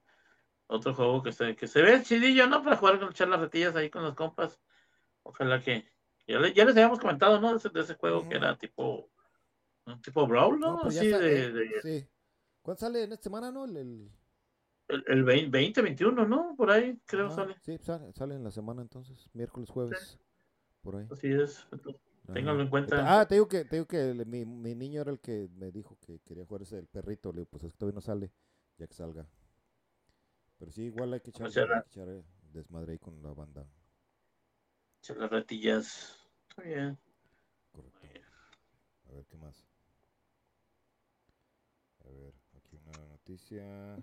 Otro 0.68 0.94
juego 0.94 1.22
que 1.22 1.30
se, 1.32 1.54
que 1.54 1.68
se 1.68 1.80
ve 1.80 2.02
chidillo, 2.02 2.48
¿no? 2.48 2.62
Para 2.64 2.76
jugar 2.76 2.98
con 2.98 3.10
echar 3.10 3.28
las 3.28 3.40
retillas 3.40 3.76
ahí 3.76 3.88
con 3.88 4.02
los 4.02 4.14
compas. 4.14 4.60
Ojalá 5.22 5.60
que. 5.60 5.88
Ya, 6.26 6.40
le- 6.40 6.52
ya 6.52 6.64
les 6.64 6.74
habíamos 6.74 6.98
comentado, 6.98 7.40
¿no? 7.40 7.52
De 7.52 7.56
ese, 7.58 7.68
de 7.68 7.80
ese 7.80 7.94
juego 7.94 8.28
que 8.28 8.34
era 8.36 8.56
tipo. 8.58 9.08
Un 9.86 10.02
tipo 10.02 10.26
Brawl, 10.26 10.58
¿no? 10.58 10.82
Ya 10.90 11.00
Así 11.02 11.08
de, 11.08 11.52
de- 11.52 11.80
Sí. 11.82 12.08
¿Cuándo 12.62 12.80
sale 12.80 13.04
en 13.04 13.12
esta 13.12 13.22
semana, 13.22 13.52
no? 13.52 13.64
El, 13.64 13.76
el- 13.76 14.10
el, 14.88 15.04
el 15.06 15.24
20, 15.24 15.50
20, 15.50 15.82
21, 15.82 16.26
¿no? 16.26 16.54
Por 16.56 16.72
ahí, 16.72 16.98
creo 17.06 17.26
ajá, 17.26 17.36
sale. 17.36 17.56
Sí, 17.62 17.78
sale, 17.78 18.12
sale 18.12 18.34
en 18.34 18.42
la 18.42 18.50
semana 18.50 18.82
entonces, 18.82 19.30
miércoles, 19.32 19.70
jueves, 19.70 20.18
por 20.82 20.96
ahí. 20.96 21.06
Así 21.12 21.28
es. 21.28 21.64
Entonces, 21.70 22.00
Ajá. 22.26 22.34
ténganlo 22.34 22.62
en 22.62 22.68
cuenta. 22.70 23.20
Ah, 23.20 23.26
te 23.26 23.34
digo 23.36 23.48
que, 23.48 23.64
te 23.64 23.76
digo 23.76 23.86
que 23.86 24.10
el- 24.10 24.26
mi, 24.26 24.44
mi 24.44 24.74
niño 24.74 25.00
era 25.00 25.10
el 25.10 25.20
que 25.20 25.48
me 25.56 25.70
dijo 25.70 25.96
que 26.00 26.20
quería 26.20 26.44
jugar 26.44 26.62
ese 26.62 26.76
del 26.76 26.86
perrito. 26.86 27.32
Le 27.32 27.40
digo, 27.40 27.50
pues 27.50 27.64
es 27.64 27.72
que 27.72 27.78
todavía 27.78 27.94
no 27.96 28.00
sale, 28.00 28.32
ya 28.78 28.86
que 28.86 28.94
salga. 28.94 29.26
Pero 30.58 30.72
sí, 30.72 30.82
igual 30.84 31.12
hay 31.12 31.20
que 31.20 31.30
echar, 31.30 31.46
hay 31.46 31.52
que 31.52 31.60
echar, 31.88 32.24
desmadre 32.52 32.92
ahí 32.92 32.98
con 32.98 33.22
la 33.22 33.32
banda. 33.32 33.66
echar 35.02 35.16
las 35.18 35.30
retillas. 35.30 36.18
Está 36.48 36.62
bien. 36.62 36.98
Correcto. 37.72 38.06
A 39.08 39.12
ver, 39.12 39.26
¿qué 39.26 39.36
más? 39.36 39.66
A 42.04 42.08
ver, 42.08 42.34
aquí 42.56 42.76
una 42.76 43.06
noticia. 43.08 44.02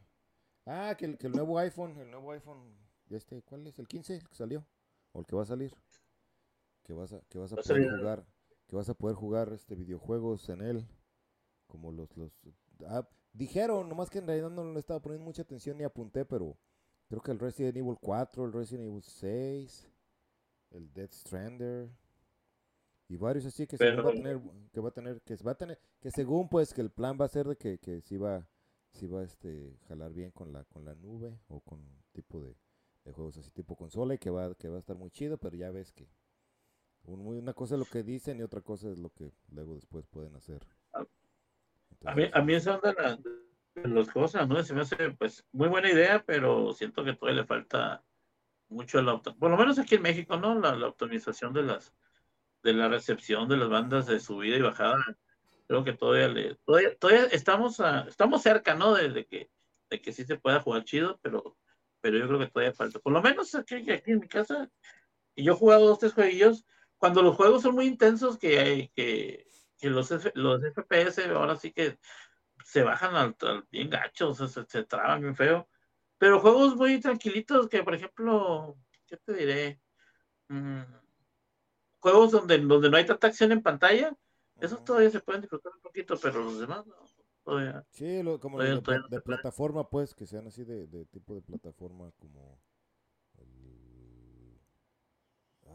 Ah, 0.65 0.95
que 0.97 1.05
el, 1.05 1.17
que 1.17 1.27
el 1.27 1.33
nuevo 1.33 1.57
iPhone, 1.59 1.97
el 1.99 2.11
nuevo 2.11 2.31
iPhone, 2.31 2.75
este, 3.09 3.41
¿cuál 3.43 3.67
es? 3.67 3.79
¿El 3.79 3.87
15? 3.87 4.15
¿El 4.15 4.27
que 4.29 4.35
salió? 4.35 4.65
¿O 5.13 5.19
el 5.19 5.25
que 5.25 5.35
va 5.35 5.43
a 5.43 5.45
salir? 5.45 5.73
Que 6.83 6.93
vas 6.93 7.13
a, 7.13 7.21
que 7.29 7.37
vas 7.37 7.51
a 7.53 7.55
a 7.55 7.63
poder 7.63 7.97
jugar, 7.97 8.25
que 8.67 8.75
vas 8.75 8.89
a 8.89 8.93
poder 8.93 9.15
jugar 9.15 9.53
este 9.53 9.75
videojuegos 9.75 10.49
en 10.49 10.61
él. 10.61 10.87
Como 11.67 11.91
los, 11.91 12.15
los, 12.17 12.31
ah, 12.87 13.07
dijeron, 13.31 13.89
nomás 13.89 14.09
que 14.09 14.19
en 14.19 14.27
realidad 14.27 14.49
no 14.49 14.63
le 14.73 14.79
estaba 14.79 15.01
poniendo 15.01 15.25
mucha 15.25 15.41
atención 15.41 15.77
ni 15.77 15.83
apunté, 15.83 16.25
pero 16.25 16.57
creo 17.07 17.21
que 17.21 17.31
el 17.31 17.39
Resident 17.39 17.77
Evil 17.77 17.97
4, 17.99 18.45
el 18.45 18.53
Resident 18.53 18.87
Evil 18.89 19.01
6, 19.01 19.89
el 20.71 20.93
Death 20.93 21.13
Strander 21.13 21.89
y 23.07 23.15
varios 23.17 23.45
así 23.45 23.65
que 23.67 23.77
según 23.77 23.97
va 23.97 24.09
a 24.09 24.11
Pero- 24.11 24.17
tener, 24.23 24.41
que 24.71 24.79
va 24.81 24.89
a 24.89 24.91
tener, 24.91 25.21
que 25.21 25.35
va 25.37 25.51
a 25.51 25.55
tener, 25.55 25.79
que 25.99 26.11
según 26.11 26.49
pues 26.49 26.73
que 26.73 26.81
el 26.81 26.89
plan 26.89 27.17
va 27.19 27.25
a 27.25 27.29
ser 27.29 27.47
de 27.47 27.55
que, 27.55 27.77
que 27.79 28.01
sí 28.01 28.17
va, 28.17 28.47
sí 28.91 29.07
va 29.07 29.23
este 29.23 29.77
jalar 29.87 30.13
bien 30.13 30.31
con 30.31 30.51
la, 30.51 30.63
con 30.65 30.83
la 30.85 30.95
nube 30.95 31.39
o 31.47 31.59
con 31.61 31.79
tipo 32.11 32.41
de, 32.41 32.55
de 33.05 33.11
juegos 33.11 33.37
así 33.37 33.51
tipo 33.51 33.75
consola 33.75 34.15
y 34.15 34.17
que 34.17 34.29
va, 34.29 34.53
que 34.55 34.67
va 34.69 34.77
a 34.77 34.79
estar 34.79 34.95
muy 34.97 35.11
chido, 35.11 35.37
pero 35.37 35.55
ya 35.55 35.69
ves 35.71 35.91
que 35.91 36.07
una 37.05 37.53
cosa 37.53 37.75
es 37.75 37.79
lo 37.79 37.85
que 37.85 38.03
dicen 38.03 38.39
y 38.39 38.43
otra 38.43 38.61
cosa 38.61 38.89
es 38.89 38.97
lo 38.99 39.09
que 39.09 39.31
luego 39.51 39.75
después 39.75 40.05
pueden 40.07 40.35
hacer. 40.35 40.61
A 40.93 40.99
mí, 41.01 42.23
Entonces, 42.23 42.31
a 42.33 42.41
mí 42.41 42.53
eso 42.53 42.79
de, 42.81 42.93
la- 42.93 43.15
de 43.17 43.87
los 43.87 44.33
la 44.33 44.45
nube 44.45 44.63
se 44.63 44.73
me 44.73 44.81
hace 44.81 45.11
pues 45.11 45.45
muy 45.51 45.67
buena 45.67 45.89
idea, 45.91 46.23
pero 46.25 46.73
siento 46.73 47.03
que 47.03 47.13
todavía 47.13 47.41
le 47.41 47.47
falta 47.47 48.03
mucho 48.69 49.01
la 49.01 49.21
por 49.21 49.51
lo 49.51 49.57
menos 49.57 49.79
aquí 49.79 49.95
en 49.95 50.01
México, 50.01 50.37
¿no? 50.37 50.59
La, 50.59 50.75
la 50.75 50.87
optimización 50.87 51.53
de 51.53 51.63
las 51.63 51.93
de 52.63 52.73
la 52.73 52.87
recepción 52.87 53.49
de 53.49 53.57
las 53.57 53.69
bandas 53.69 54.05
de 54.07 54.19
subida 54.19 54.55
y 54.57 54.61
bajada. 54.61 55.03
Creo 55.67 55.83
que 55.83 55.93
todavía 55.93 56.27
le 56.29 56.55
todavía, 56.65 56.95
todavía 56.97 57.25
estamos 57.25 57.79
a- 57.79 58.05
estamos 58.07 58.41
cerca, 58.41 58.73
¿no? 58.75 58.93
De, 58.93 59.09
de 59.09 59.25
que 59.25 59.49
de 59.89 60.01
que 60.01 60.11
sí 60.13 60.23
se 60.25 60.37
pueda 60.37 60.61
jugar 60.61 60.83
chido, 60.85 61.19
pero 61.21 61.57
pero 62.01 62.17
yo 62.17 62.27
creo 62.27 62.39
que 62.39 62.47
todavía 62.47 62.73
falta. 62.73 62.99
Por 62.99 63.13
lo 63.13 63.21
menos 63.21 63.53
aquí, 63.55 63.75
aquí 63.91 64.11
en 64.11 64.19
mi 64.19 64.27
casa 64.27 64.69
y 65.35 65.43
yo 65.43 65.53
he 65.53 65.55
jugado 65.55 65.87
dos 65.87 65.99
tres 65.99 66.13
jueguillos 66.13 66.65
cuando 67.03 67.21
los 67.21 67.35
juegos 67.35 67.61
son 67.63 67.75
muy 67.75 67.85
intensos 67.85 68.37
que 68.37 68.59
hay 68.59 68.87
que 68.95 69.45
que 69.77 69.89
los, 69.89 70.09
F- 70.09 70.31
los 70.35 70.61
FPS 70.63 71.25
ahora 71.25 71.57
sí 71.57 71.73
que 71.73 71.99
se 72.63 72.81
bajan 72.81 73.13
al, 73.13 73.35
al 73.41 73.67
bien 73.69 73.89
gachos, 73.89 74.39
o 74.39 74.47
sea, 74.47 74.63
se, 74.63 74.69
se 74.71 74.85
traban 74.85 75.19
bien 75.19 75.35
feo. 75.35 75.67
Pero 76.17 76.39
juegos 76.39 76.77
muy 76.77 77.01
tranquilitos 77.01 77.67
que, 77.67 77.83
por 77.83 77.93
ejemplo, 77.93 78.77
¿qué 79.05 79.17
te 79.17 79.33
diré? 79.33 79.81
Mm, 80.47 80.83
juegos 81.99 82.31
donde, 82.31 82.57
donde 82.59 82.89
no 82.89 82.95
hay 82.95 83.05
tanta 83.05 83.27
acción 83.27 83.51
en 83.51 83.61
pantalla, 83.61 84.15
esos 84.61 84.81
todavía 84.85 85.09
se 85.09 85.19
pueden 85.19 85.41
disfrutar 85.41 85.73
un 85.75 85.81
poquito, 85.81 86.15
pero 86.21 86.41
los 86.41 86.57
demás 86.57 86.85
no, 86.87 86.95
todavía. 87.43 87.85
Sí, 87.89 88.23
lo- 88.23 88.39
como 88.39 88.59
Todavía- 88.59 88.75
los 88.75 88.81
de, 88.81 88.85
todavía 88.85 89.01
no 89.03 89.09
de 89.09 89.19
puede. 89.21 89.37
plataforma, 89.39 89.89
pues, 89.89 90.15
que 90.15 90.25
sean 90.25 90.47
así 90.47 90.63
de, 90.63 90.87
de 90.87 91.03
tipo 91.07 91.35
de 91.35 91.41
plataforma 91.41 92.09
como 92.17 92.61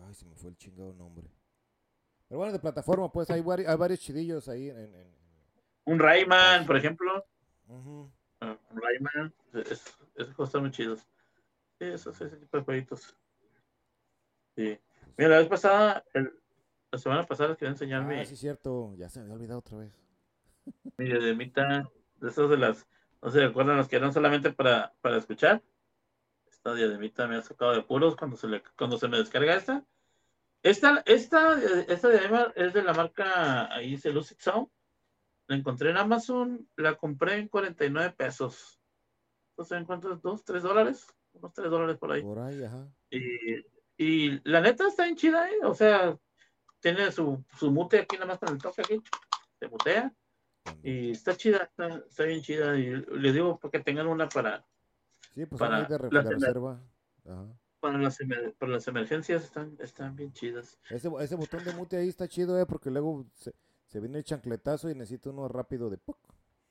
Ay, 0.08 0.14
se 0.14 0.24
me 0.24 0.34
fue 0.34 0.48
el 0.50 0.56
chingado 0.56 0.92
nombre. 0.94 1.28
Pero 2.28 2.38
bueno, 2.38 2.52
de 2.52 2.58
plataforma, 2.58 3.10
pues, 3.12 3.30
hay, 3.30 3.42
vari- 3.42 3.66
hay 3.66 3.76
varios 3.76 4.00
chidillos 4.00 4.48
ahí 4.48 4.70
en... 4.70 5.12
Un 5.84 5.98
Rayman, 5.98 6.66
por 6.66 6.76
ejemplo, 6.76 7.24
Ujú. 7.66 8.10
ah, 8.40 8.56
un 8.70 8.80
Rayman, 8.80 9.34
es, 9.54 9.70
esos 10.14 10.34
juegos 10.34 10.48
están 10.48 10.62
muy 10.62 10.70
chidos. 10.70 11.00
Sí, 11.78 11.84
esos, 11.86 12.20
ese 12.20 12.36
tipo 12.36 12.56
de 12.58 12.64
jueguitos. 12.64 13.16
Sí. 14.56 14.78
Mira, 15.16 15.30
la 15.30 15.38
vez 15.38 15.48
pasada, 15.48 16.04
el- 16.14 16.32
la 16.90 16.98
semana 16.98 17.26
pasada 17.26 17.50
les 17.50 17.58
quería 17.58 17.72
enseñar 17.72 18.04
mi, 18.04 18.16
ah, 18.20 18.24
sí, 18.24 18.36
cierto. 18.36 18.94
Ya 18.96 19.08
se 19.08 19.18
me 19.20 19.24
había 19.24 19.34
olvidado 19.34 19.60
otra 19.60 19.78
vez. 19.78 19.92
mi 20.98 21.04
diademita, 21.06 21.90
de 22.16 22.28
esas 22.28 22.48
de 22.50 22.56
las, 22.56 22.86
no 23.22 23.30
se 23.30 23.40
recuerdan 23.46 23.76
las 23.76 23.88
que 23.88 23.96
eran 23.96 24.12
solamente 24.12 24.52
para, 24.52 24.92
para 25.00 25.18
escuchar. 25.18 25.62
Esta 26.46 26.74
diademita 26.74 27.26
me 27.26 27.36
ha 27.36 27.42
sacado 27.42 27.72
de 27.72 27.82
puros 27.82 28.16
cuando 28.16 28.36
se, 28.36 28.46
le, 28.48 28.62
cuando 28.76 28.98
se 28.98 29.08
me 29.08 29.18
descarga 29.18 29.54
esta. 29.54 29.84
Esta, 30.62 31.02
esta, 31.06 31.60
esta 31.88 32.08
diadema 32.08 32.52
es 32.56 32.72
de 32.72 32.82
la 32.82 32.92
marca, 32.92 33.72
ahí 33.72 33.90
dice 33.90 34.12
Lucid 34.12 34.36
Sound. 34.38 34.68
La 35.46 35.56
encontré 35.56 35.90
en 35.90 35.96
Amazon, 35.96 36.68
la 36.76 36.96
compré 36.96 37.36
en 37.36 37.48
49 37.48 38.14
pesos. 38.16 38.80
Entonces, 39.52 39.78
¿en 39.78 39.84
cuántos? 39.86 40.20
¿Dos? 40.20 40.44
¿Tres 40.44 40.62
dólares? 40.62 41.06
Unos 41.32 41.52
tres 41.54 41.70
dólares 41.70 41.96
por 41.98 42.12
ahí. 42.12 42.22
Por 42.22 42.38
ahí, 42.40 42.62
ajá. 42.62 42.86
Y, 43.10 43.64
y 43.96 44.40
la 44.48 44.60
neta 44.60 44.88
está 44.88 45.04
bien 45.04 45.16
chida, 45.16 45.48
¿eh? 45.50 45.58
O 45.64 45.74
sea, 45.74 46.18
tiene 46.80 47.10
su, 47.12 47.42
su 47.56 47.70
mute 47.70 48.00
aquí, 48.00 48.16
nada 48.16 48.26
más 48.26 48.38
con 48.38 48.50
el 48.50 48.58
toque 48.58 48.82
aquí. 48.82 49.02
Se 49.58 49.68
mutea. 49.68 50.12
Y 50.82 51.12
está 51.12 51.34
chida, 51.34 51.64
está, 51.64 51.88
está 52.06 52.24
bien 52.24 52.42
chida. 52.42 52.76
Y 52.76 52.90
les 53.18 53.32
digo 53.32 53.58
para 53.58 53.70
que 53.70 53.80
tengan 53.80 54.06
una 54.06 54.28
para, 54.28 54.66
Sí, 55.34 55.46
pues 55.46 55.58
para 55.58 55.84
de, 55.84 55.98
reserva. 55.98 56.82
Ajá. 57.24 57.46
Para, 57.80 57.98
las, 57.98 58.18
para 58.58 58.72
las 58.72 58.88
emergencias, 58.88 59.44
están, 59.44 59.76
están 59.80 60.16
bien 60.16 60.32
chidas. 60.32 60.78
Ese, 60.90 61.10
ese 61.20 61.34
botón 61.34 61.64
de 61.64 61.72
mute 61.72 61.96
ahí 61.96 62.08
está 62.08 62.28
chido, 62.28 62.58
eh, 62.60 62.66
porque 62.66 62.90
luego 62.90 63.26
se, 63.34 63.54
se 63.86 64.00
viene 64.00 64.18
el 64.18 64.24
chancletazo 64.24 64.90
y 64.90 64.94
necesita 64.94 65.30
uno 65.30 65.48
rápido 65.48 65.90
de... 65.90 65.98
¡puc! 65.98 66.18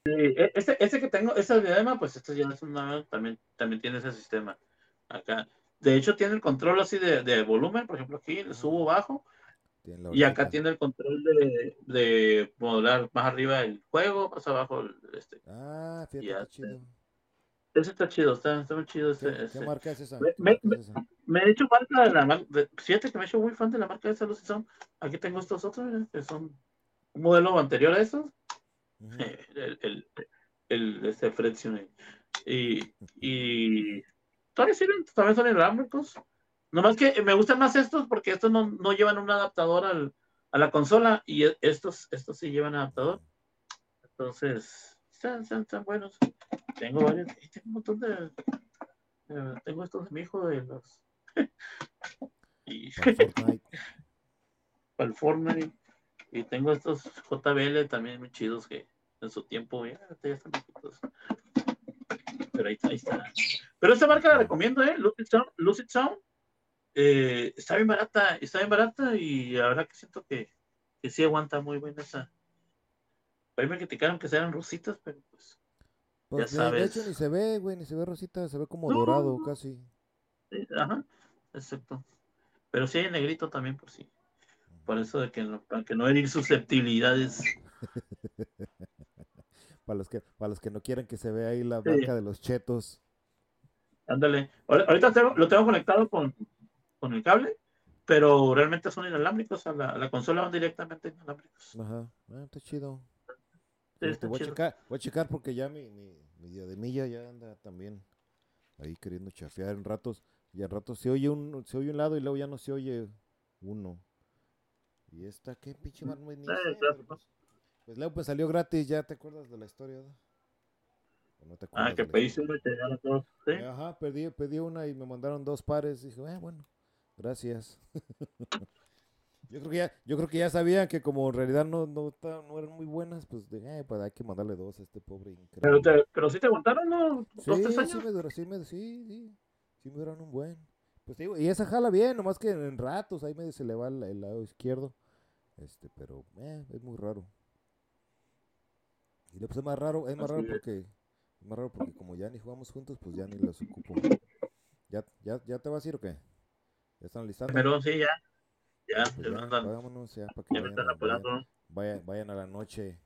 Sí, 0.05 0.13
e- 0.13 0.51
este, 0.55 0.83
este 0.83 0.99
que 0.99 1.09
tengo, 1.09 1.35
esta 1.35 1.59
diadema, 1.59 1.99
pues 1.99 2.15
esto 2.15 2.33
ya 2.33 2.47
es 2.47 2.61
una, 2.61 3.03
también, 3.05 3.37
también 3.55 3.81
tiene 3.81 3.97
ese 3.97 4.11
sistema 4.11 4.57
acá. 5.09 5.47
De 5.79 5.95
hecho, 5.95 6.15
tiene 6.15 6.33
el 6.33 6.41
control 6.41 6.79
así 6.79 6.97
de, 6.97 7.23
de 7.23 7.43
volumen, 7.43 7.85
por 7.85 7.97
ejemplo, 7.97 8.17
aquí 8.17 8.43
le 8.43 8.53
subo 8.53 8.85
bajo. 8.85 9.25
Y 10.11 10.23
acá 10.23 10.49
tiene 10.49 10.69
el 10.69 10.77
control 10.77 11.23
de, 11.23 11.77
de 11.81 12.53
modular 12.57 13.09
más 13.13 13.25
arriba 13.25 13.61
el 13.61 13.81
juego, 13.89 14.29
más 14.29 14.45
abajo 14.47 14.81
el, 14.81 14.95
este. 15.13 15.41
Ah, 15.47 16.05
fíjate 16.09 16.27
Ya 16.27 16.45
chido. 16.47 16.81
Ese 17.77 17.91
está 17.91 18.09
chido, 18.09 18.33
está, 18.33 18.61
está 18.61 18.73
muy 18.73 18.85
chido 18.85 19.11
¿Qué, 19.11 19.27
ese, 19.29 19.37
qué 19.37 19.43
ese. 19.43 19.65
marca 19.65 19.91
es 19.91 19.99
esa? 19.99 20.19
Me- 20.19 20.33
¿Qué 20.33 20.41
me- 20.41 20.51
marca 20.63 20.75
es 20.81 20.89
esa? 20.89 21.05
Me 21.27 21.39
he 21.41 21.49
hecho 21.51 21.67
falta 21.67 22.03
de 22.05 22.11
la 22.11 22.25
marca. 22.25 22.45
Fíjate 22.77 23.11
que 23.11 23.17
me 23.19 23.23
he 23.25 23.27
hecho 23.27 23.39
muy 23.39 23.53
fan 23.53 23.69
de 23.69 23.77
la 23.77 23.87
marca 23.87 24.07
de 24.07 24.13
esa. 24.15 24.63
Aquí 24.99 25.17
tengo 25.19 25.39
estos 25.39 25.63
otros, 25.63 26.07
que 26.11 26.23
son 26.23 26.57
un 27.13 27.21
modelo 27.21 27.59
anterior 27.59 27.93
a 27.93 28.01
estos. 28.01 28.25
Ujú. 28.99 29.13
El, 29.55 29.77
el, 29.83 30.07
el, 30.69 31.05
este 31.05 31.29
Fredson. 31.29 31.87
Y, 32.47 32.95
y 33.15 34.01
todavía 34.55 34.73
sirven, 34.73 35.05
también 35.13 35.35
son 35.35 35.47
inalámbricos. 35.47 36.15
Nomás 36.71 36.95
que 36.95 37.21
me 37.21 37.33
gustan 37.35 37.59
más 37.59 37.75
estos 37.75 38.07
porque 38.07 38.31
estos 38.31 38.49
no, 38.49 38.71
no 38.71 38.91
llevan 38.93 39.19
un 39.19 39.29
adaptador 39.29 39.85
al, 39.85 40.15
a 40.51 40.57
la 40.57 40.71
consola 40.71 41.21
y 41.27 41.43
e- 41.45 41.57
estos, 41.61 42.07
estos 42.09 42.39
sí 42.39 42.49
llevan 42.49 42.73
adaptador. 42.73 43.21
Entonces, 44.01 44.97
están, 45.11 45.43
están, 45.43 45.61
están 45.61 45.83
buenos. 45.83 46.17
Tengo 46.77 47.01
varios, 47.01 47.27
tengo 47.27 47.65
un 47.65 47.73
montón 47.73 47.99
de. 47.99 48.31
tengo 49.65 49.83
estos 49.83 50.05
de 50.05 50.11
mi 50.11 50.21
hijo 50.21 50.47
de 50.47 50.61
los. 50.63 51.01
y 52.65 52.91
Para 52.91 53.15
Fortnite. 53.15 53.63
para 54.95 55.09
el 55.09 55.15
Fortnite. 55.15 55.71
Y 56.31 56.43
tengo 56.43 56.71
estos 56.71 57.03
JBL 57.29 57.87
también 57.87 58.19
muy 58.19 58.31
chidos 58.31 58.67
que 58.67 58.87
en 59.21 59.29
su 59.29 59.43
tiempo 59.43 59.85
ya, 59.85 59.99
ya 60.23 60.33
están 60.33 60.51
viejitos. 60.51 60.99
Pero 62.51 62.67
ahí, 62.67 62.75
está, 62.75 62.89
ahí 62.89 62.95
está. 62.95 63.23
Pero 63.79 63.93
esta 63.93 64.07
marca 64.07 64.29
la 64.29 64.39
recomiendo, 64.39 64.83
¿eh? 64.83 64.95
Lucid 64.97 65.25
Sound. 65.25 65.47
Lucid 65.57 65.87
Sound. 65.87 66.17
Eh, 66.93 67.53
está 67.55 67.75
bien 67.75 67.87
barata, 67.87 68.37
está 68.37 68.57
bien 68.57 68.69
barata 68.69 69.15
y 69.15 69.51
la 69.51 69.67
verdad 69.67 69.87
que 69.87 69.95
siento 69.95 70.25
que, 70.25 70.49
que 70.99 71.09
sí 71.11 71.23
aguanta 71.23 71.61
muy 71.61 71.77
bien 71.77 71.93
esa, 71.99 72.31
ahí 73.55 73.67
me 73.67 73.77
criticaron 73.77 74.17
que 74.17 74.27
eran 74.27 74.51
rositas, 74.51 74.99
pero 75.03 75.19
pues. 75.29 75.59
Pues, 76.29 76.51
ya 76.51 76.57
de- 76.57 76.71
de, 76.71 76.77
sabes. 76.87 76.95
hecho 76.97 77.07
ni 77.07 77.13
se 77.15 77.29
ve, 77.29 77.59
güey, 77.59 77.77
ni 77.77 77.85
se 77.85 77.95
ve 77.95 78.03
rosita, 78.05 78.47
se 78.49 78.57
ve 78.57 78.67
como 78.67 78.91
No, 78.91 78.99
dorado 78.99 79.37
casi. 79.45 79.79
Ajá, 80.77 81.03
exacto. 81.53 82.03
Pero 82.71 82.87
sí 82.87 82.97
hay 82.99 83.09
negrito 83.11 83.49
también, 83.49 83.77
por 83.77 83.89
sí. 83.89 84.09
Por 84.85 84.97
eso 84.97 85.19
de 85.19 85.31
que 85.31 85.43
no, 85.43 85.61
para 85.63 85.83
que 85.83 85.95
no 85.95 86.07
herir 86.07 86.29
susceptibilidades. 86.29 87.41
Para 89.85 89.97
los 89.99 90.09
que, 90.09 90.19
para 90.19 90.49
los 90.49 90.59
que 90.59 90.69
no 90.69 90.81
quieren 90.81 91.07
que 91.07 91.15
se 91.15 91.31
vea 91.31 91.47
ahí 91.49 91.63
la 91.63 91.81
Sí. 91.81 91.89
marca 91.89 92.13
de 92.13 92.21
los 92.21 92.41
chetos. 92.41 92.99
Ándale. 94.05 94.49
Ahor- 94.67 94.83
Ahorita 94.85 95.13
tengo- 95.13 95.33
lo 95.35 95.47
tengo 95.47 95.63
conectado 95.63 96.09
con, 96.09 96.35
con 96.99 97.13
el 97.13 97.23
cable, 97.23 97.57
pero 98.05 98.53
realmente 98.53 98.91
son 98.91 99.07
inalámbricos. 99.07 99.65
A 99.65 99.71
la, 99.71 99.91
a 99.91 99.97
la 99.97 100.09
consola 100.11 100.41
van 100.41 100.51
directamente 100.51 101.07
inalámbricos. 101.09 101.77
Ajá, 101.79 102.05
ah, 102.33 102.43
está 102.43 102.59
chido. 102.59 103.01
Fíjate, 103.99 104.11
está 104.11 104.27
voy, 104.27 104.41
a 104.41 104.45
checar, 104.45 104.77
voy 104.87 104.95
a 104.95 104.99
checar 104.99 105.27
porque 105.27 105.53
ya 105.55 105.69
mi, 105.69 105.89
mi, 105.89 106.17
mi 106.39 106.49
diademilla 106.49 107.07
ya 107.07 107.29
anda 107.29 107.55
también 107.57 108.03
ahí 108.77 108.95
queriendo 108.95 109.31
chafear 109.31 109.75
en 109.75 109.83
ratos. 109.83 110.23
Y 110.53 110.63
en 110.63 110.69
ratos 110.69 110.99
se 110.99 111.09
oye 111.09 111.29
un, 111.29 111.63
se 111.65 111.77
oye 111.77 111.91
un 111.91 111.97
lado 111.97 112.17
y 112.17 112.21
luego 112.21 112.37
ya 112.37 112.47
no 112.47 112.57
se 112.57 112.71
oye 112.71 113.07
uno. 113.61 113.99
Y 115.11 115.25
esta, 115.25 115.55
qué 115.55 115.73
pinche 115.73 116.05
mal 116.05 116.19
no 116.19 116.31
ni 116.31 116.45
sé, 116.45 116.51
claro. 116.79 116.97
pero 116.97 117.05
pues, 117.05 117.27
pues 117.85 117.97
luego 117.97 118.13
pues 118.13 118.27
salió 118.27 118.47
gratis, 118.47 118.87
ya 118.87 119.03
te 119.03 119.13
acuerdas 119.13 119.49
de 119.49 119.57
la 119.57 119.65
historia, 119.65 120.01
¿no? 120.01 120.15
¿O 121.39 121.45
no 121.45 121.57
te 121.57 121.67
Ah, 121.71 121.93
que 121.95 122.05
pediste 122.05 122.41
y 122.43 122.61
te 122.61 122.77
todos. 123.01 123.25
¿sí? 123.45 123.51
Ajá, 123.53 123.97
pedí, 123.97 124.29
pedí 124.31 124.59
una 124.59 124.87
y 124.87 124.93
me 124.93 125.05
mandaron 125.05 125.45
dos 125.45 125.61
pares. 125.61 126.01
Dije, 126.01 126.21
eh, 126.21 126.37
bueno, 126.37 126.65
gracias. 127.15 127.79
yo 129.49 129.59
creo 129.59 129.71
que 129.71 129.77
ya, 129.77 129.93
yo 130.05 130.17
creo 130.17 130.27
que 130.27 130.37
ya 130.37 130.49
sabían 130.49 130.87
que 130.87 131.01
como 131.01 131.27
en 131.29 131.35
realidad 131.35 131.65
no, 131.65 131.85
no, 131.87 132.13
no 132.21 132.59
eran 132.59 132.71
muy 132.71 132.85
buenas, 132.85 133.25
pues 133.25 133.49
de, 133.49 133.79
eh, 133.79 133.83
pues 133.83 134.01
hay 134.01 134.11
que 134.11 134.23
mandarle 134.23 134.55
dos 134.55 134.79
a 134.79 134.83
este 134.83 135.01
pobre 135.01 135.31
Pero, 135.59 135.77
increíble. 135.77 135.81
te, 135.81 136.09
pero 136.11 136.29
sí 136.29 136.39
te 136.39 136.47
aguantaron, 136.47 136.89
¿no? 136.89 137.27
Sí, 137.39 137.51
Dos, 137.51 137.61
tres 137.61 137.89
sí 137.89 137.97
me 138.03 138.11
duró, 138.11 138.29
sí, 138.29 138.45
me, 138.45 138.63
sí, 138.65 139.05
sí, 139.07 139.37
sí 139.83 139.89
me 139.89 139.97
duraron 139.99 140.21
un 140.21 140.31
buen. 140.31 140.57
Pues 141.05 141.17
digo, 141.17 141.37
y 141.37 141.47
esa 141.47 141.65
jala 141.65 141.89
bien, 141.89 142.17
nomás 142.17 142.37
que 142.37 142.49
en 142.49 142.77
ratos 142.77 143.23
ahí 143.23 143.33
medio 143.33 143.51
se 143.53 143.63
le 143.63 143.73
va 143.75 143.87
el, 143.87 144.03
el 144.03 144.21
lado 144.21 144.41
izquierdo. 144.43 144.93
Este, 145.57 145.89
pero 145.89 146.25
eh, 146.37 146.65
es 146.69 146.83
muy 146.83 146.97
raro. 146.97 147.27
Y 149.33 149.39
pues 149.39 149.57
es 149.57 149.63
más 149.63 149.77
raro, 149.77 150.07
es 150.07 150.17
más 150.17 150.29
raro 150.29 150.43
porque, 150.47 150.79
es 150.79 151.47
más 151.47 151.57
raro 151.57 151.71
porque 151.71 151.93
como 151.93 152.15
ya 152.15 152.29
ni 152.29 152.39
jugamos 152.39 152.69
juntos, 152.71 152.97
pues 152.99 153.15
ya 153.15 153.25
ni 153.25 153.37
los 153.37 153.61
ocupo. 153.61 153.95
¿Ya, 154.89 155.03
ya, 155.21 155.41
ya 155.45 155.59
te 155.59 155.69
vas 155.69 155.85
a 155.85 155.89
ir 155.89 155.95
o 155.95 155.99
qué? 155.99 156.17
¿Ya 156.99 157.05
están 157.07 157.27
listando? 157.27 157.53
Pero 157.53 157.81
sí, 157.81 157.99
ya. 157.99 158.09
Ya, 158.87 159.03
Pues 159.15 159.27
ya 159.27 159.31
vámonos 159.59 160.15
ya 160.15 160.27
para 160.27 160.47
que 160.47 160.53
ya 160.55 160.61
me 160.61 160.69
vayan, 160.69 160.75
vayan, 160.75 160.89
apurando. 160.95 161.29
vayan- 161.69 162.05
vayan 162.05 162.29
a 162.29 162.35
la 162.35 162.47
noche. 162.47 162.99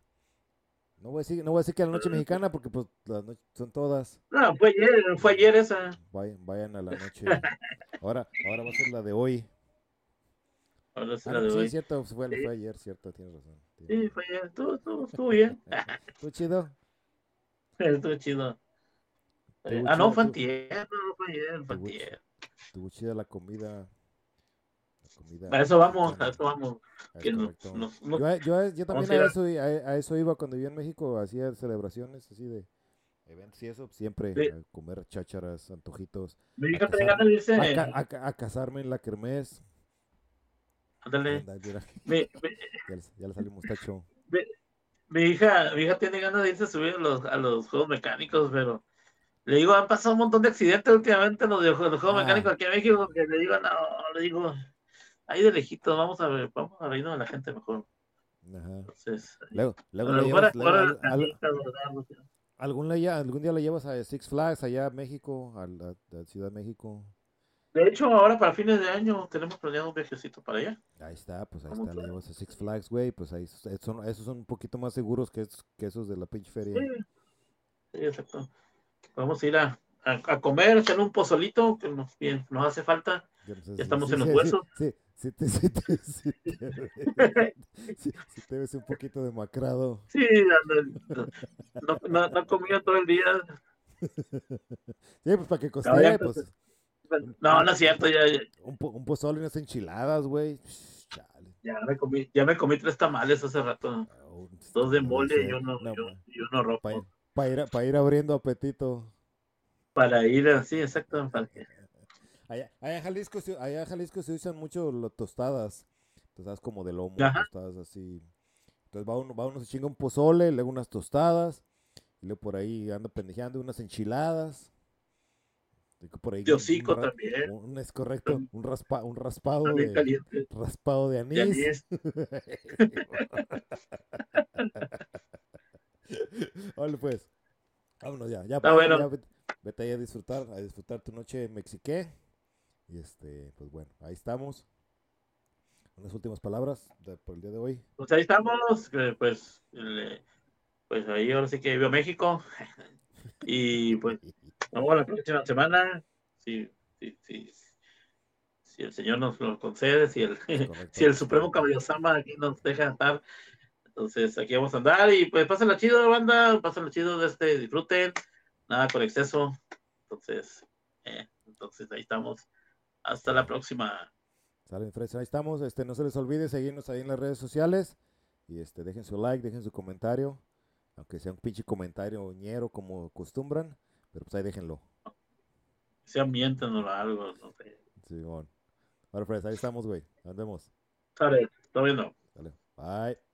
No 0.98 1.10
voy 1.10 1.20
a 1.20 1.22
decir, 1.22 1.44
no 1.44 1.52
voy 1.52 1.60
a 1.60 1.62
decir 1.62 1.74
que 1.74 1.82
a 1.82 1.86
la 1.88 1.94
noche 1.94 2.10
mexicana 2.10 2.52
porque 2.52 2.70
pues 2.70 2.86
las 3.06 3.24
noches 3.24 3.44
son 3.54 3.72
todas. 3.72 4.22
No, 4.30 4.56
fue 4.56 4.70
ayer, 4.70 5.04
fue 5.18 5.32
ayer 5.32 5.56
esa. 5.56 5.90
Vayan, 6.12 6.46
vayan 6.46 6.76
a 6.76 6.82
la 6.84 6.92
noche. 6.92 7.26
Ahora, 8.02 8.28
ahora 8.48 8.64
va 8.64 8.70
a 8.70 8.74
ser 8.74 8.88
la 8.94 9.02
de 9.02 9.12
hoy. 9.12 9.44
Ahora 10.94 11.16
es 11.16 11.26
Ah, 11.28 11.34
la 11.34 11.40
no, 11.40 11.46
de 11.46 11.52
sí, 11.52 11.58
hoy. 11.58 11.70
cierto, 11.70 12.04
fue, 12.04 12.30
Sí. 12.30 12.36
fue 12.44 12.52
ayer, 12.54 12.78
cierto, 12.78 13.12
tienes 13.14 13.34
razón. 13.36 13.60
tienes 13.76 14.04
Sí, 14.04 14.10
fue 14.10 14.24
ayer. 14.30 14.46
Estuvo, 14.46 14.76
estuvo, 14.76 15.06
estuvo 15.06 15.30
bien. 15.30 15.62
Estuvo 16.08 16.30
chido. 16.32 16.70
Estuvo 17.80 18.16
chido. 18.18 18.60
Estuvo 19.64 19.88
ah, 19.90 19.96
no, 19.96 20.12
fue 20.12 20.24
antier, 20.24 20.88
no, 20.92 21.16
fue 21.16 21.26
ayer, 21.30 21.64
fue 21.66 21.76
antier. 21.76 22.22
Estuvo 22.66 22.90
chida 22.90 23.14
la 23.16 23.26
comida. 23.26 23.88
Comida 25.22 25.50
A 25.52 25.62
eso 25.62 25.78
vamos, 25.78 26.20
a 26.20 26.28
eso 26.30 26.44
vamos. 26.44 26.78
Que 27.22 27.32
Yo, 27.32 28.86
también 28.86 29.12
a 29.22 29.26
eso, 29.26 29.48
i- 29.48 29.58
a, 29.58 29.64
a 29.64 29.98
eso 29.98 30.18
iba 30.18 30.36
cuando 30.36 30.56
vivía 30.56 30.70
en 30.70 30.76
México, 30.76 31.18
hacía 31.20 31.54
celebraciones 31.56 32.30
así 32.32 32.48
de 32.48 32.66
eventos 33.26 33.62
y 33.64 33.68
eso, 33.68 33.88
siempre 33.92 34.34
Sí. 34.34 34.50
a 34.50 34.62
comer 34.72 35.06
chácharas, 35.08 35.70
antojitos, 35.72 36.38
ganas 36.58 37.26
de 37.26 37.34
irse. 37.34 37.56
a, 37.56 37.76
ca- 37.76 37.92
a 37.94 38.06
ca- 38.06 38.28
a 38.28 38.34
casarme 38.34 38.82
en 38.82 38.90
la 38.90 39.00
kermés. 39.00 39.64
Ándale. 41.02 41.38
Anda, 41.38 41.56
mira, 41.64 41.80
ya, 42.06 42.96
le- 42.96 43.02
ya 43.18 43.28
le 43.28 43.34
salió 43.34 43.52
mustacho. 43.52 44.06
mi 45.10 45.22
hija, 45.24 45.74
mi 45.76 45.84
hija 45.84 45.98
tiene 45.98 46.20
ganas 46.20 46.44
de 46.44 46.50
irse 46.50 46.64
a 46.64 46.68
subir 46.68 46.96
a 46.96 47.00
los, 47.00 47.26
a 47.26 47.36
los 47.38 47.68
juegos 47.68 47.90
mecánicos, 47.90 48.50
pero 48.52 48.84
le 49.46 49.58
digo, 49.58 49.74
han 49.74 49.88
pasado 49.88 50.14
un 50.14 50.20
montón 50.20 50.42
de 50.44 50.50
accidentes 50.50 50.94
últimamente 50.94 51.44
en 51.46 51.50
los, 51.50 51.64
de- 51.64 51.72
los 51.72 51.80
juegos 52.00 52.14
Ah. 52.16 52.22
mecánicos 52.24 52.54
aquí 52.54 52.66
en 52.66 52.72
México, 52.72 53.08
que 53.14 53.26
le 53.26 53.40
digo, 53.40 53.60
no, 53.60 53.70
le 54.14 54.22
digo, 54.22 54.54
ahí 55.28 55.42
de 55.44 55.52
lejitos, 55.52 55.98
vamos 55.98 56.20
a 56.22 56.28
ver, 56.28 56.52
vamos 56.54 56.80
a 56.82 56.88
reírnos 56.88 57.14
de 57.14 57.20
la 57.20 57.28
gente 57.28 57.54
mejor. 57.54 57.86
Ajá. 58.56 58.78
Entonces, 58.80 59.38
Luego, 59.52 59.76
a 59.78 59.84
luego 59.92 60.12
lo 60.14 60.24
llevas, 60.24 60.56
luego 60.56 60.78
algún, 62.58 62.90
día, 62.90 63.18
algún 63.18 63.42
día 63.42 63.52
le 63.52 63.62
llevas 63.62 63.86
a 63.86 64.04
Six 64.04 64.28
Flags 64.28 64.64
allá 64.64 64.88
a 64.88 64.90
México, 64.90 65.54
a 65.58 65.68
la, 65.68 65.96
a 66.20 66.26
Ciudad 66.26 66.50
de 66.50 66.56
México. 66.56 67.06
De 67.74 67.88
hecho, 67.88 68.06
ahora 68.08 68.38
para 68.38 68.54
fines 68.54 68.80
de 68.80 68.90
año 68.90 69.28
tenemos 69.30 69.58
planeado 69.58 69.90
un 69.90 69.94
viajecito 69.96 70.42
para 70.42 70.58
allá. 70.60 70.82
Ahí 71.00 71.14
está, 71.14 71.46
pues 71.46 71.64
ahí 71.64 71.72
¿Cómo 71.72 71.84
está, 71.84 71.96
le 71.96 72.08
llevas 72.08 72.30
a 72.30 72.34
Six 72.34 72.58
Flags, 72.58 72.90
güey, 72.90 73.12
pues 73.12 73.32
ahí 73.32 73.48
son, 73.48 74.06
esos 74.06 74.26
son 74.26 74.40
un 74.40 74.46
poquito 74.46 74.78
más 74.78 74.94
seguros 74.94 75.32
que, 75.32 75.42
esos- 75.42 75.66
que 75.78 75.86
esos 75.86 76.08
de 76.08 76.18
la 76.18 76.26
pinche 76.26 76.52
feria. 76.52 76.80
Sí, 76.80 76.88
sí, 77.94 78.06
exacto. 78.06 78.50
Vamos 79.16 79.42
a 79.42 79.48
ir 79.48 79.58
a, 79.58 79.80
a, 80.04 80.22
a 80.26 80.42
comer, 80.42 80.78
echar 80.78 81.00
un 81.00 81.12
pozolito 81.12 81.78
que 81.78 81.90
nos, 81.90 82.18
bien, 82.20 82.46
nos 82.50 82.66
hace 82.68 82.84
falta. 82.84 83.28
Ya 83.48 83.56
estamos 83.78 84.10
sí, 84.10 84.14
en 84.16 84.20
los 84.20 84.30
sí, 84.30 84.36
huesos. 84.36 84.62
Sí, 84.78 84.96
sí, 85.22 85.32
te, 85.32 85.48
sí, 85.50 85.70
te, 85.70 85.98
sí, 85.98 86.32
te, 86.44 87.56
sí, 87.98 88.12
sí 88.28 88.42
te 88.48 88.58
ves 88.58 88.74
un 88.74 88.86
poquito 88.86 89.24
demacrado. 89.24 90.02
Sí, 90.08 90.26
no, 91.12 91.28
no, 92.10 92.28
no 92.30 92.48
comido 92.48 92.82
todo 92.82 92.98
el 92.98 93.06
día. 93.06 93.24
Sí, 95.24 95.36
pues 95.38 95.48
para 95.48 95.60
que 95.60 95.70
costee, 95.70 96.08
empecé. 96.14 96.44
pues 97.08 97.24
No, 97.40 97.64
no 97.64 97.72
es 97.72 97.78
cierto, 97.78 98.08
ya, 98.08 98.26
ya, 98.26 98.40
un, 98.64 98.76
po- 98.78 98.90
un 98.90 99.06
pozole 99.06 99.38
y 99.38 99.42
unas 99.42 99.56
enchiladas, 99.56 100.26
güey. 100.26 100.60
Ya 101.62 101.80
me 101.86 101.96
comí, 101.96 102.28
ya 102.34 102.44
me 102.46 102.58
comí 102.58 102.78
tres 102.80 102.98
tamales 102.98 103.44
hace 103.44 103.62
rato. 103.62 104.08
Oh, 104.32 104.50
Dos 104.74 104.90
de 104.92 105.02
no 105.02 105.10
mole 105.10 105.36
sé, 105.36 105.44
y 105.44 105.54
uno, 105.54 105.80
no, 105.82 105.94
y 105.94 106.00
uno- 106.00 106.10
ma. 106.16 106.22
y 106.26 106.40
uno 106.42 106.64
rojo. 106.64 106.80
Para 106.82 106.96
ir, 106.98 107.04
pa 107.34 107.48
ir, 107.50 107.60
a- 107.60 107.68
pa 107.68 107.86
ir 107.86 107.96
abriendo 107.96 108.34
apetito. 108.34 109.06
Para 109.94 110.26
ir 110.26 110.48
así, 110.50 110.82
exacto. 110.82 111.30
Para 111.30 111.46
que, 111.48 111.68
Allá, 112.52 112.70
allá 112.82 112.98
en 112.98 113.04
Jalisco, 113.04 113.40
se- 113.40 113.58
allá 113.58 113.80
en 113.84 113.86
Jalisco 113.86 114.22
se 114.22 114.34
usan 114.34 114.58
mucho 114.58 114.92
las 114.92 115.14
tostadas. 115.14 115.88
Tostadas 116.34 116.60
como 116.60 116.84
de 116.84 116.92
lomo, 116.92 117.16
Ajá. 117.24 117.44
tostadas 117.44 117.78
así. 117.78 118.22
Entonces 118.88 119.08
va 119.10 119.18
uno, 119.18 119.34
va 119.34 119.48
uno 119.48 119.62
se 119.62 119.68
chinga 119.68 119.86
un 119.88 119.96
pozole, 119.96 120.52
luego 120.52 120.70
unas 120.70 120.90
tostadas. 120.90 121.64
Y 122.22 122.26
luego 122.26 122.42
por 122.42 122.58
ahí 122.58 122.92
anda 122.92 123.08
pendejeando 123.08 123.62
unas 123.62 123.80
enchiladas. 123.80 124.70
Por 126.20 126.34
ahí 126.34 126.44
de 126.44 126.52
hocico 126.52 126.96
un 126.96 127.02
también. 127.02 127.50
un- 127.52 127.78
es 127.78 127.92
correcto, 127.94 128.42
un, 128.52 128.64
raspa, 128.64 129.02
un 129.04 129.16
raspado 129.16 129.64
También 129.64 129.90
de, 129.90 129.94
caliente. 129.94 130.48
raspado 130.50 131.10
de 131.10 131.24
De 131.24 131.42
anís. 131.42 131.86
Órale, 136.76 136.98
pues. 136.98 137.30
Vámonos 138.02 138.30
ya. 138.30 138.44
Ya, 138.46 138.58
Está 138.58 138.70
pa, 138.70 138.74
bueno. 138.74 139.00
ya 139.00 139.08
vete, 139.08 139.28
vete 139.64 139.84
ahí 139.84 139.92
a 139.92 139.98
disfrutar, 139.98 140.50
a 140.52 140.60
disfrutar 140.60 141.00
tu 141.02 141.14
noche 141.14 141.48
mexiqué. 141.48 142.10
Y 142.92 143.00
este, 143.00 143.54
pues 143.56 143.72
bueno, 143.72 143.90
ahí 144.02 144.14
estamos. 144.14 144.66
Unas 145.96 146.14
últimas 146.14 146.42
palabras 146.42 146.90
de- 147.00 147.16
por 147.18 147.36
el 147.36 147.42
día 147.42 147.52
de 147.52 147.58
hoy. 147.58 147.82
Pues 147.96 148.12
ahí 148.12 148.22
estamos, 148.22 148.90
que, 148.90 149.16
pues, 149.18 149.64
pues 150.90 151.08
ahí 151.08 151.32
ahora 151.32 151.48
sí 151.48 151.62
que 151.62 151.78
vivo 151.78 151.90
México. 151.90 152.44
Y 153.44 153.96
pues 153.96 154.20
vamos 154.72 154.92
a 154.92 154.96
la 154.98 155.06
próxima 155.06 155.44
semana. 155.44 156.04
Si, 156.40 156.70
si, 157.00 157.18
si, 157.24 157.52
si 158.62 158.84
el 158.84 158.94
Señor 158.94 159.18
nos 159.18 159.40
lo 159.40 159.58
concede, 159.58 160.08
si 160.10 160.22
el, 160.24 160.38
Correcto. 160.68 160.90
si 160.92 161.06
el 161.06 161.16
Supremo 161.16 161.50
Caballosama 161.50 162.18
aquí 162.18 162.36
nos 162.38 162.62
deja 162.62 162.90
estar. 162.90 163.24
Entonces 163.86 164.38
aquí 164.38 164.56
vamos 164.56 164.76
a 164.76 164.78
andar 164.78 165.12
y 165.12 165.26
pues 165.32 165.48
pásenla 165.48 165.78
chido, 165.78 166.08
banda, 166.10 166.62
pásenla 166.62 166.92
chido, 166.92 167.18
de 167.18 167.28
este, 167.28 167.58
disfruten, 167.58 168.14
nada 168.70 168.88
con 168.90 169.02
exceso. 169.02 169.54
Entonces, 170.04 170.64
eh, 171.06 171.28
entonces 171.48 171.92
ahí 171.92 172.02
estamos. 172.02 172.48
Hasta 173.04 173.34
la 173.34 173.46
próxima. 173.46 174.12
Salen 174.70 174.92
fresas, 174.92 175.16
ahí 175.16 175.24
estamos. 175.24 175.62
Este, 175.62 175.86
no 175.86 175.96
se 175.96 176.04
les 176.04 176.16
olvide 176.16 176.48
seguirnos 176.48 176.90
ahí 176.90 177.02
en 177.02 177.08
las 177.08 177.20
redes 177.20 177.38
sociales. 177.38 177.98
Y 178.48 178.60
este, 178.60 178.84
dejen 178.84 179.04
su 179.04 179.18
like, 179.18 179.44
dejen 179.44 179.64
su 179.64 179.72
comentario. 179.72 180.40
Aunque 180.96 181.20
sea 181.20 181.32
un 181.32 181.38
pinche 181.38 181.64
comentario 181.64 182.32
ñero 182.34 182.70
como 182.70 183.06
acostumbran. 183.06 183.76
Pero 184.12 184.26
pues 184.26 184.36
ahí 184.36 184.44
déjenlo. 184.44 184.80
Sea 186.04 186.26
mienten 186.26 186.76
o 186.76 186.88
algo, 186.88 187.34
no 187.34 187.52
sé. 187.54 187.78
Sí, 188.08 188.20
bueno. 188.20 188.48
Ahora, 189.12 189.26
Fres, 189.26 189.46
ahí 189.46 189.54
estamos, 189.56 189.86
güey. 189.86 190.04
Nos 190.24 190.36
vemos. 190.36 190.72
Sale, 191.16 191.50
bien, 191.74 191.96
¿no? 191.96 192.16
Dale. 192.34 192.54
Bye. 192.78 193.31